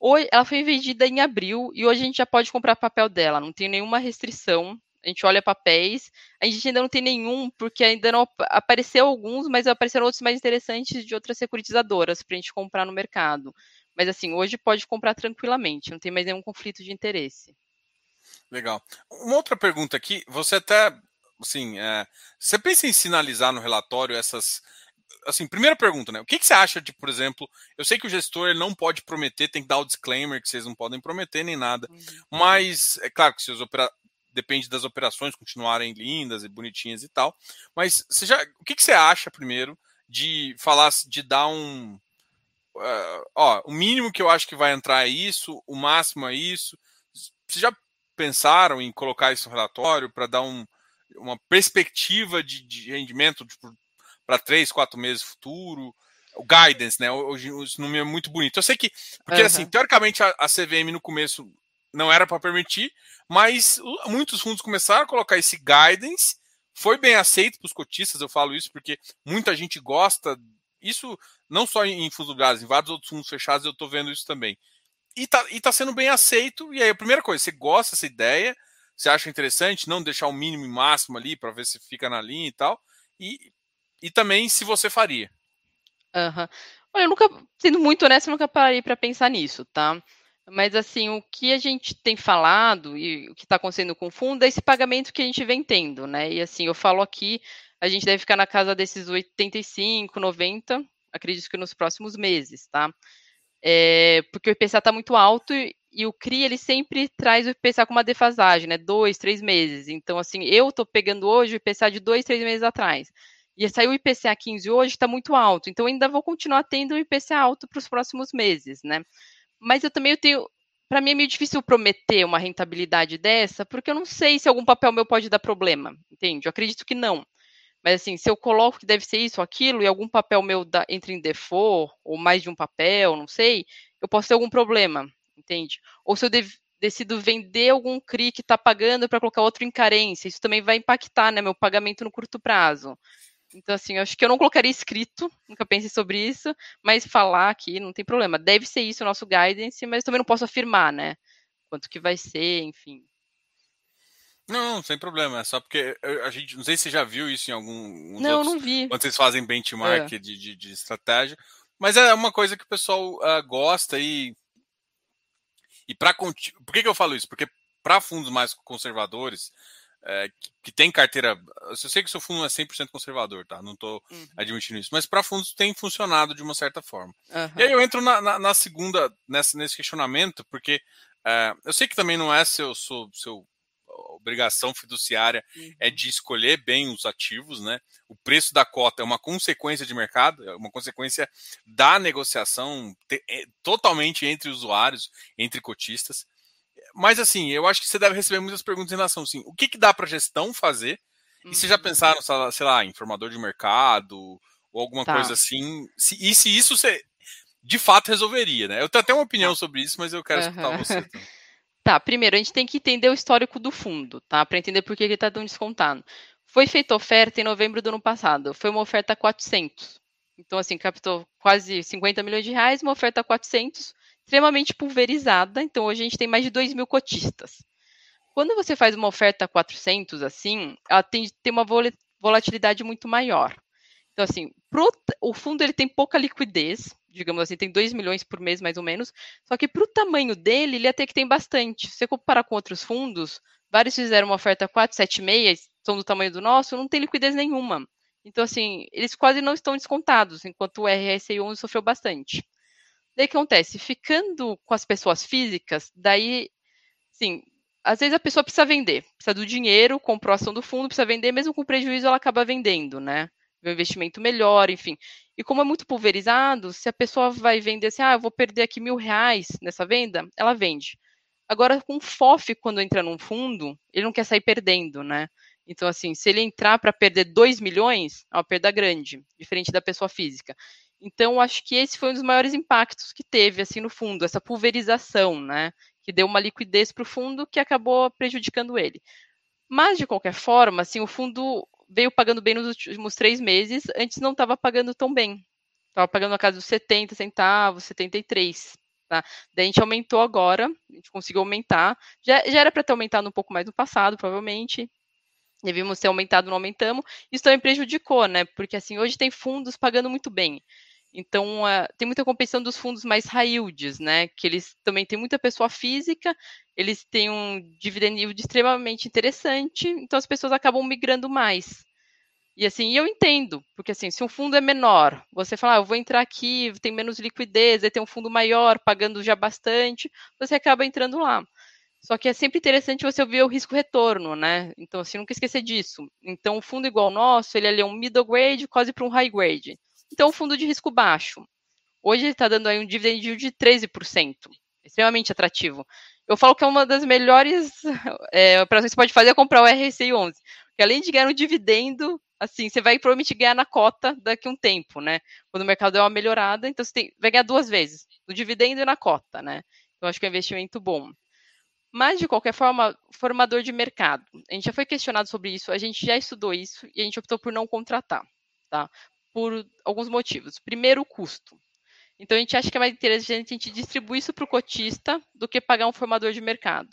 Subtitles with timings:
[0.00, 3.40] Hoje, ela foi vendida em abril e hoje a gente já pode comprar papel dela,
[3.40, 7.84] não tem nenhuma restrição a gente olha papéis, a gente ainda não tem nenhum, porque
[7.84, 12.52] ainda não apareceu alguns, mas apareceram outros mais interessantes de outras securitizadoras para a gente
[12.52, 13.54] comprar no mercado.
[13.96, 17.56] Mas assim, hoje pode comprar tranquilamente, não tem mais nenhum conflito de interesse.
[18.50, 18.82] Legal.
[19.10, 20.94] Uma outra pergunta aqui, você até,
[21.40, 22.06] assim, é,
[22.38, 24.62] você pensa em sinalizar no relatório essas
[25.26, 26.20] assim, primeira pergunta, né?
[26.20, 29.02] O que, que, você acha de, por exemplo, eu sei que o gestor não pode
[29.02, 32.38] prometer, tem que dar o disclaimer que vocês não podem prometer nem nada, uhum.
[32.38, 33.90] mas é claro que se os, opera
[34.32, 37.36] depende das operações continuarem lindas e bonitinhas e tal.
[37.74, 41.98] Mas você já, o que, que você acha primeiro de falar, de dar um,
[42.76, 46.34] uh, ó, o mínimo que eu acho que vai entrar é isso, o máximo é
[46.34, 46.78] isso.
[47.12, 47.72] Vocês já
[48.16, 50.66] pensaram em colocar isso no relatório para dar um,
[51.16, 53.72] uma perspectiva de, de rendimento tipo,
[54.26, 55.94] para três, quatro meses futuro?
[56.36, 57.10] O guidance, né?
[57.10, 58.58] Hoje esse nome é muito bonito.
[58.58, 58.92] Eu sei que,
[59.24, 59.46] porque uhum.
[59.46, 61.50] assim, teoricamente a, a CVM no começo
[61.92, 62.92] não era para permitir,
[63.28, 66.36] mas muitos fundos começaram a colocar esse guidance,
[66.74, 70.38] foi bem aceito para os cotistas, eu falo isso porque muita gente gosta,
[70.80, 71.18] isso
[71.48, 74.56] não só em fundos lugares, em vários outros fundos fechados eu estou vendo isso também.
[75.16, 78.56] E está tá sendo bem aceito, e aí a primeira coisa, você gosta dessa ideia,
[78.96, 82.20] você acha interessante não deixar o mínimo e máximo ali para ver se fica na
[82.20, 82.80] linha e tal,
[83.18, 83.52] e,
[84.02, 85.30] e também se você faria.
[86.14, 86.48] Uhum.
[86.92, 87.28] Olha, eu nunca,
[87.58, 90.00] sendo muito honesto, eu nunca parei para pensar nisso, tá?
[90.50, 94.10] Mas, assim, o que a gente tem falado e o que está acontecendo com o
[94.10, 96.32] fundo é esse pagamento que a gente vem tendo, né?
[96.32, 97.40] E, assim, eu falo aqui,
[97.80, 102.92] a gente deve ficar na casa desses 85, 90, acredito que nos próximos meses, tá?
[103.62, 107.50] É, porque o IPCA está muito alto e, e, o CRI, ele sempre traz o
[107.50, 108.78] IPCA com uma defasagem, né?
[108.78, 109.88] Dois, três meses.
[109.88, 113.10] Então, assim, eu estou pegando hoje o IPCA de dois, três meses atrás.
[113.56, 115.68] E saiu o IPCA 15 hoje, está muito alto.
[115.68, 119.02] Então, ainda vou continuar tendo o IPCA alto para os próximos meses, né?
[119.60, 120.48] Mas eu também tenho.
[120.88, 124.64] Para mim é meio difícil prometer uma rentabilidade dessa, porque eu não sei se algum
[124.64, 126.46] papel meu pode dar problema, entende?
[126.46, 127.26] Eu acredito que não.
[127.84, 130.64] Mas assim, se eu coloco que deve ser isso ou aquilo, e algum papel meu
[130.64, 133.64] dá, entra em default, ou mais de um papel, não sei,
[134.00, 135.06] eu posso ter algum problema,
[135.36, 135.78] entende?
[136.04, 136.48] Ou se eu dev,
[136.80, 140.76] decido vender algum CRI que está pagando para colocar outro em carência, isso também vai
[140.76, 142.96] impactar né, meu pagamento no curto prazo.
[143.54, 147.50] Então, assim, eu acho que eu não colocaria escrito, nunca pensei sobre isso, mas falar
[147.50, 148.38] aqui não tem problema.
[148.38, 151.16] Deve ser isso o nosso guidance, mas também não posso afirmar, né?
[151.68, 153.04] Quanto que vai ser, enfim.
[154.48, 155.40] Não, não, sem problema.
[155.40, 158.20] É só porque a gente, não sei se você já viu isso em algum.
[158.20, 158.88] Não, outros, não vi.
[158.88, 160.18] Quando vocês fazem benchmark é.
[160.18, 161.36] de, de, de, estratégia.
[161.78, 164.34] Mas é uma coisa que o pessoal uh, gosta e.
[165.86, 166.14] E para.
[166.14, 167.28] Por que, que eu falo isso?
[167.28, 167.46] Porque
[167.82, 169.52] para fundos mais conservadores,
[170.04, 171.38] é, que, que, tem carteira.
[171.68, 173.60] Eu sei que seu fundo não é 100% conservador, tá?
[173.62, 174.28] Não estou uhum.
[174.36, 174.90] admitindo isso.
[174.92, 177.12] Mas para fundos tem funcionado de uma certa forma.
[177.30, 177.50] Uhum.
[177.56, 180.80] E aí eu entro na, na, na segunda, nessa, nesse questionamento, porque
[181.26, 183.46] é, eu sei que também não é seu, seu, seu
[183.88, 185.74] obrigação fiduciária uhum.
[185.80, 187.80] é de escolher bem os ativos, né?
[188.08, 191.28] O preço da cota é uma consequência de mercado, é uma consequência
[191.66, 196.26] da negociação te, é, totalmente entre usuários, entre cotistas.
[196.94, 199.68] Mas assim, eu acho que você deve receber muitas perguntas em relação assim, o que,
[199.68, 200.98] que dá para a gestão fazer?
[201.44, 201.52] Uhum.
[201.52, 201.82] E você já uhum.
[201.82, 202.20] pensaram,
[202.52, 204.16] sei lá, em formador de mercado
[204.72, 205.14] ou alguma tá.
[205.14, 205.86] coisa assim?
[205.96, 207.02] Se, e se isso você
[207.62, 208.82] de fato resolveria, né?
[208.82, 209.56] Eu tenho até uma opinião tá.
[209.56, 210.48] sobre isso, mas eu quero uhum.
[210.48, 211.02] escutar você.
[211.02, 211.28] Também.
[211.84, 214.44] Tá, primeiro a gente tem que entender o histórico do fundo, tá?
[214.44, 216.04] Para entender por que ele está tão descontado.
[216.46, 218.52] Foi feita oferta em novembro do ano passado.
[218.52, 219.98] Foi uma oferta a 400.
[220.38, 223.94] Então, assim, captou quase 50 milhões de reais, uma oferta a 400,
[224.28, 225.62] extremamente pulverizada.
[225.62, 227.64] Então, hoje a gente tem mais de 2 mil cotistas.
[228.34, 231.64] Quando você faz uma oferta a 400, assim, ela tem, tem uma
[232.20, 233.56] volatilidade muito maior.
[234.12, 238.38] Então, assim, pro, o fundo ele tem pouca liquidez, digamos assim, tem 2 milhões por
[238.38, 239.12] mês, mais ou menos.
[239.44, 241.88] Só que para o tamanho dele, ele até que tem bastante.
[241.88, 246.30] Se você comparar com outros fundos, vários fizeram uma oferta 4, 7,6, são do tamanho
[246.30, 247.88] do nosso, não tem liquidez nenhuma.
[248.24, 252.46] Então, assim, eles quase não estão descontados, enquanto o RSI 11 sofreu bastante.
[253.18, 253.80] Daí o que acontece?
[253.80, 256.48] Ficando com as pessoas físicas, daí,
[257.10, 257.42] sim,
[257.82, 261.04] às vezes a pessoa precisa vender, precisa do dinheiro, comprou a ação do fundo, precisa
[261.04, 263.28] vender, mesmo com prejuízo, ela acaba vendendo, né?
[263.64, 264.96] um investimento melhor, enfim.
[265.36, 268.62] E como é muito pulverizado, se a pessoa vai vender assim, ah, eu vou perder
[268.62, 270.96] aqui mil reais nessa venda, ela vende.
[271.48, 275.28] Agora, com o FOF, quando entra num fundo, ele não quer sair perdendo, né?
[275.66, 279.82] Então, assim, se ele entrar para perder 2 milhões, é uma perda grande, diferente da
[279.82, 280.54] pessoa física.
[281.00, 284.40] Então, acho que esse foi um dos maiores impactos que teve, assim, no fundo, essa
[284.40, 285.72] pulverização, né?
[286.02, 289.00] Que deu uma liquidez para o fundo que acabou prejudicando ele.
[289.68, 294.18] Mas, de qualquer forma, assim, o fundo veio pagando bem nos últimos três meses, antes
[294.18, 295.44] não estava pagando tão bem.
[295.90, 298.76] Estava pagando na casa dos 70 centavos, 73.
[299.08, 299.24] Tá?
[299.54, 301.96] Daí a gente aumentou agora, a gente conseguiu aumentar.
[302.22, 304.90] Já, já era para ter aumentado um pouco mais no passado, provavelmente.
[305.62, 307.04] Devíamos ter aumentado, não aumentamos.
[307.32, 308.44] Isso também prejudicou, né?
[308.44, 310.62] Porque assim, hoje tem fundos pagando muito bem.
[311.12, 314.28] Então, uh, tem muita competição dos fundos mais high yields, né?
[314.28, 316.34] Que eles também têm muita pessoa física,
[316.76, 321.84] eles têm um dividend extremamente interessante, então as pessoas acabam migrando mais.
[322.56, 325.84] E assim, eu entendo, porque assim, se um fundo é menor, você fala, ah, eu
[325.84, 330.56] vou entrar aqui, tem menos liquidez, aí tem um fundo maior, pagando já bastante, você
[330.56, 331.44] acaba entrando lá.
[332.00, 334.72] Só que é sempre interessante você ver o risco-retorno, né?
[334.78, 336.06] Então, assim, nunca esquecer disso.
[336.22, 339.30] Então, o fundo igual ao nosso, ele é um middle grade, quase para um high
[339.30, 339.78] grade.
[340.12, 341.46] Então, fundo de risco baixo.
[342.02, 344.34] Hoje ele está dando aí um dividend yield de 13%,
[344.84, 345.86] extremamente atrativo.
[346.26, 347.72] Eu falo que é uma das melhores
[348.32, 351.26] é, operações que você pode fazer é comprar o RSI 11, porque além de ganhar
[351.26, 355.20] um dividendo, assim, você vai provavelmente ganhar na cota daqui a um tempo, né?
[355.50, 358.80] Quando o mercado der uma melhorada, então você tem, vai ganhar duas vezes, no dividendo
[358.80, 359.62] e na cota, né?
[359.96, 361.10] Então acho que é um investimento bom.
[361.92, 364.22] Mas, de qualquer forma, formador de mercado.
[364.50, 367.18] A gente já foi questionado sobre isso, a gente já estudou isso e a gente
[367.18, 368.22] optou por não contratar,
[368.70, 368.90] tá?
[369.38, 370.58] Por alguns motivos.
[370.58, 371.56] Primeiro, o custo.
[372.18, 375.22] Então, a gente acha que é mais interessante a gente distribuir isso para o cotista
[375.32, 376.90] do que pagar um formador de mercado.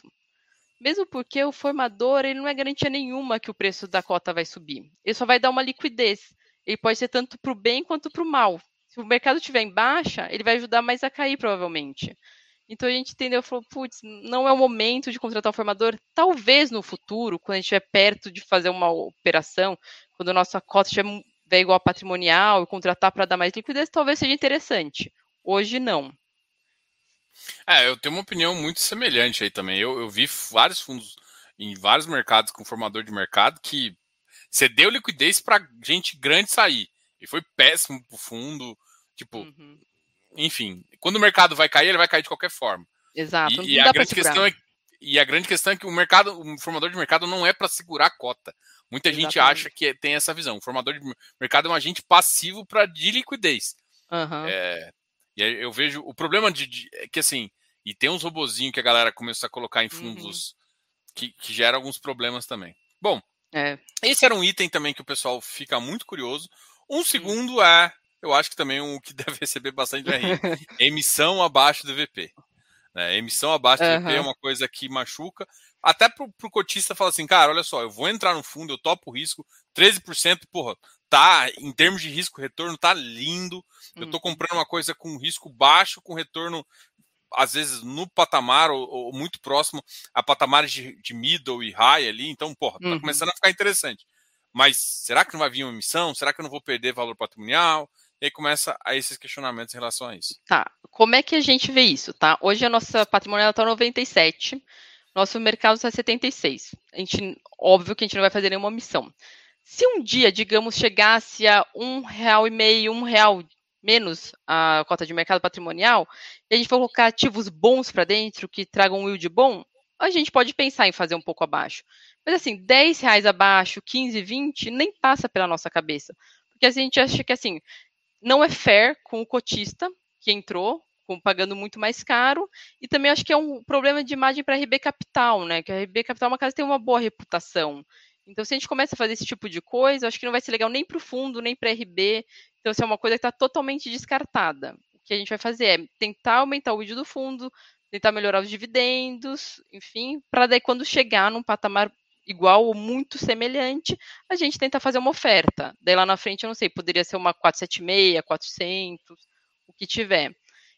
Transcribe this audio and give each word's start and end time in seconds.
Mesmo 0.79 1.07
porque 1.07 1.43
o 1.43 1.51
formador 1.51 2.23
ele 2.23 2.39
não 2.39 2.47
é 2.47 2.53
garantia 2.53 2.87
nenhuma 2.87 3.39
que 3.39 3.49
o 3.49 3.53
preço 3.53 3.87
da 3.87 4.03
cota 4.03 4.31
vai 4.31 4.45
subir. 4.45 4.83
Ele 5.03 5.13
só 5.15 5.25
vai 5.25 5.39
dar 5.39 5.49
uma 5.49 5.63
liquidez. 5.63 6.19
Ele 6.67 6.77
pode 6.77 6.99
ser 6.99 7.07
tanto 7.07 7.35
para 7.39 7.51
o 7.51 7.55
bem 7.55 7.83
quanto 7.83 8.11
para 8.11 8.21
o 8.21 8.29
mal. 8.29 8.61
Se 8.89 8.99
o 8.99 9.05
mercado 9.05 9.37
estiver 9.37 9.61
em 9.61 9.73
baixa, 9.73 10.27
ele 10.29 10.43
vai 10.43 10.57
ajudar 10.57 10.83
mais 10.83 11.03
a 11.03 11.09
cair, 11.09 11.37
provavelmente. 11.37 12.15
Então 12.69 12.87
a 12.87 12.91
gente 12.91 13.13
entendeu, 13.13 13.41
falou, 13.41 13.65
putz, 13.71 13.99
não 14.03 14.47
é 14.47 14.51
o 14.51 14.57
momento 14.57 15.11
de 15.11 15.19
contratar 15.19 15.49
um 15.49 15.53
formador. 15.53 15.95
Talvez 16.13 16.69
no 16.69 16.83
futuro, 16.83 17.39
quando 17.39 17.53
a 17.53 17.57
gente 17.57 17.65
estiver 17.65 17.87
perto 17.91 18.31
de 18.31 18.41
fazer 18.41 18.69
uma 18.69 18.91
operação, 18.91 19.75
quando 20.15 20.29
a 20.29 20.33
nossa 20.33 20.61
cota 20.61 20.89
estiver 20.89 21.09
ver 21.45 21.59
igual 21.59 21.79
patrimonial 21.79 22.63
e 22.63 22.67
contratar 22.67 23.11
para 23.11 23.25
dar 23.25 23.37
mais 23.37 23.53
liquidez, 23.55 23.89
talvez 23.89 24.19
seja 24.19 24.33
interessante. 24.33 25.13
Hoje, 25.43 25.79
não. 25.79 26.11
É, 27.67 27.87
eu 27.87 27.97
tenho 27.97 28.15
uma 28.15 28.21
opinião 28.21 28.55
muito 28.55 28.79
semelhante 28.79 29.43
aí 29.43 29.51
também. 29.51 29.79
Eu, 29.79 29.99
eu 29.99 30.09
vi 30.09 30.27
vários 30.51 30.79
fundos 30.79 31.15
em 31.59 31.75
vários 31.75 32.07
mercados 32.07 32.51
com 32.51 32.65
formador 32.65 33.03
de 33.03 33.11
mercado 33.11 33.59
que 33.61 33.95
cedeu 34.49 34.89
liquidez 34.89 35.39
para 35.39 35.65
gente 35.83 36.17
grande 36.17 36.51
sair. 36.51 36.89
E 37.19 37.27
foi 37.27 37.41
péssimo 37.55 38.03
para 38.05 38.15
o 38.15 38.19
fundo. 38.19 38.77
Tipo, 39.15 39.39
uhum. 39.39 39.79
enfim, 40.37 40.83
quando 40.99 41.17
o 41.17 41.19
mercado 41.19 41.55
vai 41.55 41.69
cair, 41.69 41.89
ele 41.89 41.97
vai 41.97 42.07
cair 42.07 42.21
de 42.21 42.27
qualquer 42.27 42.49
forma. 42.49 42.85
Exato. 43.13 43.61
E, 43.63 43.73
e 43.73 43.79
a 43.79 43.91
grande 43.91 44.15
questão 44.15 44.45
é 44.45 44.53
e 45.01 45.19
a 45.19 45.23
grande 45.23 45.47
questão 45.47 45.73
é 45.73 45.77
que 45.77 45.85
o 45.85 45.91
mercado, 45.91 46.39
o 46.39 46.59
formador 46.59 46.89
de 46.89 46.97
mercado 46.97 47.27
não 47.27 47.45
é 47.45 47.53
para 47.53 47.67
segurar 47.67 48.07
a 48.07 48.17
cota. 48.17 48.55
Muita 48.91 49.09
Exatamente. 49.09 49.33
gente 49.33 49.39
acha 49.39 49.69
que 49.69 49.93
tem 49.95 50.15
essa 50.15 50.33
visão. 50.33 50.57
O 50.57 50.61
formador 50.61 50.93
de 50.93 50.99
mercado 51.39 51.67
é 51.67 51.71
um 51.71 51.75
agente 51.75 52.01
passivo 52.01 52.65
para 52.65 52.85
de 52.85 53.11
liquidez. 53.11 53.75
Uhum. 54.11 54.45
É, 54.47 54.91
e 55.35 55.41
eu 55.41 55.71
vejo 55.71 56.01
o 56.05 56.13
problema 56.13 56.51
de, 56.51 56.67
de, 56.67 56.89
é 56.93 57.07
que 57.07 57.19
assim, 57.19 57.49
e 57.85 57.93
tem 57.93 58.09
uns 58.09 58.23
robozinhos 58.23 58.73
que 58.73 58.79
a 58.79 58.83
galera 58.83 59.11
começou 59.11 59.47
a 59.47 59.49
colocar 59.49 59.83
em 59.83 59.89
fundos 59.89 60.49
uhum. 60.49 60.55
que, 61.13 61.33
que 61.33 61.53
geram 61.53 61.77
alguns 61.77 61.97
problemas 61.97 62.45
também. 62.45 62.75
Bom, 63.01 63.21
é. 63.53 63.77
esse 64.01 64.25
era 64.25 64.33
um 64.33 64.43
item 64.43 64.69
também 64.69 64.93
que 64.93 65.01
o 65.01 65.05
pessoal 65.05 65.41
fica 65.41 65.79
muito 65.79 66.05
curioso. 66.05 66.49
Um 66.89 67.03
segundo 67.03 67.61
é, 67.61 67.91
eu 68.21 68.33
acho 68.33 68.49
que 68.49 68.55
também 68.55 68.81
um 68.81 68.99
que 68.99 69.13
deve 69.13 69.37
receber 69.39 69.71
bastante 69.71 70.09
RI, 70.09 70.39
emissão 70.79 71.43
abaixo 71.43 71.85
do 71.85 71.95
VP. 71.95 72.31
Né? 72.93 73.17
Emissão 73.17 73.51
abaixo 73.51 73.83
do 73.83 74.01
VP 74.01 74.13
é 74.13 74.21
uma 74.21 74.35
coisa 74.35 74.67
que 74.67 74.87
machuca 74.87 75.45
até 75.85 76.09
pro, 76.09 76.31
pro 76.33 76.49
cotista 76.49 76.95
falar 76.95 77.11
assim, 77.11 77.27
cara, 77.27 77.51
olha 77.51 77.63
só, 77.63 77.83
eu 77.83 77.91
vou 77.91 78.09
entrar 78.09 78.33
no 78.33 78.41
fundo, 78.41 78.73
eu 78.73 78.77
topo 78.77 79.11
o 79.11 79.13
risco, 79.13 79.45
13%, 79.77 80.39
porra, 80.51 80.75
tá, 81.07 81.47
em 81.59 81.71
termos 81.71 82.01
de 82.01 82.09
risco 82.09 82.41
retorno, 82.41 82.75
tá 82.75 82.91
lindo. 82.91 83.63
Eu 83.95 84.09
tô 84.09 84.17
uhum. 84.17 84.21
comprando 84.21 84.53
uma 84.53 84.65
coisa 84.65 84.95
com 84.95 85.15
risco 85.15 85.47
baixo, 85.47 86.01
com 86.01 86.15
retorno 86.15 86.65
às 87.35 87.53
vezes 87.53 87.83
no 87.83 88.09
patamar 88.09 88.71
ou, 88.71 88.87
ou 88.89 89.13
muito 89.13 89.39
próximo 89.39 89.83
a 90.11 90.23
patamares 90.23 90.71
de, 90.71 90.99
de, 91.01 91.13
middle 91.13 91.63
e 91.63 91.71
high 91.71 92.07
ali, 92.07 92.29
então, 92.29 92.55
porra, 92.55 92.79
tá 92.79 92.87
uhum. 92.87 92.99
começando 92.99 93.29
a 93.29 93.35
ficar 93.35 93.51
interessante. 93.51 94.07
Mas 94.51 94.77
será 94.77 95.23
que 95.23 95.33
não 95.33 95.41
vai 95.41 95.51
vir 95.51 95.65
uma 95.65 95.73
emissão? 95.73 96.15
Será 96.15 96.33
que 96.33 96.41
eu 96.41 96.43
não 96.43 96.49
vou 96.49 96.61
perder 96.61 96.93
valor 96.93 97.15
patrimonial? 97.15 97.87
E 98.19 98.25
aí 98.25 98.31
começa 98.31 98.75
a 98.83 98.95
esses 98.95 99.17
questionamentos 99.17 99.75
em 99.75 99.77
relação 99.77 100.07
a 100.07 100.15
isso. 100.15 100.39
Tá. 100.47 100.65
Como 100.89 101.13
é 101.13 101.21
que 101.21 101.35
a 101.35 101.41
gente 101.41 101.71
vê 101.71 101.81
isso, 101.81 102.11
tá? 102.13 102.39
Hoje 102.41 102.65
a 102.65 102.69
nossa 102.69 103.05
patrimonial 103.05 103.51
está 103.51 103.63
97, 103.65 104.63
nosso 105.15 105.39
mercado 105.39 105.75
está 105.75 105.89
76. 105.89 106.75
A 106.93 106.97
gente, 106.97 107.41
óbvio 107.57 107.95
que 107.95 108.03
a 108.03 108.07
gente 108.07 108.15
não 108.15 108.21
vai 108.21 108.29
fazer 108.29 108.49
nenhuma 108.49 108.69
missão. 108.69 109.11
Se 109.63 109.87
um 109.87 110.03
dia, 110.03 110.31
digamos, 110.31 110.75
chegasse 110.75 111.47
a 111.47 111.65
um 111.73 112.01
real 112.01 112.45
e 112.45 112.51
meio, 112.51 112.91
um 112.91 113.01
real 113.01 113.43
menos 113.81 114.33
a 114.45 114.83
cota 114.87 115.05
de 115.05 115.13
mercado 115.13 115.39
patrimonial, 115.39 116.07
e 116.49 116.55
a 116.55 116.57
gente 116.57 116.67
for 116.67 116.77
colocar 116.77 117.07
ativos 117.07 117.49
bons 117.49 117.91
para 117.91 118.03
dentro, 118.03 118.49
que 118.49 118.65
tragam 118.65 118.99
um 118.99 119.07
yield 119.07 119.29
bom, 119.29 119.63
a 119.97 120.09
gente 120.09 120.31
pode 120.31 120.53
pensar 120.53 120.87
em 120.87 120.91
fazer 120.91 121.15
um 121.15 121.21
pouco 121.21 121.43
abaixo. 121.43 121.83
Mas 122.25 122.35
assim, 122.35 122.57
10 122.57 122.99
reais 122.99 123.25
abaixo, 123.25 123.81
15, 123.81 124.21
20, 124.21 124.71
nem 124.71 124.91
passa 124.99 125.29
pela 125.29 125.47
nossa 125.47 125.69
cabeça. 125.69 126.15
Porque 126.51 126.65
a 126.65 126.71
gente 126.71 126.99
acha 126.99 127.23
que 127.23 127.31
assim, 127.31 127.61
não 128.21 128.43
é 128.43 128.49
fair 128.49 128.97
com 129.03 129.21
o 129.21 129.25
cotista 129.25 129.89
que 130.19 130.31
entrou, 130.31 130.83
com, 131.05 131.19
pagando 131.19 131.55
muito 131.55 131.79
mais 131.79 132.03
caro, 132.03 132.49
e 132.81 132.87
também 132.87 133.11
acho 133.11 133.23
que 133.23 133.33
é 133.33 133.37
um 133.37 133.63
problema 133.63 134.03
de 134.03 134.13
imagem 134.13 134.43
para 134.43 134.55
a 134.55 134.57
RB 134.57 134.79
Capital, 134.79 135.45
né? 135.45 135.61
Que 135.63 135.71
a 135.71 135.81
RB 135.83 136.03
Capital 136.03 136.27
é 136.27 136.31
uma 136.31 136.37
casa 136.37 136.51
que 136.51 136.57
tem 136.57 136.65
uma 136.65 136.79
boa 136.79 136.99
reputação. 136.99 137.85
Então, 138.27 138.43
se 138.43 138.53
a 138.53 138.57
gente 138.57 138.67
começa 138.67 138.95
a 138.95 138.97
fazer 138.97 139.13
esse 139.13 139.25
tipo 139.25 139.47
de 139.47 139.61
coisa, 139.61 140.07
acho 140.07 140.19
que 140.19 140.25
não 140.25 140.31
vai 140.31 140.41
ser 140.41 140.51
legal 140.51 140.69
nem 140.69 140.83
para 140.83 140.97
o 140.97 140.99
fundo, 140.99 141.41
nem 141.41 141.55
para 141.55 141.69
a 141.69 141.73
RB. 141.73 142.25
Então, 142.59 142.71
isso 142.71 142.81
é 142.81 142.85
uma 142.85 142.97
coisa 142.97 143.15
que 143.15 143.19
está 143.19 143.31
totalmente 143.31 143.89
descartada. 143.89 144.75
O 144.93 144.99
que 145.05 145.13
a 145.13 145.17
gente 145.17 145.29
vai 145.29 145.37
fazer 145.37 145.65
é 145.65 145.85
tentar 145.99 146.37
aumentar 146.37 146.73
o 146.73 146.79
vídeo 146.79 146.95
do 146.95 147.05
fundo, 147.05 147.51
tentar 147.91 148.11
melhorar 148.11 148.41
os 148.41 148.49
dividendos, 148.49 149.63
enfim, 149.71 150.21
para 150.31 150.47
daí 150.47 150.59
quando 150.59 150.83
chegar 150.83 151.29
num 151.29 151.43
patamar 151.43 151.91
igual 152.27 152.65
ou 152.65 152.73
muito 152.73 153.17
semelhante, 153.17 153.97
a 154.27 154.35
gente 154.35 154.57
tenta 154.57 154.79
fazer 154.79 154.97
uma 154.97 155.11
oferta. 155.11 155.75
Daí 155.79 155.95
lá 155.95 156.05
na 156.05 156.17
frente, 156.17 156.43
eu 156.43 156.47
não 156.47 156.55
sei, 156.55 156.69
poderia 156.69 157.03
ser 157.03 157.15
uma 157.15 157.33
476, 157.33 158.21
400, 158.25 159.17
o 159.67 159.73
que 159.73 159.85
tiver. 159.85 160.35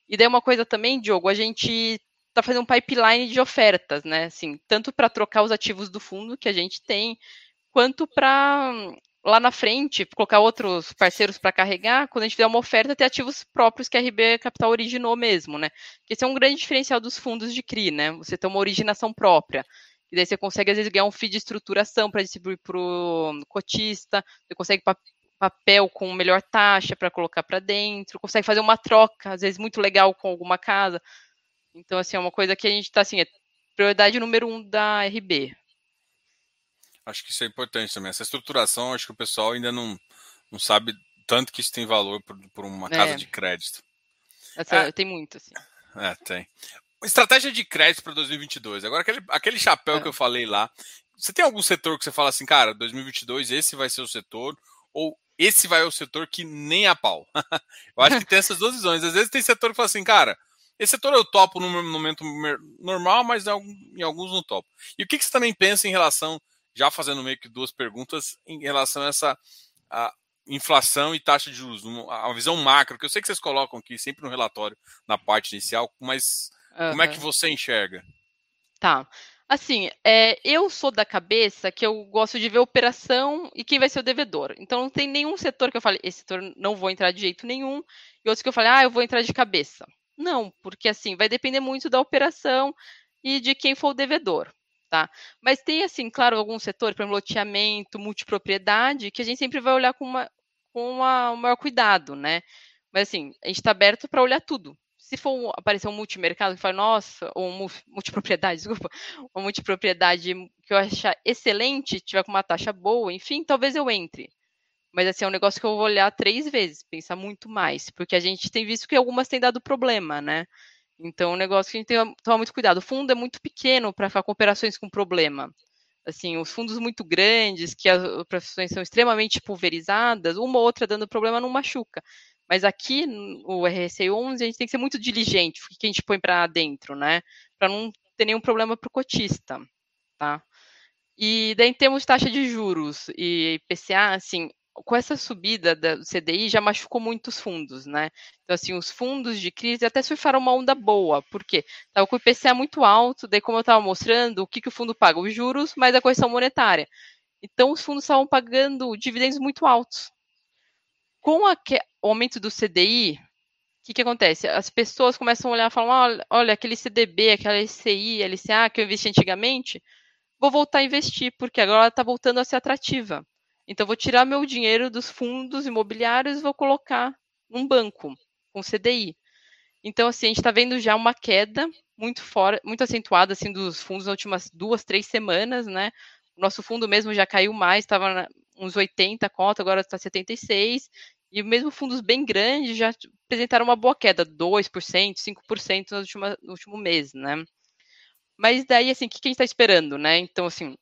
E 0.09 0.17
daí 0.17 0.27
uma 0.27 0.41
coisa 0.41 0.65
também, 0.65 0.99
Diogo, 1.01 1.27
a 1.27 1.33
gente 1.33 1.99
está 2.29 2.41
fazendo 2.43 2.63
um 2.63 2.65
pipeline 2.65 3.27
de 3.27 3.39
ofertas, 3.41 4.03
né? 4.03 4.25
Assim, 4.25 4.59
tanto 4.67 4.93
para 4.93 5.09
trocar 5.09 5.43
os 5.43 5.51
ativos 5.51 5.89
do 5.89 5.99
fundo 5.99 6.37
que 6.37 6.47
a 6.47 6.53
gente 6.53 6.81
tem, 6.83 7.17
quanto 7.71 8.07
para 8.07 8.71
lá 9.25 9.39
na 9.39 9.51
frente 9.51 10.05
colocar 10.15 10.39
outros 10.39 10.93
parceiros 10.93 11.37
para 11.37 11.51
carregar, 11.51 12.07
quando 12.07 12.23
a 12.23 12.27
gente 12.27 12.35
fizer 12.37 12.47
uma 12.47 12.59
oferta, 12.59 12.95
ter 12.95 13.03
ativos 13.03 13.43
próprios 13.43 13.89
que 13.89 13.97
a 13.97 13.99
RB 13.99 14.39
Capital 14.39 14.69
originou 14.69 15.15
mesmo, 15.17 15.59
né? 15.59 15.69
Que 16.05 16.13
esse 16.13 16.23
é 16.23 16.27
um 16.27 16.33
grande 16.33 16.55
diferencial 16.61 16.99
dos 16.99 17.17
fundos 17.17 17.53
de 17.53 17.61
CRI, 17.61 17.91
né? 17.91 18.11
Você 18.13 18.37
tem 18.37 18.49
uma 18.49 18.59
originação 18.59 19.13
própria. 19.13 19.65
E 20.11 20.15
daí 20.15 20.25
você 20.25 20.37
consegue, 20.37 20.71
às 20.71 20.77
vezes, 20.77 20.91
ganhar 20.91 21.05
um 21.05 21.11
fee 21.11 21.29
de 21.29 21.37
estruturação 21.37 22.09
para 22.09 22.23
distribuir 22.23 22.57
para 22.63 22.77
o 22.77 23.41
cotista, 23.49 24.23
você 24.47 24.55
consegue 24.55 24.83
papel 25.39 25.89
com 25.89 26.11
melhor 26.13 26.41
taxa 26.41 26.95
para 26.95 27.11
colocar 27.11 27.43
para 27.43 27.59
dentro, 27.59 28.19
consegue 28.19 28.45
fazer 28.45 28.59
uma 28.59 28.77
troca, 28.77 29.31
às 29.33 29.41
vezes 29.41 29.57
muito 29.57 29.79
legal 29.79 30.13
com 30.13 30.29
alguma 30.29 30.57
casa. 30.57 31.01
Então, 31.73 31.97
assim, 31.97 32.17
é 32.17 32.19
uma 32.19 32.31
coisa 32.31 32.55
que 32.55 32.67
a 32.67 32.71
gente 32.71 32.85
está, 32.85 33.01
assim, 33.01 33.21
é 33.21 33.27
prioridade 33.75 34.19
número 34.19 34.47
um 34.47 34.63
da 34.67 35.05
RB. 35.05 35.55
Acho 37.05 37.23
que 37.23 37.31
isso 37.31 37.43
é 37.43 37.47
importante 37.47 37.93
também. 37.93 38.09
Essa 38.09 38.23
estruturação, 38.23 38.93
acho 38.93 39.05
que 39.05 39.11
o 39.11 39.15
pessoal 39.15 39.53
ainda 39.53 39.71
não, 39.71 39.97
não 40.51 40.59
sabe 40.59 40.93
tanto 41.25 41.53
que 41.53 41.61
isso 41.61 41.71
tem 41.71 41.85
valor 41.85 42.21
por, 42.23 42.37
por 42.49 42.65
uma 42.65 42.89
casa 42.89 43.13
é. 43.13 43.15
de 43.15 43.27
crédito. 43.27 43.81
Essa, 44.55 44.75
é, 44.77 44.91
tem 44.91 45.05
muito, 45.05 45.37
assim. 45.37 45.53
É, 45.95 46.15
tem. 46.25 46.47
Estratégia 47.03 47.51
de 47.51 47.63
crédito 47.63 48.03
para 48.03 48.13
2022. 48.13 48.83
Agora, 48.83 49.01
aquele, 49.01 49.23
aquele 49.29 49.59
chapéu 49.59 49.97
é. 49.97 50.01
que 50.01 50.07
eu 50.07 50.13
falei 50.13 50.45
lá. 50.45 50.69
Você 51.15 51.31
tem 51.31 51.45
algum 51.45 51.61
setor 51.61 51.97
que 51.97 52.03
você 52.03 52.11
fala 52.11 52.29
assim, 52.29 52.45
cara, 52.45 52.73
2022 52.73 53.51
esse 53.51 53.75
vai 53.75 53.89
ser 53.89 54.01
o 54.01 54.07
setor? 54.07 54.57
Ou 54.93 55.17
esse 55.37 55.67
vai 55.67 55.81
ser 55.81 55.87
o 55.87 55.91
setor 55.91 56.27
que 56.27 56.43
nem 56.43 56.87
a 56.87 56.95
pau? 56.95 57.27
eu 57.95 58.03
acho 58.03 58.19
que 58.19 58.25
tem 58.25 58.39
essas 58.39 58.57
duas 58.57 58.75
visões. 58.75 59.03
Às 59.03 59.13
vezes 59.13 59.29
tem 59.29 59.41
setor 59.41 59.69
que 59.69 59.75
fala 59.75 59.85
assim, 59.85 60.03
cara, 60.03 60.37
esse 60.79 60.91
setor 60.91 61.13
eu 61.13 61.25
topo 61.25 61.59
no 61.59 61.69
momento 61.83 62.23
normal, 62.79 63.23
mas 63.23 63.45
em 63.47 64.01
alguns 64.01 64.31
não 64.31 64.43
topo. 64.43 64.67
E 64.97 65.03
o 65.03 65.07
que, 65.07 65.17
que 65.17 65.25
você 65.25 65.31
também 65.31 65.53
pensa 65.53 65.87
em 65.87 65.91
relação, 65.91 66.39
já 66.75 66.91
fazendo 66.91 67.23
meio 67.23 67.39
que 67.39 67.49
duas 67.49 67.71
perguntas, 67.71 68.37
em 68.45 68.59
relação 68.59 69.03
a 69.03 69.07
essa 69.07 69.37
a 69.89 70.13
inflação 70.47 71.15
e 71.15 71.19
taxa 71.19 71.49
de 71.49 71.55
juros, 71.55 71.83
a 72.09 72.31
visão 72.33 72.55
macro, 72.57 72.97
que 72.97 73.05
eu 73.05 73.09
sei 73.09 73.21
que 73.21 73.27
vocês 73.27 73.39
colocam 73.39 73.79
aqui 73.79 73.97
sempre 73.97 74.23
no 74.23 74.29
relatório, 74.29 74.77
na 75.07 75.17
parte 75.17 75.51
inicial, 75.53 75.91
mas 75.99 76.49
uhum. 76.71 76.91
como 76.91 77.01
é 77.01 77.07
que 77.07 77.19
você 77.19 77.49
enxerga? 77.49 78.03
Tá. 78.79 79.07
Assim, 79.49 79.89
é, 80.03 80.37
eu 80.43 80.69
sou 80.69 80.91
da 80.91 81.05
cabeça 81.05 81.71
que 81.71 81.85
eu 81.85 82.03
gosto 82.05 82.37
de 82.37 82.49
ver 82.49 82.59
operação 82.59 83.49
e 83.55 83.63
quem 83.63 83.79
vai 83.79 83.87
ser 83.87 83.99
o 83.99 84.03
devedor. 84.03 84.53
Então, 84.57 84.81
não 84.81 84.89
tem 84.89 85.07
nenhum 85.07 85.37
setor 85.37 85.71
que 85.71 85.77
eu 85.77 85.81
fale, 85.81 85.99
esse 86.03 86.19
setor 86.19 86.41
não 86.57 86.75
vou 86.75 86.89
entrar 86.89 87.11
de 87.11 87.21
jeito 87.21 87.45
nenhum, 87.47 87.81
e 88.25 88.29
outros 88.29 88.41
que 88.41 88.49
eu 88.49 88.53
fale, 88.53 88.67
ah, 88.67 88.83
eu 88.83 88.91
vou 88.91 89.01
entrar 89.01 89.21
de 89.21 89.33
cabeça. 89.33 89.87
Não, 90.17 90.51
porque 90.61 90.89
assim, 90.89 91.15
vai 91.15 91.29
depender 91.29 91.61
muito 91.61 91.89
da 91.89 91.99
operação 91.99 92.75
e 93.23 93.39
de 93.39 93.55
quem 93.55 93.73
for 93.75 93.89
o 93.89 93.93
devedor, 93.93 94.51
tá? 94.89 95.09
Mas 95.41 95.61
tem, 95.61 95.83
assim, 95.83 96.09
claro, 96.09 96.37
algum 96.37 96.59
setor, 96.59 96.93
por 96.93 97.03
exemplo, 97.03 97.15
loteamento, 97.15 97.97
multipropriedade, 97.99 99.11
que 99.11 99.21
a 99.21 99.25
gente 99.25 99.37
sempre 99.39 99.61
vai 99.61 99.73
olhar 99.73 99.93
com, 99.93 100.05
uma, 100.05 100.29
com 100.73 100.91
uma, 100.91 101.31
um 101.31 101.37
maior 101.37 101.55
cuidado, 101.55 102.15
né? 102.15 102.41
Mas, 102.91 103.07
assim, 103.09 103.31
a 103.43 103.47
gente 103.47 103.57
está 103.59 103.71
aberto 103.71 104.07
para 104.09 104.21
olhar 104.23 104.41
tudo. 104.41 104.77
Se 105.07 105.15
for 105.15 105.53
aparecer 105.57 105.87
um 105.87 105.93
multimercado 105.93 106.55
que 106.55 106.61
fala, 106.61 106.73
nossa, 106.73 107.31
ou 107.33 107.47
um 107.47 107.67
multipropriedade, 107.87 108.59
desculpa, 108.67 108.89
uma 109.33 109.41
multipropriedade 109.41 110.33
que 110.63 110.73
eu 110.73 110.77
achar 110.77 111.15
excelente, 111.23 112.01
tiver 112.01 112.23
com 112.25 112.31
uma 112.31 112.43
taxa 112.43 112.73
boa, 112.73 113.13
enfim, 113.13 113.41
talvez 113.41 113.73
eu 113.73 113.89
entre. 113.89 114.29
Mas 114.93 115.07
assim, 115.07 115.25
é 115.25 115.27
um 115.29 115.31
negócio 115.31 115.61
que 115.61 115.65
eu 115.65 115.75
vou 115.75 115.85
olhar 115.85 116.11
três 116.11 116.49
vezes, 116.51 116.83
pensar 116.83 117.15
muito 117.15 117.47
mais, 117.49 117.89
porque 117.89 118.17
a 118.17 118.19
gente 118.19 118.51
tem 118.51 118.65
visto 118.65 118.87
que 118.87 118.97
algumas 118.97 119.29
têm 119.29 119.39
dado 119.39 119.61
problema, 119.61 120.21
né? 120.21 120.45
Então, 120.99 121.31
é 121.31 121.35
um 121.35 121.37
negócio 121.37 121.71
que 121.71 121.77
a 121.77 121.81
gente 121.81 121.87
tem 121.87 122.15
que 122.15 122.23
tomar 122.23 122.37
muito 122.37 122.53
cuidado. 122.53 122.79
O 122.79 122.81
fundo 122.81 123.11
é 123.11 123.15
muito 123.15 123.41
pequeno 123.41 123.93
para 123.93 124.09
ficar 124.09 124.23
com 124.23 124.31
operações 124.33 124.77
com 124.77 124.89
problema. 124.89 125.53
Assim, 126.05 126.37
os 126.37 126.51
fundos 126.51 126.79
muito 126.79 127.03
grandes, 127.05 127.73
que 127.75 127.89
as 127.89 128.03
operações 128.03 128.71
são 128.71 128.83
extremamente 128.83 129.41
pulverizadas, 129.41 130.37
uma 130.37 130.59
ou 130.59 130.65
outra 130.65 130.87
dando 130.87 131.07
problema 131.07 131.41
não 131.41 131.49
machuca. 131.49 132.01
Mas 132.49 132.63
aqui, 132.63 133.05
o 133.45 133.67
RSI 133.67 134.09
11, 134.09 134.43
a 134.43 134.47
gente 134.47 134.57
tem 134.57 134.67
que 134.67 134.71
ser 134.71 134.77
muito 134.77 134.99
diligente, 134.99 135.61
o 135.61 135.67
que 135.77 135.85
a 135.85 135.87
gente 135.87 136.03
põe 136.03 136.19
para 136.19 136.47
dentro, 136.47 136.95
né? 136.95 137.21
Para 137.59 137.69
não 137.69 137.91
ter 138.15 138.25
nenhum 138.25 138.41
problema 138.41 138.77
para 138.77 138.87
o 138.87 138.91
cotista, 138.91 139.59
tá? 140.17 140.41
E 141.17 141.55
daí, 141.57 141.69
em 141.69 141.73
termos 141.73 142.03
de 142.03 142.07
taxa 142.07 142.29
de 142.29 142.49
juros 142.49 143.09
e 143.17 143.59
IPCA, 143.69 144.15
assim, 144.15 144.49
com 144.85 144.95
essa 144.95 145.17
subida 145.17 145.75
do 145.75 146.03
CDI 146.05 146.49
já 146.49 146.61
machucou 146.61 147.01
muitos 147.01 147.39
fundos, 147.39 147.85
né? 147.85 148.09
Então, 148.43 148.53
assim, 148.53 148.73
os 148.73 148.91
fundos 148.91 149.39
de 149.39 149.51
crise 149.51 149.85
até 149.85 150.01
surfaram 150.01 150.39
uma 150.39 150.53
onda 150.53 150.75
boa, 150.75 151.23
porque 151.31 151.65
estava 151.87 152.07
com 152.07 152.15
o 152.15 152.19
IPCA 152.19 152.53
muito 152.53 152.83
alto, 152.83 153.27
daí, 153.27 153.41
como 153.41 153.57
eu 153.57 153.61
estava 153.61 153.81
mostrando, 153.83 154.39
o 154.39 154.47
que, 154.47 154.61
que 154.61 154.67
o 154.69 154.71
fundo 154.71 154.93
paga? 154.95 155.19
Os 155.19 155.33
juros 155.33 155.73
mais 155.75 155.95
a 155.95 156.01
correção 156.01 156.29
monetária. 156.29 156.87
Então, 157.41 157.71
os 157.71 157.81
fundos 157.81 158.03
estavam 158.03 158.27
pagando 158.27 158.95
dividendos 158.97 159.39
muito 159.39 159.65
altos. 159.65 160.11
Com 161.27 161.41
o 161.41 162.07
aumento 162.07 162.39
do 162.39 162.49
CDI, 162.49 163.15
o 163.15 163.19
que, 163.83 163.95
que 163.95 164.01
acontece? 164.01 164.47
As 164.47 164.69
pessoas 164.69 165.17
começam 165.17 165.51
a 165.51 165.53
olhar 165.55 165.67
e 165.69 165.73
falam: 165.73 165.89
olha, 165.89 166.25
olha, 166.29 166.53
aquele 166.53 166.73
CDB, 166.73 167.31
aquela 167.31 167.61
SCI, 167.61 168.23
LCA 168.23 168.69
que 168.69 168.79
eu 168.79 168.85
investi 168.85 169.09
antigamente, 169.09 169.83
vou 170.39 170.49
voltar 170.49 170.77
a 170.77 170.83
investir, 170.83 171.33
porque 171.37 171.59
agora 171.59 171.79
ela 171.79 171.87
está 171.89 172.01
voltando 172.01 172.39
a 172.39 172.45
ser 172.45 172.55
atrativa. 172.55 173.27
Então, 173.67 173.85
vou 173.85 173.97
tirar 173.97 174.23
meu 174.23 174.45
dinheiro 174.45 174.89
dos 174.89 175.11
fundos 175.11 175.65
imobiliários 175.65 176.39
e 176.39 176.41
vou 176.41 176.53
colocar 176.53 177.13
num 177.49 177.67
banco, 177.67 178.13
com 178.53 178.61
CDI. 178.61 179.13
Então, 179.83 180.07
assim, 180.07 180.27
a 180.27 180.29
gente 180.29 180.39
está 180.39 180.51
vendo 180.51 180.79
já 180.79 180.95
uma 180.95 181.13
queda 181.13 181.67
muito 181.97 182.23
fora, 182.23 182.61
muito 182.63 182.85
acentuada 182.85 183.33
assim 183.33 183.51
dos 183.51 183.83
fundos 183.83 184.05
nas 184.05 184.13
últimas 184.13 184.49
duas, 184.53 184.85
três 184.85 185.05
semanas, 185.07 185.67
né? 185.67 185.91
O 186.37 186.41
nosso 186.41 186.63
fundo 186.63 186.87
mesmo 186.87 187.13
já 187.13 187.25
caiu 187.25 187.51
mais, 187.51 187.83
estava 187.83 188.25
uns 188.57 188.75
80 188.75 189.29
conto, 189.29 189.61
agora 189.61 189.81
está 189.81 189.97
76. 189.97 190.89
E 191.31 191.43
mesmo 191.43 191.71
fundos 191.71 192.01
bem 192.01 192.25
grandes 192.25 192.77
já 192.77 192.91
apresentaram 193.25 193.65
uma 193.65 193.75
boa 193.75 193.95
queda, 193.95 194.25
2%, 194.25 195.19
5% 195.19 195.91
no 195.91 195.99
último, 195.99 196.25
no 196.41 196.51
último 196.51 196.77
mês, 196.77 197.13
né? 197.13 197.43
Mas 198.37 198.65
daí, 198.65 198.91
assim, 198.91 199.05
o 199.05 199.09
que 199.09 199.17
a 199.17 199.27
gente 199.27 199.33
está 199.33 199.43
esperando, 199.43 199.97
né? 199.97 200.17
Então, 200.17 200.45
assim, 200.45 200.75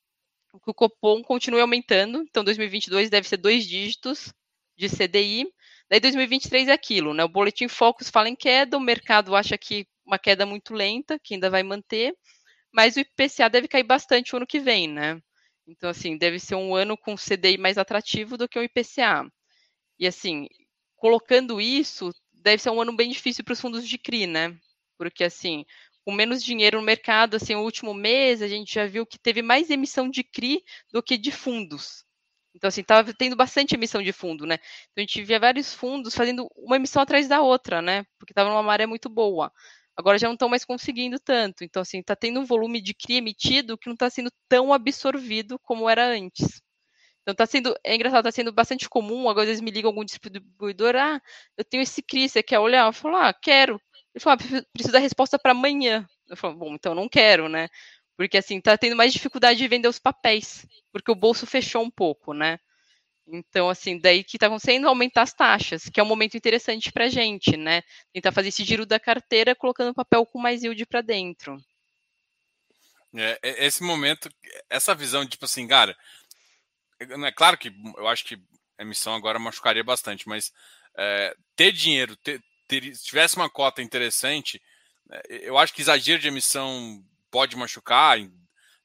que 0.60 0.72
o 0.72 0.74
Copom 0.74 1.22
continue 1.24 1.62
aumentando. 1.62 2.22
Então, 2.22 2.43
2022 2.43 3.10
deve 3.10 3.28
ser 3.28 3.38
dois 3.38 3.66
dígitos 3.66 4.34
de 4.78 4.89
CDI. 4.89 5.48
Daí, 5.89 6.00
2023 6.00 6.68
é 6.68 6.72
aquilo, 6.74 7.14
né? 7.14 7.24
O 7.24 7.30
Boletim 7.30 7.68
Focus 7.68 8.10
fala 8.10 8.30
em 8.30 8.36
queda, 8.36 8.78
o 8.78 8.82
mercado 8.82 9.36
acha 9.36 9.58
que 9.58 9.88
uma 10.06 10.20
queda 10.20 10.46
muito 10.46 10.74
lenta, 10.74 11.20
que 11.20 11.34
ainda 11.34 11.50
vai 11.50 11.64
manter, 11.64 12.14
mas 12.72 12.96
o 12.96 13.00
IPCA 13.00 13.50
deve 13.50 13.68
cair 13.68 13.84
bastante 13.84 14.34
o 14.34 14.38
ano 14.38 14.48
que 14.48 14.60
vem, 14.60 14.88
né? 14.88 15.20
Então, 15.68 15.89
assim, 15.89 16.18
deve 16.18 16.39
ser 16.39 16.56
um 16.56 16.76
ano 16.76 16.98
com 16.98 17.16
CDI 17.16 17.58
mais 17.58 17.78
atrativo 17.78 18.38
do 18.38 18.48
que 18.48 18.60
o 18.60 18.64
IPCA. 18.64 19.26
E, 20.00 20.08
assim, 20.08 20.48
colocando 20.98 21.60
isso, 21.62 22.12
deve 22.34 22.62
ser 22.62 22.70
um 22.70 22.82
ano 22.82 22.96
bem 22.96 23.10
difícil 23.10 23.43
para 23.43 23.54
os 23.54 23.62
fundos 23.62 23.88
de 23.88 23.98
CRI, 23.98 24.28
né? 24.28 24.58
Porque, 24.98 25.24
assim, 25.24 25.66
com 26.06 26.12
menos 26.14 26.43
dinheiro 26.43 26.80
no 26.80 26.86
mercado, 26.86 27.36
assim, 27.36 27.56
o 27.56 27.64
último 27.64 27.93
mês 27.93 28.41
a 28.41 28.48
gente 28.48 28.74
já 28.74 28.86
viu 28.86 29.06
que 29.06 29.18
teve 29.20 29.41
mais 29.41 29.70
emissão 29.70 30.10
de 30.10 30.24
CRI 30.24 30.64
do 30.93 31.02
que 31.02 31.18
de 31.18 31.32
fundos. 31.32 32.06
Então, 32.56 32.68
assim, 32.70 32.82
estava 32.82 33.14
tendo 33.14 33.36
bastante 33.36 33.76
emissão 33.76 34.02
de 34.02 34.14
fundo, 34.14 34.46
né? 34.46 34.56
Então, 34.91 35.00
a 35.00 35.02
gente 35.02 35.24
via 35.24 35.39
vários 35.39 35.74
fundos 35.74 36.16
fazendo 36.16 36.48
uma 36.56 36.78
emissão 36.78 37.02
atrás 37.02 37.28
da 37.28 37.41
outra, 37.41 37.82
né? 37.82 38.06
Porque 38.18 38.32
estava 38.32 38.50
numa 38.50 38.64
maré 38.64 38.86
muito 38.86 39.10
boa. 39.10 39.52
Agora 39.98 40.18
já 40.18 40.28
não 40.28 40.36
estão 40.36 40.50
mais 40.50 40.64
conseguindo 40.66 41.20
tanto. 41.20 41.64
Então, 41.64 41.82
assim, 41.82 42.00
está 42.00 42.16
tendo 42.16 42.39
um 42.39 42.46
volume 42.46 42.82
de 42.82 42.93
CRI 42.93 43.18
emitido 43.18 43.78
que 43.78 43.88
não 43.88 43.93
está 43.93 44.10
sendo 44.10 44.32
tão 44.48 44.72
absorvido 44.74 45.60
como 45.60 45.89
era 45.89 46.06
antes. 46.08 46.62
Então 47.26 47.34
está 47.34 47.47
sendo, 47.47 47.76
é 47.84 47.95
engraçado, 47.95 48.28
está 48.28 48.32
sendo 48.32 48.51
bastante 48.53 48.88
comum, 48.88 49.28
agora 49.28 49.45
às 49.45 49.47
vezes 49.47 49.61
me 49.61 49.71
liga 49.71 49.88
algum 49.88 50.05
distribuidor, 50.05 50.95
ah, 50.95 51.19
eu 51.57 51.65
tenho 51.65 51.82
esse 51.82 52.03
CRI, 52.03 52.30
você 52.30 52.43
quer 52.43 52.59
olhar? 52.59 52.86
Eu 52.86 52.93
falo, 52.93 53.15
ah, 53.15 53.34
quero. 53.34 53.82
Ele 54.13 54.21
falou, 54.21 54.38
ah, 54.39 54.63
preciso 54.71 54.93
da 54.93 54.99
resposta 54.99 55.39
para 55.39 55.51
amanhã. 55.51 56.07
Eu 56.30 56.38
falo, 56.38 56.55
bom, 56.55 56.76
então 56.76 56.93
não 56.93 57.09
quero, 57.09 57.49
né? 57.49 57.67
Porque 58.15 58.38
assim, 58.38 58.61
tá 58.61 58.78
tendo 58.78 58.95
mais 58.95 59.11
dificuldade 59.11 59.57
de 59.57 59.67
vender 59.67 59.88
os 59.88 59.97
papéis, 59.97 60.67
porque 60.91 61.11
o 61.11 61.15
bolso 61.15 61.47
fechou 61.47 61.82
um 61.82 61.89
pouco, 61.89 62.32
né? 62.32 62.59
Então, 63.28 63.69
assim, 63.69 63.99
daí 63.99 64.23
que 64.23 64.38
está 64.38 64.45
acontecendo 64.45 64.88
aumentar 64.88 65.23
as 65.23 65.34
taxas, 65.34 65.89
que 65.89 65.99
é 65.99 66.03
um 66.03 66.05
momento 66.05 66.38
interessante 66.38 66.91
para 66.91 67.05
a 67.05 67.09
gente, 67.09 67.57
né? 67.57 67.82
Tentar 68.13 68.32
fazer 68.32 68.49
esse 68.49 68.63
giro 68.63 68.86
da 68.86 68.99
carteira 68.99 69.55
colocando 69.55 69.95
papel 69.95 70.28
com 70.28 70.38
mais 70.38 70.61
yield 70.61 70.86
para 70.86 71.01
dentro. 71.01 71.57
É, 73.15 73.65
esse 73.65 73.82
momento, 73.82 74.30
essa 74.69 74.93
visão, 74.93 75.26
tipo 75.26 75.45
assim, 75.45 75.67
cara, 75.67 75.97
é 77.00 77.32
claro 77.32 77.58
que 77.58 77.74
eu 77.98 78.08
acho 78.08 78.26
que 78.26 78.36
a 78.78 78.84
emissão 78.84 79.16
agora 79.16 79.39
machucaria 79.39 79.84
bastante, 79.84 80.28
mas 80.28 80.52
é, 80.98 81.36
ter 81.56 81.72
dinheiro, 81.72 82.16
ter, 82.18 82.41
ter, 82.68 82.96
se 82.96 83.06
tivesse 83.06 83.36
uma 83.36 83.50
cota 83.50 83.82
interessante, 83.82 84.62
é, 85.12 85.50
eu 85.50 85.58
acho 85.58 85.74
que 85.74 85.82
exagero 85.82 86.22
de 86.22 86.28
emissão 86.28 87.04
pode 87.30 87.56
machucar, 87.56 88.18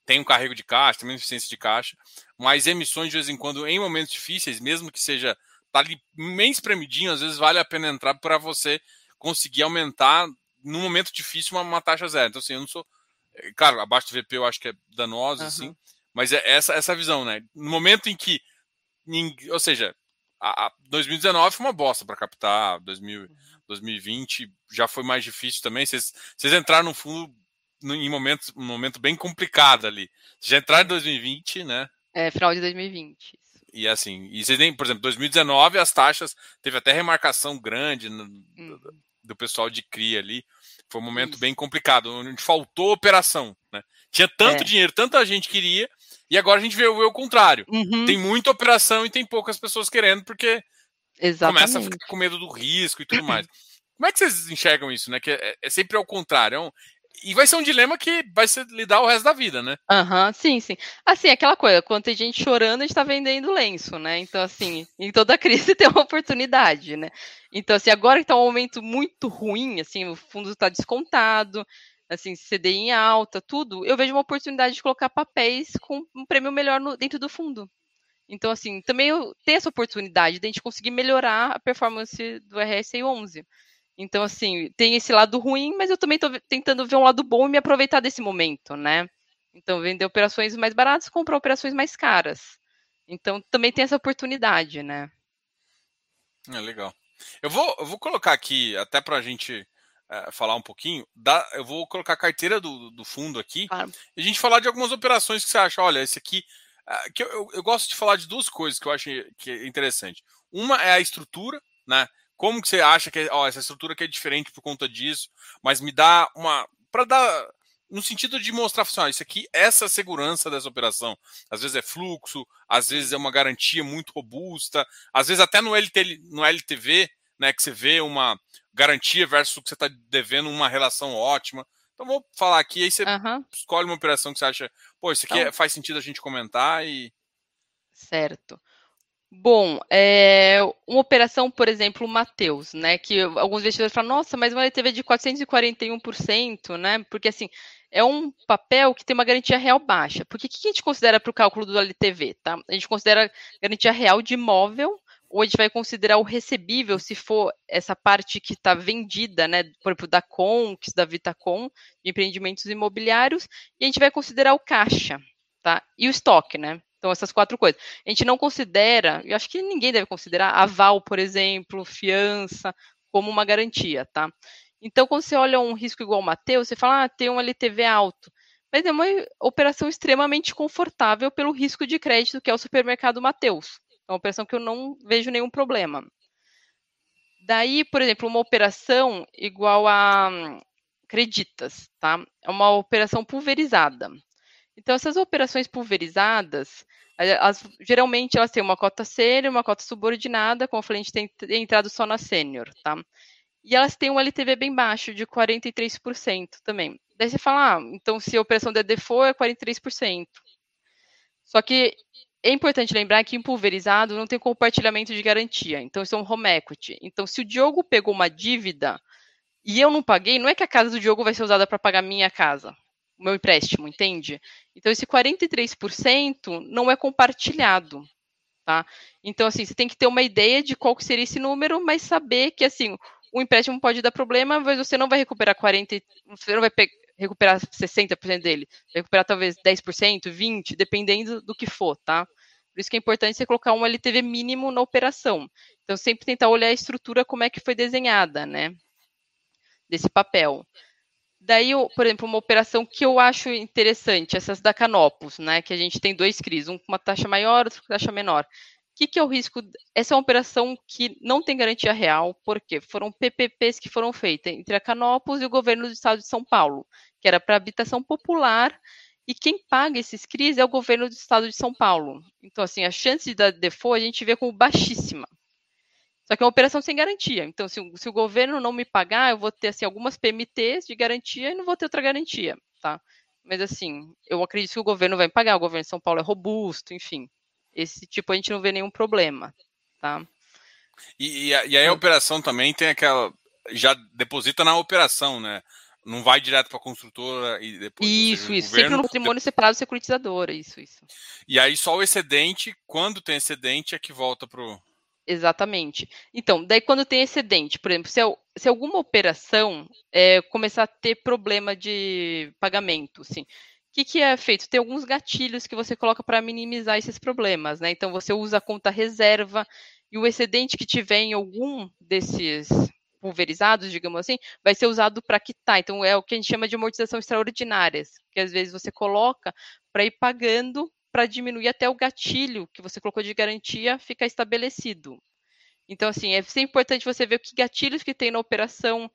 tem 0.04 0.18
um 0.18 0.24
carrego 0.24 0.54
de 0.54 0.64
caixa, 0.64 1.00
tem 1.00 1.08
uma 1.08 1.14
eficiência 1.14 1.48
de 1.48 1.56
caixa, 1.56 1.96
mas 2.36 2.66
emissões 2.66 3.08
de 3.08 3.14
vez 3.14 3.28
em 3.28 3.36
quando, 3.36 3.66
em 3.66 3.78
momentos 3.78 4.12
difíceis, 4.12 4.60
mesmo 4.60 4.90
que 4.90 5.00
seja 5.00 5.36
tá 5.70 5.78
ali 5.78 6.00
bem 6.14 6.50
espremidinho, 6.50 7.12
às 7.12 7.20
vezes 7.20 7.38
vale 7.38 7.58
a 7.58 7.64
pena 7.64 7.88
entrar 7.88 8.14
para 8.14 8.38
você 8.38 8.80
conseguir 9.18 9.62
aumentar 9.62 10.26
num 10.64 10.80
momento 10.80 11.12
difícil 11.12 11.56
uma, 11.56 11.62
uma, 11.62 11.80
taxa 11.80 12.08
zero. 12.08 12.28
Então, 12.28 12.40
assim, 12.40 12.54
eu 12.54 12.60
não 12.60 12.66
sou. 12.66 12.86
É, 13.34 13.52
claro, 13.52 13.80
abaixo 13.80 14.08
do 14.08 14.20
VP 14.20 14.36
eu 14.36 14.44
acho 14.44 14.58
que 14.58 14.68
é 14.68 14.72
danosa, 14.88 15.42
uhum. 15.42 15.48
assim, 15.48 15.76
mas 16.14 16.32
é 16.32 16.42
essa, 16.44 16.74
essa 16.74 16.94
visão, 16.94 17.24
né? 17.24 17.40
No 17.54 17.70
momento 17.70 18.08
em 18.08 18.16
que. 18.16 18.40
Ou 19.50 19.58
seja, 19.58 19.94
a, 20.40 20.66
a 20.66 20.72
2019 20.88 21.56
foi 21.56 21.66
uma 21.66 21.72
bosta 21.72 22.04
para 22.04 22.16
captar, 22.16 22.80
2000, 22.80 23.28
2020 23.68 24.50
já 24.72 24.88
foi 24.88 25.02
mais 25.02 25.24
difícil 25.24 25.62
também. 25.62 25.86
Vocês, 25.86 26.12
vocês 26.36 26.52
entraram 26.52 26.84
no 26.84 26.94
fundo 26.94 27.34
no, 27.82 27.94
em 27.94 28.08
momento, 28.08 28.52
um 28.56 28.64
momento 28.64 29.00
bem 29.00 29.16
complicado 29.16 29.86
ali. 29.86 30.10
Vocês 30.38 30.50
já 30.50 30.58
entraram 30.58 30.84
em 30.84 30.88
2020, 30.88 31.64
né? 31.64 31.88
É, 32.14 32.30
final 32.30 32.54
de 32.54 32.60
2020. 32.60 33.38
E 33.72 33.86
assim, 33.86 34.28
e 34.32 34.44
vocês 34.44 34.58
nem, 34.58 34.74
por 34.74 34.84
exemplo, 34.84 35.02
2019 35.02 35.78
as 35.78 35.92
taxas 35.92 36.34
teve 36.60 36.76
até 36.76 36.92
remarcação 36.92 37.58
grande 37.58 38.08
no, 38.08 38.24
uhum. 38.24 38.78
do, 38.78 38.96
do, 39.24 39.36
pessoal 39.36 39.70
de 39.70 39.82
CRI 39.82 40.18
ali. 40.18 40.44
Foi 40.88 41.00
um 41.00 41.04
momento 41.04 41.32
Isso. 41.32 41.40
bem 41.40 41.54
complicado, 41.54 42.12
onde 42.12 42.42
faltou 42.42 42.92
operação, 42.92 43.56
né? 43.72 43.82
Tinha 44.10 44.26
tanto 44.26 44.62
é. 44.62 44.64
dinheiro, 44.64 44.90
tanta 44.90 45.24
gente 45.24 45.48
queria, 45.48 45.88
e 46.30 46.38
agora 46.38 46.60
a 46.60 46.62
gente 46.62 46.76
vê, 46.76 46.84
vê 46.84 47.04
o 47.04 47.12
contrário. 47.12 47.64
Uhum. 47.68 48.06
Tem 48.06 48.16
muita 48.16 48.50
operação 48.50 49.04
e 49.04 49.10
tem 49.10 49.26
poucas 49.26 49.58
pessoas 49.58 49.88
querendo, 49.88 50.24
porque 50.24 50.62
Exatamente. 51.20 51.64
começa 51.64 51.78
a 51.78 51.82
ficar 51.82 52.06
com 52.06 52.16
medo 52.16 52.38
do 52.38 52.50
risco 52.50 53.02
e 53.02 53.06
tudo 53.06 53.24
mais. 53.24 53.46
Como 53.96 54.06
é 54.06 54.12
que 54.12 54.18
vocês 54.18 54.48
enxergam 54.48 54.90
isso, 54.90 55.10
né? 55.10 55.20
Que 55.20 55.32
é, 55.32 55.56
é 55.62 55.68
sempre 55.68 55.96
ao 55.96 56.06
contrário. 56.06 56.56
É 56.56 56.60
um, 56.60 56.70
e 57.22 57.34
vai 57.34 57.46
ser 57.46 57.56
um 57.56 57.62
dilema 57.62 57.98
que 57.98 58.24
vai 58.34 58.48
ser 58.48 58.64
lidar 58.68 59.00
o 59.00 59.06
resto 59.06 59.24
da 59.24 59.32
vida, 59.32 59.62
né? 59.62 59.76
Aham, 59.90 60.28
uhum, 60.28 60.32
sim, 60.32 60.60
sim. 60.60 60.76
Assim, 61.04 61.28
aquela 61.28 61.56
coisa, 61.56 61.82
quando 61.82 62.04
tem 62.04 62.14
gente 62.14 62.42
chorando, 62.42 62.80
a 62.80 62.86
gente 62.86 62.94
tá 62.94 63.04
vendendo 63.04 63.52
lenço, 63.52 63.98
né? 63.98 64.18
Então, 64.18 64.40
assim, 64.42 64.86
em 64.98 65.12
toda 65.12 65.36
crise 65.36 65.74
tem 65.76 65.88
uma 65.88 66.02
oportunidade, 66.02 66.96
né? 66.96 67.10
Então, 67.52 67.76
assim, 67.76 67.90
agora 67.90 68.20
que 68.20 68.26
tá 68.26 68.36
um 68.36 68.44
momento 68.44 68.82
muito 68.82 69.28
ruim, 69.28 69.80
assim, 69.80 70.06
o 70.06 70.16
fundo 70.16 70.50
está 70.50 70.68
descontado, 70.68 71.66
assim, 72.10 72.34
CDI 72.34 72.76
em 72.76 72.92
alta, 72.92 73.40
tudo, 73.40 73.86
eu 73.86 73.96
vejo 73.96 74.12
uma 74.12 74.20
oportunidade 74.20 74.74
de 74.74 74.82
colocar 74.82 75.08
papéis 75.08 75.70
com 75.80 76.02
um 76.14 76.26
prêmio 76.26 76.50
melhor 76.50 76.80
no, 76.80 76.96
dentro 76.96 77.18
do 77.18 77.28
fundo. 77.28 77.70
Então, 78.28 78.50
assim, 78.50 78.82
também 78.82 79.08
eu 79.08 79.34
tenho 79.44 79.56
essa 79.56 79.68
oportunidade 79.68 80.38
de 80.38 80.46
a 80.46 80.48
gente 80.48 80.62
conseguir 80.62 80.90
melhorar 80.90 81.52
a 81.52 81.60
performance 81.60 82.40
do 82.40 82.60
RSI 82.60 83.02
11. 83.02 83.46
Então, 83.96 84.22
assim, 84.22 84.70
tem 84.76 84.96
esse 84.96 85.12
lado 85.12 85.38
ruim, 85.38 85.76
mas 85.76 85.90
eu 85.90 85.96
também 85.96 86.16
estou 86.16 86.30
tentando 86.48 86.86
ver 86.86 86.96
um 86.96 87.02
lado 87.02 87.22
bom 87.22 87.46
e 87.46 87.50
me 87.50 87.58
aproveitar 87.58 88.00
desse 88.00 88.20
momento, 88.20 88.76
né? 88.76 89.08
Então, 89.54 89.80
vender 89.80 90.04
operações 90.04 90.56
mais 90.56 90.74
baratas 90.74 91.08
comprar 91.08 91.36
operações 91.36 91.74
mais 91.74 91.96
caras. 91.96 92.58
Então, 93.06 93.42
também 93.50 93.72
tem 93.72 93.84
essa 93.84 93.96
oportunidade, 93.96 94.82
né? 94.82 95.10
É 96.48 96.60
legal. 96.60 96.94
Eu 97.42 97.50
vou, 97.50 97.76
eu 97.78 97.86
vou 97.86 97.98
colocar 97.98 98.32
aqui, 98.32 98.76
até 98.76 99.00
para 99.00 99.16
a 99.16 99.22
gente 99.22 99.66
é, 100.10 100.32
falar 100.32 100.56
um 100.56 100.62
pouquinho, 100.62 101.06
da, 101.14 101.48
eu 101.52 101.64
vou 101.64 101.86
colocar 101.86 102.14
a 102.14 102.16
carteira 102.16 102.60
do, 102.60 102.90
do 102.90 103.04
fundo 103.04 103.38
aqui 103.38 103.68
claro. 103.68 103.92
e 104.16 104.20
a 104.20 104.24
gente 104.24 104.40
falar 104.40 104.58
de 104.58 104.66
algumas 104.66 104.90
operações 104.90 105.44
que 105.44 105.50
você 105.50 105.58
acha. 105.58 105.80
Olha, 105.80 106.02
esse 106.02 106.18
aqui. 106.18 106.42
É, 106.88 107.10
que 107.14 107.22
eu, 107.22 107.28
eu, 107.28 107.48
eu, 107.54 107.62
gosto 107.62 107.88
de 107.88 107.94
falar 107.94 108.16
de 108.16 108.26
duas 108.26 108.48
coisas 108.48 108.80
que 108.80 108.88
eu 108.88 108.92
acho 108.92 109.08
que 109.38 109.50
é 109.50 109.66
interessante. 109.66 110.24
Uma 110.50 110.82
é 110.82 110.92
a 110.92 111.00
estrutura, 111.00 111.62
né? 111.86 112.08
Como 112.36 112.60
que 112.60 112.68
você 112.68 112.80
acha 112.80 113.10
que 113.10 113.28
ó, 113.30 113.46
essa 113.46 113.60
estrutura 113.60 113.92
aqui 113.92 114.02
é 114.02 114.08
diferente 114.08 114.50
por 114.50 114.62
conta 114.62 114.88
disso, 114.88 115.28
mas 115.62 115.80
me 115.80 115.92
dá 115.92 116.28
uma. 116.34 116.68
para 116.90 117.04
dar. 117.04 117.48
No 117.88 118.02
sentido 118.02 118.38
de 118.38 118.52
mostrar, 118.52 118.82
assim, 118.82 119.00
ó, 119.00 119.08
isso 119.08 119.22
aqui, 119.22 119.48
essa 119.52 119.88
segurança 119.88 120.48
dessa 120.48 120.68
operação. 120.68 121.18
Às 121.50 121.62
vezes 121.62 121.76
é 121.76 121.82
fluxo, 121.82 122.46
às 122.68 122.88
vezes 122.88 123.12
é 123.12 123.16
uma 123.16 123.32
garantia 123.32 123.82
muito 123.82 124.12
robusta, 124.12 124.86
às 125.12 125.26
vezes 125.26 125.40
até 125.40 125.60
no, 125.60 125.74
LT, 125.74 126.20
no 126.30 126.44
LTV, 126.44 127.10
né, 127.36 127.52
que 127.52 127.60
você 127.60 127.72
vê 127.72 128.00
uma 128.00 128.38
garantia 128.72 129.26
versus 129.26 129.56
o 129.56 129.62
que 129.62 129.68
você 129.68 129.74
está 129.74 129.88
devendo, 130.08 130.48
uma 130.48 130.68
relação 130.68 131.14
ótima. 131.14 131.66
Então 131.94 132.06
vou 132.06 132.24
falar 132.36 132.58
aqui, 132.58 132.84
aí 132.84 132.90
você 132.90 133.04
uhum. 133.04 133.44
escolhe 133.52 133.86
uma 133.86 133.94
operação 133.94 134.32
que 134.32 134.38
você 134.38 134.44
acha, 134.46 134.70
pô, 135.00 135.12
isso 135.12 135.26
aqui 135.26 135.34
então, 135.34 135.48
é, 135.48 135.52
faz 135.52 135.72
sentido 135.72 135.98
a 135.98 136.02
gente 136.02 136.20
comentar 136.20 136.86
e. 136.86 137.12
Certo. 137.92 138.58
Bom, 139.32 139.78
é, 139.88 140.58
uma 140.88 141.00
operação, 141.00 141.50
por 141.50 141.68
exemplo, 141.68 142.04
o 142.04 142.10
Mateus, 142.10 142.74
né? 142.74 142.98
Que 142.98 143.20
alguns 143.20 143.60
investidores 143.60 143.92
falam, 143.92 144.08
nossa, 144.08 144.36
mas 144.36 144.52
uma 144.52 144.62
LTV 144.62 144.90
de 144.90 145.04
441%, 145.04 146.76
né? 146.76 147.04
Porque 147.08 147.28
assim, 147.28 147.48
é 147.92 148.02
um 148.02 148.32
papel 148.46 148.94
que 148.94 149.04
tem 149.04 149.14
uma 149.14 149.24
garantia 149.24 149.58
real 149.58 149.78
baixa. 149.78 150.24
Porque 150.24 150.46
o 150.46 150.50
que 150.50 150.66
a 150.66 150.70
gente 150.70 150.82
considera 150.82 151.20
para 151.20 151.30
o 151.30 151.34
cálculo 151.34 151.64
do 151.66 151.78
LTV? 151.78 152.34
Tá? 152.42 152.58
A 152.68 152.72
gente 152.72 152.88
considera 152.88 153.30
garantia 153.62 153.92
real 153.92 154.20
de 154.22 154.34
imóvel 154.34 154.98
ou 155.30 155.40
a 155.40 155.44
gente 155.44 155.56
vai 155.56 155.70
considerar 155.70 156.18
o 156.18 156.24
recebível 156.24 156.98
se 156.98 157.14
for 157.14 157.52
essa 157.68 157.94
parte 157.94 158.40
que 158.40 158.54
está 158.54 158.74
vendida, 158.74 159.46
né, 159.46 159.62
por 159.80 159.90
exemplo, 159.90 160.08
da 160.08 160.20
Conquist, 160.20 160.92
da 160.94 161.04
Vitacom, 161.04 161.70
de 162.04 162.10
empreendimentos 162.10 162.64
imobiliários, 162.66 163.46
e 163.78 163.84
a 163.84 163.86
gente 163.86 164.00
vai 164.00 164.10
considerar 164.10 164.54
o 164.54 164.58
caixa, 164.58 165.20
tá? 165.62 165.80
E 165.96 166.08
o 166.08 166.10
estoque, 166.10 166.58
né? 166.58 166.82
Então, 166.98 167.12
essas 167.12 167.32
quatro 167.32 167.56
coisas. 167.56 167.80
A 168.04 168.10
gente 168.10 168.24
não 168.24 168.36
considera, 168.36 169.22
eu 169.24 169.36
acho 169.36 169.48
que 169.48 169.62
ninguém 169.62 169.92
deve 169.92 170.06
considerar 170.06 170.50
aval, 170.50 171.00
por 171.00 171.18
exemplo, 171.18 171.84
fiança, 171.84 172.74
como 173.12 173.30
uma 173.30 173.44
garantia, 173.44 174.04
tá? 174.12 174.28
Então, 174.82 175.06
quando 175.06 175.22
você 175.22 175.36
olha 175.36 175.60
um 175.60 175.74
risco 175.74 176.02
igual 176.02 176.20
o 176.20 176.22
Mateus, 176.22 176.68
você 176.68 176.76
fala, 176.76 177.04
ah, 177.04 177.08
tem 177.08 177.30
um 177.30 177.40
LTV 177.40 177.84
alto. 177.84 178.32
Mas 178.72 178.84
é 178.84 178.90
uma 178.90 179.04
operação 179.40 179.88
extremamente 179.88 180.54
confortável 180.54 181.30
pelo 181.30 181.52
risco 181.52 181.86
de 181.86 181.98
crédito 181.98 182.40
que 182.40 182.50
é 182.50 182.54
o 182.54 182.58
supermercado 182.58 183.20
Mateus. 183.20 183.80
É 184.10 184.12
uma 184.12 184.16
operação 184.16 184.44
que 184.44 184.56
eu 184.56 184.58
não 184.58 184.96
vejo 185.04 185.30
nenhum 185.30 185.48
problema. 185.48 186.04
Daí, 187.46 187.84
por 187.84 188.02
exemplo, 188.02 188.28
uma 188.28 188.40
operação 188.40 189.24
igual 189.38 189.86
a 189.86 190.60
Creditas, 191.06 191.88
tá? 192.00 192.20
É 192.42 192.50
uma 192.50 192.70
operação 192.70 193.24
pulverizada. 193.24 194.10
Então, 194.76 194.96
essas 194.96 195.16
operações 195.16 195.68
pulverizadas, 195.68 196.84
as, 197.40 197.62
geralmente 197.86 198.36
elas 198.36 198.50
têm 198.50 198.60
uma 198.60 198.76
cota 198.76 199.04
sênior, 199.04 199.52
uma 199.52 199.62
cota 199.62 199.84
subordinada, 199.84 200.66
como 200.66 200.78
eu 200.78 200.82
falei, 200.82 201.02
a 201.02 201.04
gente 201.04 201.12
tem 201.12 201.30
entrado 201.62 201.88
só 201.88 202.04
na 202.04 202.18
sênior, 202.18 202.68
tá? 202.82 202.96
E 203.62 203.76
elas 203.76 203.94
têm 203.94 204.10
um 204.10 204.18
LTV 204.18 204.56
bem 204.56 204.74
baixo, 204.74 205.14
de 205.14 205.24
43% 205.24 206.48
também. 206.64 206.98
Daí 207.16 207.30
você 207.30 207.38
fala, 207.38 207.76
ah, 207.76 207.80
então 207.92 208.18
se 208.18 208.36
a 208.36 208.40
operação 208.40 208.72
der 208.72 208.82
default 208.82 209.30
é 209.30 209.34
43%. 209.34 210.26
Só 211.44 211.62
que 211.62 211.94
é 212.42 212.50
importante 212.50 212.94
lembrar 212.94 213.22
que 213.24 213.36
em 213.36 213.42
pulverizado 213.42 214.16
não 214.16 214.26
tem 214.26 214.38
compartilhamento 214.38 215.14
de 215.14 215.22
garantia, 215.22 215.80
então 215.80 216.02
isso 216.02 216.14
é 216.14 216.18
um 216.18 216.30
home 216.30 216.48
equity. 216.48 216.98
Então, 217.02 217.26
se 217.26 217.40
o 217.40 217.44
Diogo 217.44 217.84
pegou 217.84 218.14
uma 218.14 218.28
dívida 218.30 219.00
e 219.64 219.80
eu 219.80 219.90
não 219.90 220.02
paguei, 220.02 220.38
não 220.38 220.48
é 220.48 220.54
que 220.54 220.62
a 220.62 220.68
casa 220.68 220.90
do 220.90 221.00
Diogo 221.00 221.24
vai 221.24 221.34
ser 221.34 221.42
usada 221.42 221.66
para 221.66 221.78
pagar 221.78 222.02
minha 222.02 222.30
casa, 222.30 222.74
o 223.18 223.24
meu 223.24 223.34
empréstimo, 223.34 223.86
entende? 223.86 224.40
Então, 224.74 224.90
esse 224.90 225.06
43% 225.06 226.60
não 226.70 226.90
é 226.90 226.96
compartilhado, 226.96 228.02
tá? 228.64 228.86
Então, 229.22 229.46
assim, 229.46 229.64
você 229.64 229.74
tem 229.74 229.88
que 229.88 229.96
ter 229.96 230.06
uma 230.06 230.22
ideia 230.22 230.62
de 230.62 230.74
qual 230.74 230.96
seria 230.98 231.24
esse 231.24 231.38
número, 231.38 231.84
mas 231.84 232.00
saber 232.02 232.52
que, 232.52 232.64
assim, 232.64 232.96
o 233.32 233.40
empréstimo 233.40 233.80
pode 233.80 234.02
dar 234.02 234.10
problema, 234.10 234.60
mas 234.60 234.78
você 234.78 234.98
não 234.98 235.08
vai 235.08 235.18
recuperar 235.18 235.54
40, 235.54 236.00
você 236.26 236.52
não 236.52 236.60
vai 236.60 236.70
recuperar 237.18 237.60
60% 237.60 238.42
dele, 238.42 238.66
vai 238.92 239.00
recuperar 239.00 239.24
talvez 239.24 239.56
10%, 239.64 240.30
20%, 240.30 240.76
dependendo 240.76 241.40
do 241.42 241.54
que 241.54 241.66
for, 241.66 241.96
tá? 241.96 242.26
Por 242.72 242.80
isso 242.80 242.90
que 242.90 242.96
é 242.96 242.98
importante 242.98 243.36
você 243.36 243.46
colocar 243.46 243.72
um 243.72 243.84
LTV 243.84 244.22
mínimo 244.22 244.70
na 244.70 244.80
operação. 244.80 245.48
Então, 245.84 245.96
sempre 245.96 246.24
tentar 246.24 246.48
olhar 246.48 246.68
a 246.68 246.72
estrutura, 246.72 247.24
como 247.24 247.42
é 247.42 247.50
que 247.50 247.60
foi 247.60 247.74
desenhada, 247.74 248.46
né? 248.46 248.74
Desse 249.88 250.08
papel. 250.08 250.64
Daí, 251.40 251.72
por 251.96 252.06
exemplo, 252.06 252.26
uma 252.26 252.38
operação 252.38 252.86
que 252.86 253.04
eu 253.04 253.18
acho 253.18 253.48
interessante, 253.48 254.36
essas 254.36 254.60
da 254.60 254.72
Canopus, 254.72 255.38
né? 255.38 255.62
Que 255.62 255.72
a 255.72 255.76
gente 255.76 255.98
tem 255.98 256.14
dois 256.14 256.38
CRIs, 256.38 256.68
um 256.68 256.78
com 256.78 256.84
uma 256.88 256.98
taxa 256.98 257.26
maior, 257.26 257.66
outro 257.66 257.82
com 257.82 257.88
taxa 257.88 258.12
menor. 258.12 258.46
O 259.00 259.02
que, 259.02 259.06
que 259.06 259.18
é 259.18 259.22
o 259.22 259.26
risco? 259.26 259.62
Essa 259.94 260.12
é 260.12 260.14
uma 260.14 260.20
operação 260.20 260.76
que 260.86 261.16
não 261.22 261.42
tem 261.42 261.56
garantia 261.56 261.90
real, 261.90 262.34
porque 262.44 262.82
foram 262.82 263.10
PPPs 263.10 263.78
que 263.78 263.88
foram 263.88 264.12
feitas 264.12 264.52
entre 264.52 264.76
a 264.76 264.80
Canopus 264.80 265.40
e 265.40 265.46
o 265.46 265.48
governo 265.48 265.86
do 265.86 265.92
estado 265.92 266.18
de 266.18 266.26
São 266.26 266.44
Paulo, 266.44 266.86
que 267.18 267.26
era 267.26 267.40
para 267.40 267.56
habitação 267.56 268.02
popular, 268.02 268.78
e 269.26 269.34
quem 269.34 269.58
paga 269.70 269.98
esses 269.98 270.26
CRIs 270.26 270.58
é 270.58 270.64
o 270.64 270.68
governo 270.68 271.08
do 271.08 271.12
estado 271.12 271.48
de 271.48 271.56
São 271.56 271.72
Paulo. 271.72 272.20
Então, 272.42 272.62
assim, 272.62 272.84
a 272.84 272.90
chance 272.90 273.34
da 273.34 273.50
default 273.50 274.02
a 274.02 274.04
gente 274.04 274.22
vê 274.22 274.36
como 274.36 274.52
baixíssima. 274.52 275.26
Só 276.26 276.36
que 276.36 276.42
é 276.42 276.44
uma 276.44 276.50
operação 276.50 276.82
sem 276.82 276.94
garantia. 276.94 277.44
Então, 277.46 277.68
se, 277.70 277.80
se, 277.96 278.06
o 278.06 278.12
governo 278.12 278.60
não 278.60 278.70
me 278.70 278.84
pagar, 278.84 279.30
eu 279.30 279.38
vou 279.38 279.50
ter 279.50 279.68
assim, 279.68 279.86
algumas 279.86 280.18
PMTs 280.18 280.84
de 280.84 280.94
garantia 280.94 281.52
e 281.52 281.54
não 281.54 281.64
vou 281.64 281.74
ter 281.74 281.86
outra 281.86 282.02
garantia, 282.02 282.54
tá? 282.82 283.00
Mas 283.42 283.62
assim, 283.62 284.12
eu 284.28 284.42
acredito 284.42 284.74
que 284.74 284.80
o 284.80 284.84
governo 284.84 285.16
vai 285.16 285.28
pagar, 285.30 285.56
o 285.56 285.60
governo 285.60 285.84
de 285.84 285.88
São 285.88 285.98
Paulo 285.98 286.20
é 286.20 286.22
robusto, 286.22 286.92
enfim. 286.92 287.26
Esse 287.74 288.06
tipo 288.06 288.32
a 288.32 288.36
gente 288.36 288.50
não 288.50 288.60
vê 288.60 288.72
nenhum 288.72 288.90
problema, 288.90 289.54
tá? 290.00 290.26
E, 291.18 291.48
e, 291.48 291.54
a, 291.54 291.60
aí 291.60 291.86
a 291.86 291.92
operação 291.92 292.40
também 292.42 292.74
tem 292.74 292.88
aquela. 292.88 293.32
Já 293.70 293.94
deposita 294.14 294.64
na 294.64 294.76
operação, 294.76 295.40
né? 295.40 295.62
Não 296.04 296.22
vai 296.22 296.40
direto 296.40 296.68
para 296.68 296.78
a 296.78 296.82
construtora 296.82 297.62
e 297.62 297.78
depois. 297.78 298.10
Isso, 298.10 298.46
seja, 298.46 298.58
isso. 298.58 298.68
Governo, 298.70 298.88
sempre 298.88 298.96
no 298.96 299.02
patrimônio 299.02 299.40
separado 299.40 299.76
securitizadora, 299.76 300.52
isso, 300.52 300.80
isso. 300.80 301.04
E 301.46 301.58
aí 301.58 301.76
só 301.76 301.96
o 301.96 302.02
excedente, 302.02 302.74
quando 302.86 303.20
tem 303.20 303.36
excedente, 303.36 303.94
é 303.94 303.98
que 303.98 304.12
volta 304.12 304.46
para 304.46 304.62
o 304.62 304.80
Exatamente. 305.26 306.08
Então, 306.34 306.64
daí 306.64 306.80
quando 306.80 307.04
tem 307.04 307.22
excedente, 307.22 307.78
por 307.78 307.90
exemplo, 307.90 308.10
se, 308.10 308.20
se 308.56 308.68
alguma 308.68 308.98
operação 308.98 309.88
é, 310.10 310.42
começar 310.42 310.82
a 310.82 310.88
ter 310.88 311.22
problema 311.22 311.76
de 311.76 312.52
pagamento, 312.58 313.20
assim, 313.20 313.46
o 313.90 313.92
que, 313.92 314.04
que, 314.04 314.20
é 314.20 314.36
feito? 314.36 314.68
Tem 314.68 314.78
alguns 314.78 315.04
gatilhos 315.04 315.66
que 315.66 315.74
você 315.74 315.96
coloca 315.96 316.22
para 316.22 316.40
minimizar 316.40 316.96
esses 316.96 317.18
problemas, 317.18 317.80
né? 317.80 317.90
Então, 317.90 318.12
você 318.12 318.32
usa 318.32 318.58
a 318.58 318.60
conta 318.60 318.88
reserva 318.88 319.66
e 320.12 320.16
o 320.16 320.26
excedente 320.26 320.76
que 320.76 320.86
tiver 320.86 321.18
em 321.18 321.32
algum 321.32 321.88
desses 322.00 322.68
pulverizados, 323.20 323.90
digamos 323.90 324.20
assim, 324.20 324.38
vai 324.64 324.74
ser 324.74 324.86
usado 324.86 325.20
para 325.20 325.40
quitar. 325.40 325.78
Então, 325.78 326.04
é 326.04 326.16
o 326.16 326.22
que 326.22 326.34
a 326.34 326.38
gente 326.38 326.46
chama 326.46 326.68
de 326.68 326.76
amortização 326.76 327.18
extraordinária, 327.18 328.02
que 328.32 328.40
às 328.40 328.52
vezes 328.52 328.72
você 328.72 328.92
coloca 328.92 329.52
para 329.92 330.04
ir 330.04 330.12
pagando 330.12 330.90
para 331.12 331.26
diminuir 331.26 331.68
até 331.68 331.88
o 331.88 331.94
gatilho 331.94 332.68
que 332.72 332.80
você 332.80 333.00
colocou 333.00 333.22
de 333.22 333.34
garantia 333.34 333.98
ficar 333.98 334.26
estabelecido. 334.26 335.20
Então, 335.88 336.08
assim, 336.08 336.32
é 336.32 336.42
sempre 336.42 336.70
importante 336.70 337.04
você 337.04 337.26
ver 337.26 337.40
que 337.40 337.54
gatilhos 337.54 338.04
que 338.04 338.14
tem 338.14 338.30
na 338.30 338.38
operação. 338.38 339.10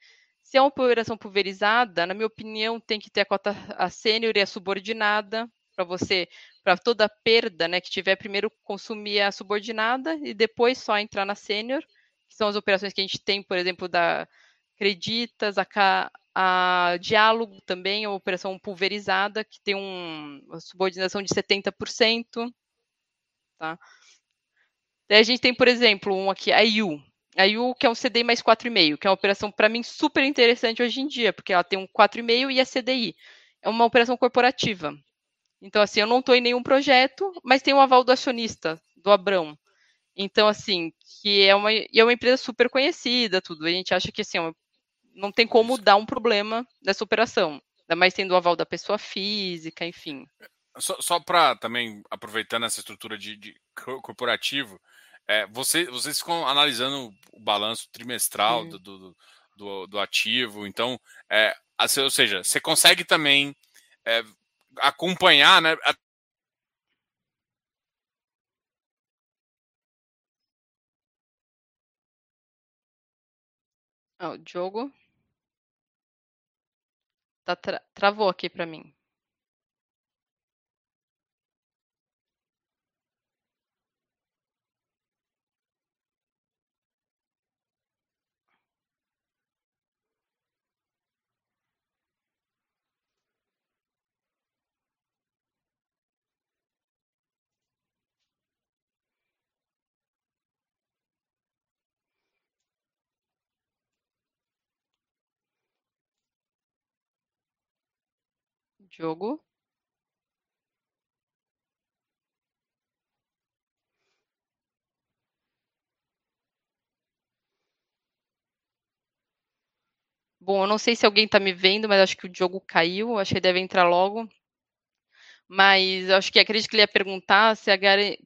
Se 0.45 0.57
é 0.57 0.61
uma 0.61 0.67
operação 0.67 1.17
pulverizada, 1.17 2.05
na 2.05 2.13
minha 2.13 2.27
opinião, 2.27 2.79
tem 2.79 2.99
que 2.99 3.09
ter 3.09 3.21
a 3.21 3.25
cota 3.25 3.49
a 3.77 3.89
sênior 3.89 4.37
e 4.37 4.41
a 4.41 4.45
subordinada 4.45 5.49
para 5.75 5.83
você, 5.83 6.29
para 6.63 6.77
toda 6.77 7.09
perda, 7.09 7.67
né, 7.67 7.81
que 7.81 7.89
tiver 7.89 8.15
primeiro 8.15 8.51
consumir 8.63 9.21
a 9.21 9.31
subordinada 9.31 10.13
e 10.21 10.35
depois 10.35 10.77
só 10.77 10.99
entrar 10.99 11.25
na 11.25 11.33
sênior, 11.33 11.81
que 12.29 12.35
são 12.35 12.47
as 12.47 12.55
operações 12.55 12.93
que 12.93 13.01
a 13.01 13.03
gente 13.03 13.19
tem, 13.19 13.41
por 13.41 13.57
exemplo, 13.57 13.89
da 13.89 14.27
Creditas, 14.77 15.57
a, 15.57 16.11
a 16.35 16.97
Diálogo 17.01 17.59
também 17.65 18.03
é 18.03 18.07
uma 18.07 18.15
operação 18.15 18.57
pulverizada, 18.59 19.43
que 19.43 19.59
tem 19.61 19.73
um, 19.73 20.43
uma 20.45 20.59
subordinação 20.59 21.23
de 21.23 21.33
70%. 21.33 22.53
Tá? 23.57 23.79
Daí 25.09 25.19
a 25.19 25.23
gente 25.23 25.41
tem, 25.41 25.55
por 25.55 25.67
exemplo, 25.67 26.15
um 26.15 26.29
aqui, 26.29 26.51
a 26.51 26.61
IU. 26.63 27.01
A 27.37 27.45
IU, 27.45 27.75
que 27.75 27.85
é 27.85 27.89
um 27.89 27.95
CDI 27.95 28.23
mais 28.23 28.41
4,5, 28.41 28.97
que 28.97 29.07
é 29.07 29.09
uma 29.09 29.15
operação, 29.15 29.51
para 29.51 29.67
mim, 29.67 29.83
super 29.83 30.23
interessante 30.23 30.81
hoje 30.81 31.01
em 31.01 31.07
dia, 31.07 31.33
porque 31.33 31.51
ela 31.51 31.63
tem 31.63 31.77
um 31.77 31.87
4,5 31.87 32.51
e 32.51 32.61
a 32.61 32.65
CDI. 32.65 33.15
É 33.61 33.69
uma 33.69 33.85
operação 33.85 34.15
corporativa. 34.15 34.93
Então, 35.61 35.81
assim, 35.81 35.99
eu 35.99 36.07
não 36.07 36.19
estou 36.19 36.35
em 36.35 36.41
nenhum 36.41 36.63
projeto, 36.63 37.31
mas 37.43 37.61
tem 37.61 37.73
um 37.73 37.81
aval 37.81 38.03
do 38.03 38.11
acionista, 38.11 38.79
do 38.95 39.11
Abrão. 39.11 39.57
Então, 40.15 40.47
assim, 40.47 40.93
que 41.21 41.43
é 41.43 41.53
uma, 41.53 41.71
é 41.73 42.03
uma 42.03 42.13
empresa 42.13 42.37
super 42.37 42.69
conhecida, 42.69 43.41
tudo. 43.41 43.65
A 43.65 43.69
gente 43.69 43.93
acha 43.93 44.11
que, 44.11 44.21
assim, 44.21 44.37
é 44.37 44.51
não 45.15 45.31
tem 45.31 45.47
como 45.47 45.77
dar 45.77 45.95
um 45.95 46.05
problema 46.05 46.67
nessa 46.83 47.03
operação. 47.03 47.61
Ainda 47.81 47.95
mais 47.95 48.13
tendo 48.13 48.31
o 48.31 48.35
aval 48.35 48.55
da 48.55 48.65
pessoa 48.65 48.97
física, 48.97 49.85
enfim. 49.85 50.25
Só, 50.77 50.97
só 50.99 51.19
para 51.19 51.55
também, 51.55 52.01
aproveitando 52.11 52.65
essa 52.65 52.81
estrutura 52.81 53.17
de, 53.17 53.37
de 53.37 53.55
corporativo, 54.03 54.79
é, 55.27 55.45
você, 55.47 55.85
vocês 55.85 56.19
ficam 56.19 56.47
analisando 56.47 57.13
o 57.33 57.39
balanço 57.39 57.89
trimestral 57.91 58.65
do, 58.65 58.79
do, 58.79 59.17
do, 59.57 59.87
do, 59.87 59.99
ativo, 59.99 60.67
então, 60.67 60.99
é, 61.29 61.55
assim, 61.77 62.01
ou 62.01 62.09
seja, 62.09 62.43
você 62.43 62.59
consegue 62.59 63.03
também 63.03 63.55
é, 64.05 64.23
acompanhar, 64.77 65.61
né? 65.61 65.75
o 74.21 74.37
Diogo. 74.37 74.91
Tá 77.45 77.55
tra 77.55 77.79
travou 77.93 78.29
aqui 78.29 78.49
para 78.49 78.65
mim. 78.65 78.94
Jogo. 108.89 109.43
Bom, 120.39 120.63
eu 120.63 120.67
não 120.67 120.77
sei 120.77 120.95
se 120.95 121.05
alguém 121.05 121.25
está 121.25 121.39
me 121.41 121.51
vendo, 121.53 121.89
mas 121.89 121.99
acho 121.99 122.15
que 122.15 122.25
o 122.27 122.31
jogo 122.33 122.61
caiu, 122.61 123.17
acho 123.17 123.29
que 123.31 123.35
ele 123.35 123.41
deve 123.41 123.59
entrar 123.59 123.83
logo. 123.83 124.29
Mas 125.47 126.09
acho 126.09 126.31
que 126.31 126.39
acredito 126.39 126.69
que 126.69 126.75
ele 126.75 126.81
ia 126.83 126.87
perguntar 126.87 127.55
se 127.55 127.69
a, 127.71 127.77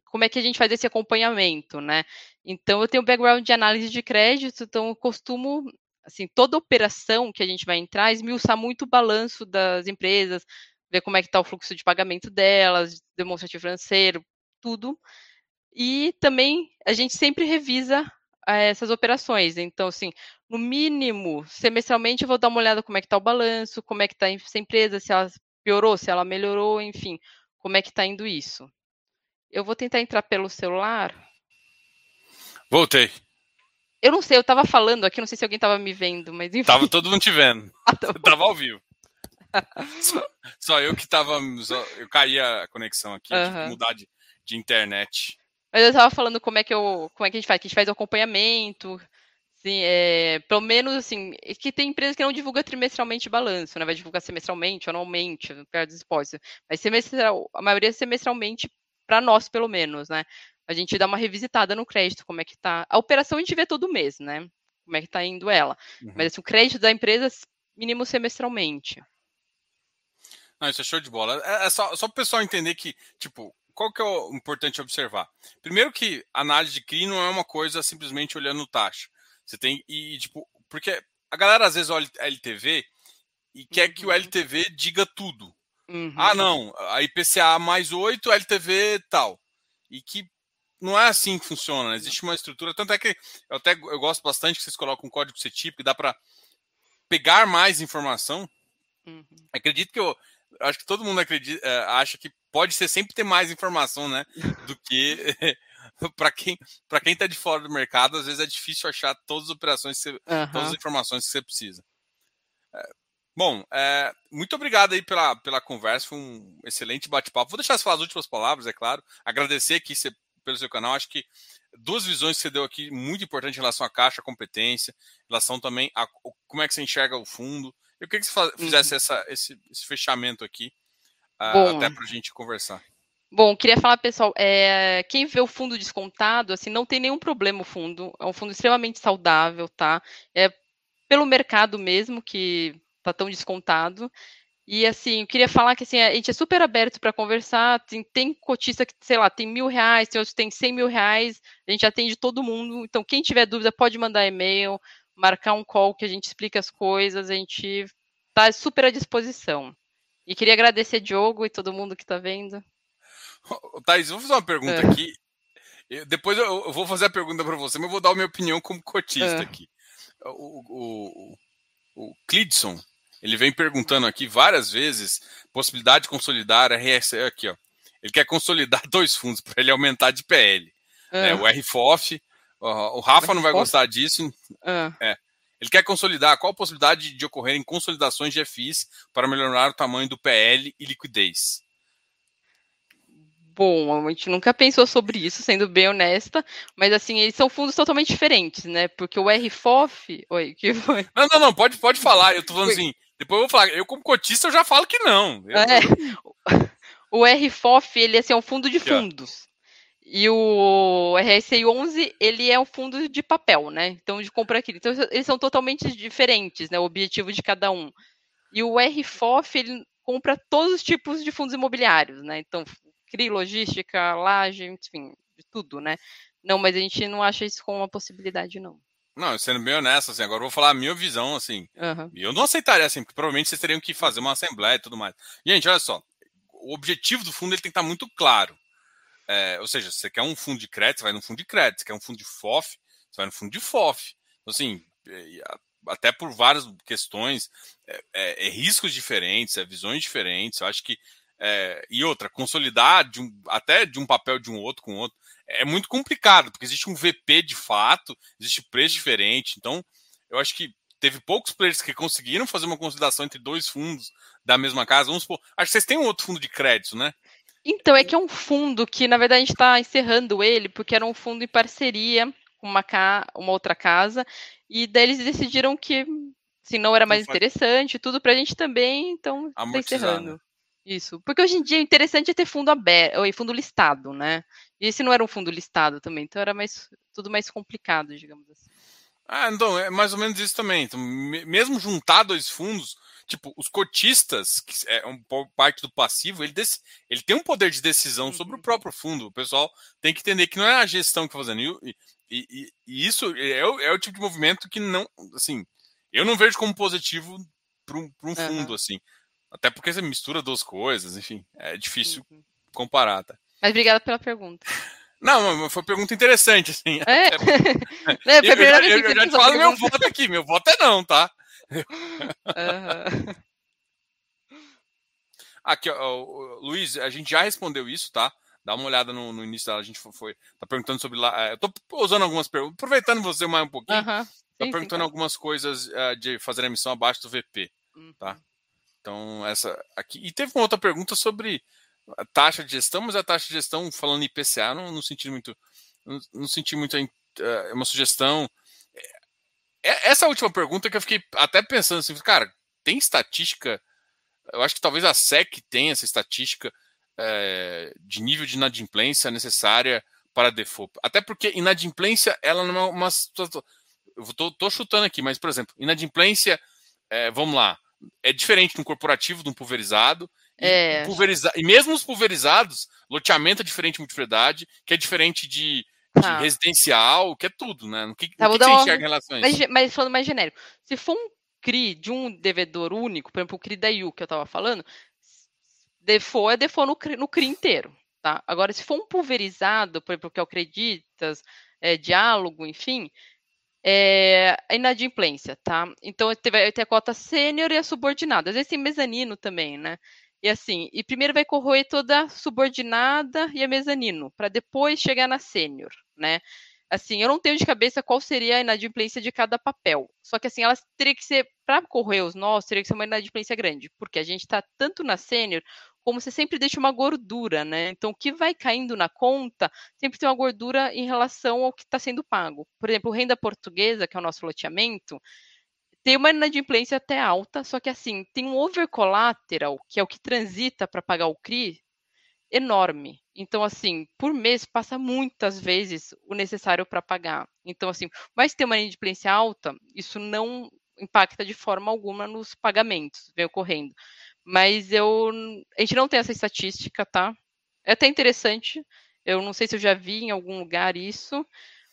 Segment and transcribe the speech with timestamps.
[0.06, 2.04] como é que a gente faz esse acompanhamento, né?
[2.46, 5.64] Então, eu tenho background de análise de crédito, então eu costumo
[6.10, 10.44] assim, toda operação que a gente vai entrar, esmiuçar muito o balanço das empresas,
[10.92, 14.24] ver como é que está o fluxo de pagamento delas, demonstrativo financeiro,
[14.62, 15.00] tudo.
[15.74, 18.06] E também a gente sempre revisa
[18.48, 19.58] eh, essas operações.
[19.58, 20.12] Então, assim,
[20.50, 24.02] no mínimo, semestralmente eu vou dar uma olhada como é que está o balanço, como
[24.02, 25.30] é que está essa empresa, se ela
[25.64, 27.20] piorou, se ela melhorou, enfim,
[27.60, 28.70] como é que está indo isso.
[29.52, 31.14] Eu vou tentar entrar pelo celular.
[32.72, 33.10] Voltei.
[34.02, 36.54] Eu não sei, eu estava falando aqui, não sei se alguém estava me vendo, mas
[36.54, 36.64] enfim.
[36.64, 37.72] Tava todo mundo te vendo.
[37.86, 38.80] Ah, tá tava ao vivo.
[40.02, 40.30] só,
[40.60, 41.40] só, eu que tava.
[41.64, 43.52] Só, eu caí a conexão aqui, uhum.
[43.52, 44.08] que mudar de,
[44.46, 45.38] de internet.
[45.74, 47.10] Mas eu tava falando como é que eu.
[47.16, 47.60] Como é que a gente faz?
[47.60, 49.02] Que a gente faz o acompanhamento.
[49.58, 53.84] Assim, é, pelo menos assim, que tem empresas que não divulgam trimestralmente balanço, né?
[53.84, 56.48] Vai divulgar semestralmente, anualmente, perto dos depósitos.
[56.70, 58.72] Mas semestral, a maioria é semestralmente
[59.06, 60.24] para nós, pelo menos, né?
[60.70, 62.86] A gente dá uma revisitada no crédito, como é que tá.
[62.88, 64.48] A operação a gente vê todo mês, né?
[64.90, 65.78] como é que está indo ela.
[66.02, 66.14] Uhum.
[66.16, 67.30] Mas assim, o crédito da empresa
[67.78, 69.02] mínimo semestralmente.
[70.60, 71.42] Não, isso é show de bola.
[71.46, 74.82] É, é só, só para o pessoal entender que, tipo, qual que é o importante
[74.82, 75.30] observar?
[75.62, 79.08] Primeiro que análise de CRI não é uma coisa simplesmente olhando taxa.
[79.46, 81.02] Você tem, e tipo, porque
[81.32, 82.84] a galera às vezes olha LTV
[83.56, 83.94] e quer uhum.
[83.94, 84.16] que o uhum.
[84.16, 85.56] LTV diga tudo.
[85.88, 86.14] Uhum.
[86.18, 89.40] Ah, não, a IPCA mais 8, LTV tal.
[89.90, 90.30] E que
[90.82, 91.90] não é assim que funciona.
[91.90, 91.96] Né?
[91.96, 92.74] Existe uma estrutura.
[92.74, 93.16] Tanto é que
[93.50, 96.16] eu até eu gosto bastante que vocês colocam um código CTIP que dá para
[97.08, 98.50] pegar mais informação.
[99.06, 99.26] Uhum.
[99.52, 100.16] Acredito que eu,
[100.62, 104.26] acho que todo mundo acredita, é, acha que pode ser sempre ter mais informação, né?
[104.68, 105.18] Do que
[106.16, 106.58] para quem
[106.88, 109.98] para quem está de fora do mercado, às vezes é difícil achar todas as operações,
[109.98, 110.52] você, uhum.
[110.52, 111.84] todas as informações que você precisa.
[112.74, 112.90] É,
[113.36, 117.52] bom, é, muito obrigado aí pela, pela conversa, foi um excelente bate-papo.
[117.52, 119.04] Vou deixar você falar as últimas palavras, é claro.
[119.26, 120.12] Agradecer aqui você,
[120.44, 120.94] pelo seu canal.
[120.94, 121.26] Acho que
[121.78, 125.30] duas visões que você deu aqui muito importante em relação à caixa, à competência, em
[125.30, 126.08] relação também a
[126.48, 127.74] como é que você enxerga o fundo.
[128.00, 128.98] Eu queria que você fizesse uhum.
[128.98, 130.72] essa, esse, esse, fechamento aqui,
[131.42, 132.82] uh, até para a gente conversar.
[133.32, 137.62] Bom, queria falar, pessoal, é, quem vê o fundo descontado, assim, não tem nenhum problema
[137.62, 140.02] o fundo, é um fundo extremamente saudável, tá?
[140.34, 140.52] É
[141.08, 144.12] pelo mercado mesmo que tá tão descontado.
[144.72, 147.84] E assim, eu queria falar que assim, a gente é super aberto para conversar.
[147.88, 150.86] Tem, tem, cotista que, sei lá, tem mil reais, tem outros que tem cem mil
[150.86, 152.86] reais, a gente atende todo mundo.
[152.86, 154.80] Então, quem tiver dúvida, pode mandar e-mail,
[155.16, 157.88] marcar um call que a gente explica as coisas, a gente
[158.28, 159.76] está super à disposição.
[160.28, 162.64] E queria agradecer Diogo e todo mundo que está vendo.
[163.88, 164.86] Thaís, vou fazer uma pergunta é.
[164.86, 165.12] aqui.
[166.06, 168.62] Depois eu vou fazer a pergunta para você, mas eu vou dar a minha opinião
[168.62, 169.42] como cotista é.
[169.42, 169.68] aqui.
[170.26, 171.34] O, o,
[171.96, 172.80] o, o Clidson,
[173.22, 177.56] ele vem perguntando aqui várias vezes possibilidade de consolidar a RSE aqui, ó.
[178.02, 180.72] Ele quer consolidar dois fundos para ele aumentar de PL.
[181.12, 181.22] É.
[181.22, 181.34] Né?
[181.36, 182.22] O RFOF,
[182.60, 184.32] o Rafa não vai gostar disso.
[184.64, 184.92] É.
[185.02, 185.18] é.
[185.60, 186.38] Ele quer consolidar.
[186.38, 190.86] Qual a possibilidade de ocorrerem consolidações de FIs para melhorar o tamanho do PL e
[190.86, 191.62] liquidez?
[193.54, 196.46] Bom, a gente nunca pensou sobre isso, sendo bem honesta,
[196.78, 198.88] mas assim, eles são fundos totalmente diferentes, né?
[198.88, 200.26] Porque o RFOF.
[200.30, 201.06] Oi, que foi?
[201.14, 202.34] Não, não, não, pode, pode falar.
[202.34, 204.98] Eu tô falando assim, depois eu vou falar, eu como cotista eu já falo que
[205.00, 205.44] não.
[205.46, 205.80] Eu, é,
[207.12, 209.48] o RFOF, ele assim, é um fundo de fundos.
[210.12, 213.90] E o RSI 11, ele é um fundo de papel, né?
[213.90, 214.72] Então, de compra aqui.
[214.72, 216.80] Então, eles são totalmente diferentes, né?
[216.80, 217.92] O objetivo de cada um.
[218.52, 222.40] E o RFOF, ele compra todos os tipos de fundos imobiliários, né?
[222.40, 222.64] Então,
[223.12, 225.96] CRI, logística, laje, enfim, de tudo, né?
[226.44, 228.80] Não, mas a gente não acha isso como uma possibilidade, não.
[229.16, 231.68] Não, sendo bem honesto, assim, agora eu vou falar a minha visão, assim.
[231.76, 232.12] Uhum.
[232.16, 235.14] Eu não aceitaria, assim, porque provavelmente vocês teriam que fazer uma assembleia e tudo mais.
[235.46, 236.02] Gente, olha só,
[236.54, 238.58] o objetivo do fundo ele tem que estar muito claro.
[239.28, 241.46] É, ou seja, se você quer um fundo de crédito, você vai no fundo de
[241.46, 241.80] crédito.
[241.80, 242.78] Se quer um fundo de FOF,
[243.12, 244.16] você vai no fundo de FOF.
[244.42, 244.84] Então, assim,
[245.88, 247.50] até por várias questões,
[247.88, 250.62] é, é, é riscos diferentes, é visões diferentes.
[250.62, 250.98] Eu acho que
[251.40, 255.18] é, e outra, consolidar de um, até de um papel de um outro com outro
[255.50, 259.56] é muito complicado, porque existe um VP de fato, existe preço diferente.
[259.58, 259.84] Então,
[260.30, 260.70] eu acho que
[261.00, 264.12] teve poucos players que conseguiram fazer uma consolidação entre dois fundos
[264.46, 265.08] da mesma casa.
[265.08, 267.14] Vamos supor, acho que vocês têm um outro fundo de crédito, né?
[267.66, 270.96] Então, é que é um fundo que, na verdade, a gente está encerrando ele, porque
[270.96, 273.28] era um fundo em parceria com uma, ca...
[273.36, 274.26] uma outra casa,
[274.70, 276.06] e daí eles decidiram que
[276.64, 280.34] se não era mais interessante, tudo para a gente também, então está encerrando.
[280.34, 280.40] Né?
[280.86, 281.20] Isso.
[281.22, 284.44] Porque hoje em dia o interessante é ter fundo aberto, ou fundo listado, né?
[284.80, 288.50] E esse não era um fundo listado também, então era mais tudo mais complicado, digamos
[288.50, 288.70] assim.
[289.32, 290.86] Ah, então, é mais ou menos isso também.
[290.86, 295.24] Então, mesmo juntar dois fundos, tipo, os cotistas, que é um
[295.56, 296.54] parte do passivo, ele,
[297.08, 298.34] ele tem um poder de decisão uhum.
[298.34, 299.28] sobre o próprio fundo.
[299.28, 299.72] O pessoal
[300.02, 301.80] tem que entender que não é a gestão que está fazendo.
[301.84, 301.96] E,
[302.32, 305.64] e, e, isso é o, é o, tipo de movimento que não, assim,
[306.12, 307.38] eu não vejo como positivo
[307.86, 308.76] para um, um, fundo, uhum.
[308.76, 309.00] assim.
[309.52, 312.44] Até porque você mistura duas coisas, enfim, é difícil uhum.
[312.74, 313.38] comparar, tá?
[313.62, 314.66] Mas obrigada pela pergunta.
[315.22, 317.00] Não, foi uma pergunta interessante, assim.
[317.06, 317.28] É?
[318.26, 320.70] é a primeira vez que eu, eu já te falo meu voto aqui, meu voto
[320.70, 321.30] é não, tá?
[321.72, 323.34] Uhum.
[325.64, 328.32] Aqui, ó, Luiz, a gente já respondeu isso, tá?
[328.64, 331.48] Dá uma olhada no, no início dela, a gente foi, tá perguntando sobre lá.
[331.48, 334.06] É, eu tô usando algumas perguntas, aproveitando você mais um pouquinho, uhum.
[334.06, 335.04] tá sim, perguntando sim, tá.
[335.04, 338.14] algumas coisas uh, de fazer a emissão abaixo do VP, uhum.
[338.18, 338.40] tá?
[339.02, 340.20] Então, essa aqui.
[340.26, 341.64] E teve uma outra pergunta sobre
[342.18, 345.56] a taxa de gestão, mas a taxa de gestão, falando IPCA, não, não senti muito.
[346.06, 348.50] Não, não senti muito uh, uma sugestão.
[349.84, 352.52] É, essa última pergunta que eu fiquei até pensando assim, cara,
[352.84, 353.82] tem estatística?
[354.54, 356.74] Eu acho que talvez a SEC tenha essa estatística
[357.18, 360.04] é, de nível de inadimplência necessária
[360.34, 360.94] para default.
[361.04, 363.10] Até porque inadimplência, ela não é uma
[364.20, 366.60] eu tô, tô chutando aqui, mas, por exemplo, inadimplência,
[367.10, 367.78] é, vamos lá,
[368.24, 370.30] é diferente de um corporativo, de um pulverizado.
[370.62, 371.04] É.
[371.04, 371.52] E, pulveriza...
[371.56, 375.86] e mesmo os pulverizados, loteamento é diferente de multipropriedade, que é diferente de, de
[376.22, 376.40] Tá.
[376.40, 378.06] residencial, que é tudo, né?
[378.06, 379.60] O que, Tá, o que dar você uma- enxerga em relação a Mas, isso?
[379.60, 381.30] ge- mas falando mais genérico, se for um
[381.62, 384.84] CRI de um devedor único, por exemplo, o CRI da IU que eu estava falando,
[386.02, 388.42] default é default no CRI, no CRI inteiro, tá?
[388.48, 391.42] Agora, se for um pulverizado, por exemplo, que é o Creditas,
[391.82, 393.10] é, Diálogo, enfim,
[393.84, 395.88] é a inadimplência, tá?
[396.02, 398.50] Então, ter a cota sênior e a subordinada.
[398.50, 399.98] Às vezes tem mezanino também, né?
[400.42, 405.28] E assim, e primeiro vai corroer toda a subordinada e a mezanino, para depois chegar
[405.28, 406.40] na sênior, né?
[406.90, 410.10] Assim, eu não tenho de cabeça qual seria a inadimplência de cada papel.
[410.24, 413.04] Só que assim, elas teria que ser, para correr os nós, teria que ser uma
[413.04, 415.62] inadimplência grande, porque a gente está tanto na sênior,
[416.04, 417.90] como você sempre deixa uma gordura, né?
[417.90, 421.84] Então, o que vai caindo na conta sempre tem uma gordura em relação ao que
[421.84, 422.68] está sendo pago.
[422.80, 425.22] Por exemplo, renda portuguesa, que é o nosso loteamento,
[426.04, 430.08] tem uma inadimplência até alta, só que assim, tem um over collateral, que é o
[430.08, 431.80] que transita para pagar o CRI,
[432.52, 433.20] enorme.
[433.36, 437.48] Então, assim, por mês passa muitas vezes o necessário para pagar.
[437.66, 443.32] Então, assim, mas ter uma inadimplência alta, isso não impacta de forma alguma nos pagamentos,
[443.36, 443.94] vem ocorrendo.
[444.44, 445.30] Mas eu,
[445.78, 447.34] a gente não tem essa estatística, tá?
[447.86, 448.84] É até interessante.
[449.26, 451.46] Eu não sei se eu já vi em algum lugar isso,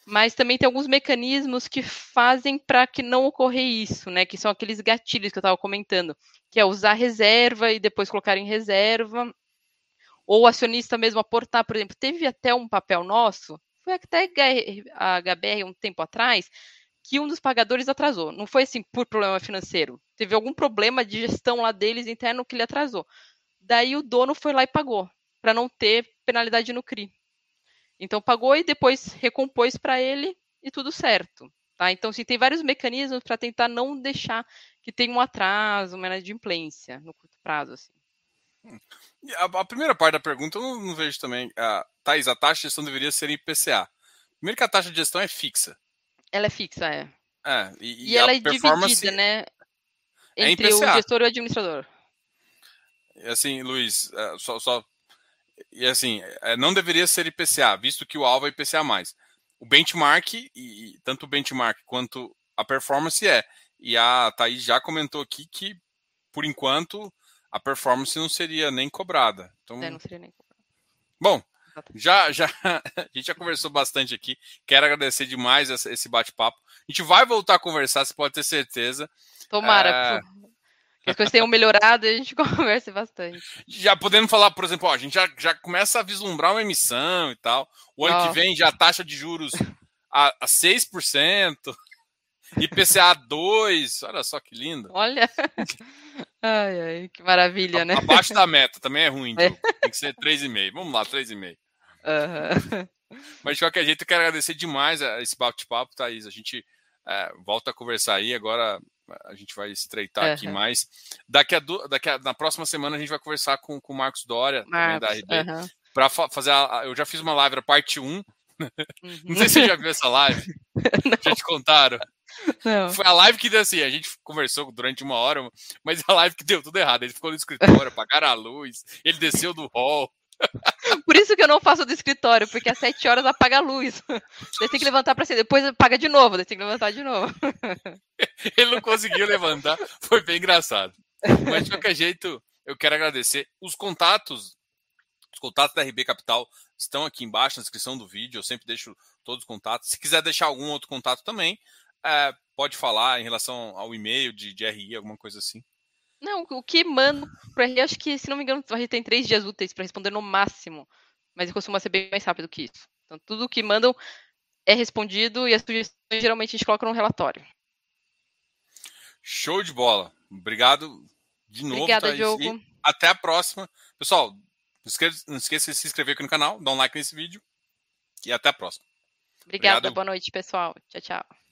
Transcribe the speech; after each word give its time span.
mas 0.07 0.35
também 0.35 0.57
tem 0.57 0.67
alguns 0.67 0.87
mecanismos 0.87 1.69
que 1.69 1.83
fazem 1.83 2.59
para 2.59 2.87
que 2.87 3.03
não 3.03 3.27
ocorrer 3.27 3.65
isso, 3.65 4.11
né? 4.11 4.25
Que 4.25 4.39
são 4.39 4.51
aqueles 4.51 4.81
gatilhos 4.81 5.33
que 5.33 5.39
eu 5.39 5.41
estava 5.41 5.57
comentando, 5.59 6.17
que 6.51 6.61
é 6.61 6.65
usar 6.65 6.93
reserva 6.95 7.73
e 7.73 7.81
depois 7.81 8.09
colocar 8.09 8.37
em 8.37 8.47
reserva, 8.47 9.33
ou 10.27 10.43
o 10.43 10.47
acionista 10.47 10.99
mesmo 10.99 11.21
aportar, 11.21 11.65
por 11.65 11.77
exemplo, 11.77 11.97
teve 11.99 12.27
até 12.27 12.55
um 12.55 12.69
papel 12.69 13.05
nosso, 13.05 13.61
foi 13.85 13.95
até 13.95 14.29
a 14.95 15.19
HBR 15.23 15.65
um 15.65 15.73
tempo 15.75 16.03
atrás, 16.03 16.51
que 17.05 17.21
um 17.21 17.29
dos 17.29 17.39
pagadores 17.41 17.89
atrasou. 17.89 18.33
Não 18.33 18.47
foi 18.47 18.65
assim 18.65 18.83
por 18.93 19.07
problema 19.07 19.39
financeiro. 19.39 20.01
Teve 20.17 20.35
algum 20.35 20.53
problema 20.53 21.05
de 21.05 21.21
gestão 21.21 21.63
lá 21.63 21.71
deles 21.73 22.07
interno 22.09 22.45
que 22.45 22.57
ele 22.57 22.65
atrasou. 22.65 23.07
Daí 23.61 23.97
o 23.97 24.03
dono 24.03 24.35
foi 24.35 24.53
lá 24.53 24.63
e 24.65 24.67
pagou, 24.67 25.09
para 25.41 25.55
não 25.55 25.69
ter 25.69 26.07
penalidade 26.25 26.73
no 26.73 26.83
CRI. 26.83 27.13
Então 27.99 28.21
pagou 28.21 28.55
e 28.57 28.65
depois 28.65 29.13
recompôs 29.15 29.77
para 29.77 30.01
ele 30.01 30.37
e 30.63 30.71
tudo 30.71 30.93
certo. 30.93 31.51
Tá? 31.77 31.93
Então, 31.93 32.13
sim, 32.13 32.25
tem 32.25 32.39
vários 32.39 32.63
mecanismos 32.63 33.23
para 33.23 33.37
tentar 33.37 33.69
não 33.69 34.01
deixar 34.01 34.47
que 34.83 34.91
tenha 34.91 35.13
um 35.13 35.21
atraso, 35.21 35.97
uma 35.97 36.07
inadimplência 36.07 37.01
no 37.01 37.13
curto 37.15 37.37
prazo. 37.43 37.75
Assim. 37.75 37.93
A, 39.37 39.45
a, 39.45 39.65
primeira 39.65 39.95
parte 39.95 40.13
da 40.13 40.21
pergunta 40.21 40.59
eu 40.59 40.63
não, 40.63 40.81
não 40.81 40.95
vejo 40.95 41.19
também. 41.21 41.51
A, 41.57 41.87
Thais, 42.03 42.29
a 42.29 42.35
taxa 42.35 42.61
de 42.61 42.63
gestão 42.63 42.85
deveria 42.85 43.13
ser 43.13 43.29
IPCA. 43.29 43.89
Primeiro 44.39 44.57
que 44.57 44.65
a 44.65 44.69
taxa 44.69 44.91
de 44.91 44.97
gestão 44.97 45.21
é 45.21 45.29
fixa. 45.29 45.77
Ela 46.33 46.47
é 46.47 46.51
fixa, 46.51 46.87
é. 46.87 47.13
É, 47.45 47.73
e, 47.81 48.13
e 48.13 48.17
ela 48.17 48.33
é 48.33 48.41
dividida, 48.41 49.11
né? 49.13 49.45
Entre 50.37 50.69
é 50.69 50.75
o 50.75 50.79
gestor 50.79 51.21
e 51.21 51.25
o 51.25 51.27
administrador. 51.29 51.87
Assim, 53.25 53.63
Luiz, 53.63 54.11
só, 54.39 54.59
só 54.59 54.85
e 55.73 55.87
assim, 55.87 56.23
não 56.59 56.75
deveria 56.75 57.07
ser 57.07 57.27
IPCA, 57.27 57.77
visto 57.77 58.07
que 58.07 58.19
o 58.19 58.25
alvo 58.25 58.47
é 58.47 58.51
IPCA+. 58.51 58.83
O 59.59 59.67
benchmark, 59.67 60.35
e 60.35 60.99
tanto 61.03 61.25
o 61.25 61.27
benchmark 61.27 61.79
quanto 61.87 62.35
a 62.57 62.65
performance 62.65 63.27
é. 63.27 63.45
E 63.79 63.97
a 63.97 64.33
Thaís 64.37 64.63
já 64.63 64.81
comentou 64.81 65.21
aqui 65.21 65.47
que, 65.47 65.79
por 66.33 66.45
enquanto, 66.45 67.13
a 67.51 67.61
performance 67.61 68.19
não 68.19 68.29
seria 68.29 68.71
nem 68.71 68.89
cobrada. 68.89 69.53
Então, 69.65 69.83
é, 69.83 69.91
não 69.91 69.99
seria 69.99 70.19
nem 70.19 70.31
cobrada. 70.31 70.63
Bom, 71.21 71.43
já, 71.95 72.33
já, 72.33 72.47
a 72.97 73.09
gente 73.15 73.27
já 73.27 73.35
conversou 73.35 73.71
bastante 73.71 74.15
aqui. 74.15 74.37
Quero 74.67 74.87
agradecer 74.87 75.27
demais 75.27 75.71
esse 75.71 76.09
bate-papo. 76.09 76.59
A 76.67 76.93
gente 76.93 77.03
vai 77.03 77.27
voltar 77.27 77.57
a 77.57 77.59
conversar, 77.59 78.05
você 78.05 78.15
pode 78.15 78.35
ter 78.35 78.43
certeza. 78.43 79.09
Tomara. 79.49 80.21
É... 80.23 80.46
As 81.07 81.15
coisas 81.15 81.31
tenham 81.31 81.47
melhorado 81.47 82.05
e 82.05 82.09
a 82.09 82.17
gente 82.17 82.35
converse 82.37 82.91
bastante. 82.91 83.39
Já 83.69 83.97
podemos 83.97 84.31
falar, 84.31 84.51
por 84.51 84.65
exemplo, 84.65 84.89
ó, 84.89 84.93
a 84.93 84.99
gente 84.99 85.15
já, 85.15 85.29
já 85.39 85.55
começa 85.55 86.01
a 86.01 86.03
vislumbrar 86.03 86.53
uma 86.53 86.63
emissão 86.63 87.31
e 87.31 87.37
tal. 87.37 87.69
O 87.97 88.05
ano 88.05 88.19
oh. 88.19 88.29
que 88.29 88.35
vem 88.35 88.57
já 88.57 88.69
a 88.69 88.73
taxa 88.73 89.05
de 89.05 89.15
juros 89.15 89.53
a, 90.13 90.35
a 90.41 90.47
6%, 90.47 91.57
IPCA 92.59 93.15
2, 93.29 94.03
olha 94.03 94.25
só 94.25 94.41
que 94.41 94.55
lindo. 94.55 94.89
Olha. 94.93 95.31
Ai, 96.43 96.81
ai, 96.81 97.11
que 97.13 97.25
maravilha, 97.25 97.83
a, 97.83 97.85
né? 97.85 97.95
Abaixo 97.95 98.33
da 98.33 98.47
meta, 98.47 98.79
também 98.79 99.03
é 99.03 99.09
ruim, 99.09 99.35
é. 99.37 99.51
tem 99.51 99.91
que 99.91 99.97
ser 99.97 100.15
3,5. 100.15 100.75
Vamos 100.75 100.93
lá, 100.93 101.05
3,5. 101.05 101.57
Uhum. 102.05 102.89
Mas 103.43 103.57
de 103.57 103.65
qualquer 103.65 103.85
jeito, 103.85 104.03
eu 104.03 104.07
quero 104.07 104.21
agradecer 104.21 104.55
demais 104.55 105.01
esse 105.01 105.37
bate-papo, 105.37 105.97
Thaís. 105.97 106.25
A 106.25 106.31
gente 106.31 106.65
é, 107.09 107.33
volta 107.45 107.73
a 107.73 107.75
conversar 107.75 108.15
aí. 108.15 108.33
Agora 108.33 108.81
a 109.25 109.35
gente 109.35 109.55
vai 109.55 109.71
estreitar 109.71 110.25
uhum. 110.25 110.33
aqui 110.33 110.49
mais. 110.49 110.89
Daqui 111.29 111.55
a, 111.55 111.61
daqui 111.89 112.09
a, 112.09 112.19
na 112.19 112.35
próxima 112.35 112.67
semana 112.67 112.97
a 112.97 112.99
gente 112.99 113.09
vai 113.09 113.19
conversar 113.19 113.59
com, 113.59 113.81
com 113.81 113.93
o 113.93 113.97
Marcos 113.97 114.25
Dória, 114.25 114.65
Marcos, 114.67 115.09
da 115.09 115.15
RB, 115.15 115.51
uhum. 115.51 115.69
para 115.95 116.09
fa 116.09 116.29
fazer. 116.29 116.51
A, 116.51 116.83
eu 116.85 116.95
já 116.95 117.05
fiz 117.05 117.21
uma 117.21 117.35
live, 117.35 117.59
a 117.59 117.63
parte 117.63 118.01
1. 118.01 118.05
Uhum. 118.05 118.25
Não 119.25 119.37
sei 119.37 119.49
se 119.49 119.61
você 119.61 119.67
já 119.67 119.77
viu 119.77 119.91
essa 119.91 120.09
live. 120.09 120.55
já 121.23 121.35
te 121.35 121.43
contaram. 121.43 121.99
Não. 122.65 122.93
Foi 122.93 123.07
a 123.07 123.13
live 123.13 123.39
que 123.39 123.49
deu 123.49 123.61
assim, 123.61 123.83
a 123.83 123.91
gente 123.91 124.11
conversou 124.23 124.71
durante 124.73 125.03
uma 125.03 125.15
hora, 125.15 125.49
mas 125.85 126.03
a 126.07 126.13
live 126.13 126.35
que 126.35 126.45
deu 126.45 126.63
tudo 126.63 126.77
errado. 126.79 127.03
Ele 127.03 127.13
ficou 127.13 127.31
no 127.31 127.37
escritório, 127.37 127.89
apagaram 127.89 128.29
a 128.29 128.35
luz, 128.35 128.85
ele 129.05 129.19
desceu 129.19 129.55
do 129.55 129.71
hall. 129.75 130.11
Por 131.05 131.17
isso 131.17 131.35
que 131.35 131.43
eu 131.43 131.49
não 131.49 131.61
faço 131.61 131.85
do 131.85 131.93
escritório, 131.93 132.49
porque 132.49 132.69
às 132.69 132.79
7 132.79 133.09
horas 133.09 133.27
apaga 133.27 133.59
a 133.59 133.61
luz. 133.61 134.03
Daí 134.09 134.69
tem 134.69 134.79
que 134.79 134.85
levantar 134.85 135.15
para 135.15 135.25
cima, 135.25 135.37
depois 135.37 135.65
apaga 135.65 135.99
de 135.99 136.09
novo, 136.09 136.37
daí 136.37 136.45
tem 136.45 136.59
que 136.59 136.65
levantar 136.65 136.93
de 136.93 137.03
novo. 137.03 137.35
Ele 138.57 138.71
não 138.73 138.81
conseguiu 138.81 139.27
levantar, 139.27 139.79
foi 140.01 140.23
bem 140.23 140.37
engraçado. 140.37 140.93
Mas 141.51 141.65
de 141.65 141.71
qualquer 141.71 141.95
jeito, 141.95 142.43
eu 142.65 142.77
quero 142.77 142.95
agradecer 142.95 143.49
os 143.61 143.75
contatos. 143.75 144.57
Os 145.33 145.39
contatos 145.39 145.75
da 145.75 145.83
RB 145.83 146.05
Capital 146.05 146.49
estão 146.79 147.05
aqui 147.05 147.25
embaixo 147.25 147.59
na 147.59 147.63
descrição 147.63 147.97
do 147.97 148.07
vídeo. 148.07 148.39
Eu 148.39 148.43
sempre 148.43 148.67
deixo 148.67 148.97
todos 149.25 149.43
os 149.43 149.47
contatos. 149.47 149.89
Se 149.89 149.99
quiser 149.99 150.23
deixar 150.23 150.47
algum 150.47 150.71
outro 150.71 150.89
contato 150.89 151.23
também, 151.23 151.59
é, 152.05 152.33
pode 152.55 152.77
falar 152.77 153.21
em 153.21 153.25
relação 153.25 153.77
ao 153.77 153.95
e-mail 153.95 154.33
de, 154.33 154.55
de 154.55 154.69
RI, 154.69 154.97
alguma 154.97 155.17
coisa 155.17 155.39
assim. 155.39 155.63
Não, 156.27 156.45
o 156.51 156.61
que 156.61 156.83
mando 156.83 157.31
para 157.55 157.67
RI, 157.67 157.81
acho 157.81 157.97
que, 157.97 158.19
se 158.19 158.29
não 158.29 158.37
me 158.37 158.43
engano, 158.43 158.65
a 158.69 158.77
gente 158.77 158.89
tem 158.89 159.01
três 159.01 159.29
dias 159.29 159.45
úteis 159.45 159.73
para 159.73 159.85
responder 159.85 160.11
no 160.11 160.21
máximo. 160.21 160.89
Mas 161.37 161.53
costuma 161.53 161.79
ser 161.79 161.89
bem 161.89 162.11
mais 162.11 162.25
rápido 162.25 162.49
que 162.49 162.65
isso. 162.65 162.89
Então, 163.05 163.17
tudo 163.25 163.49
que 163.49 163.63
mandam 163.63 163.95
é 164.67 164.75
respondido 164.75 165.47
e 165.47 165.55
as 165.55 165.63
sugestões 165.63 166.21
geralmente 166.21 166.49
a 166.49 166.53
gente 166.59 166.67
coloca 166.67 166.85
no 166.85 166.91
relatório. 166.91 167.47
Show 169.23 169.63
de 169.63 169.73
bola. 169.73 170.13
Obrigado 170.29 171.07
de 171.49 171.63
novo. 171.63 171.83
Obrigada, 171.83 172.09
Thaís, 172.09 172.17
Diogo. 172.17 172.61
até 172.83 173.07
a 173.07 173.15
próxima. 173.15 173.71
Pessoal, 173.97 174.33
não 174.33 174.41
esqueça, 174.87 175.25
não 175.29 175.37
esqueça 175.37 175.71
de 175.71 175.77
se 175.77 175.87
inscrever 175.87 176.15
aqui 176.15 176.25
no 176.25 176.29
canal, 176.29 176.59
dar 176.61 176.73
um 176.73 176.77
like 176.77 176.97
nesse 176.97 177.15
vídeo. 177.15 177.41
E 178.25 178.33
até 178.33 178.49
a 178.49 178.53
próxima. 178.53 178.85
Obrigada, 179.45 179.79
Obrigado. 179.79 179.95
boa 179.95 180.05
noite, 180.05 180.33
pessoal. 180.33 180.75
Tchau, 180.89 181.01
tchau. 181.01 181.46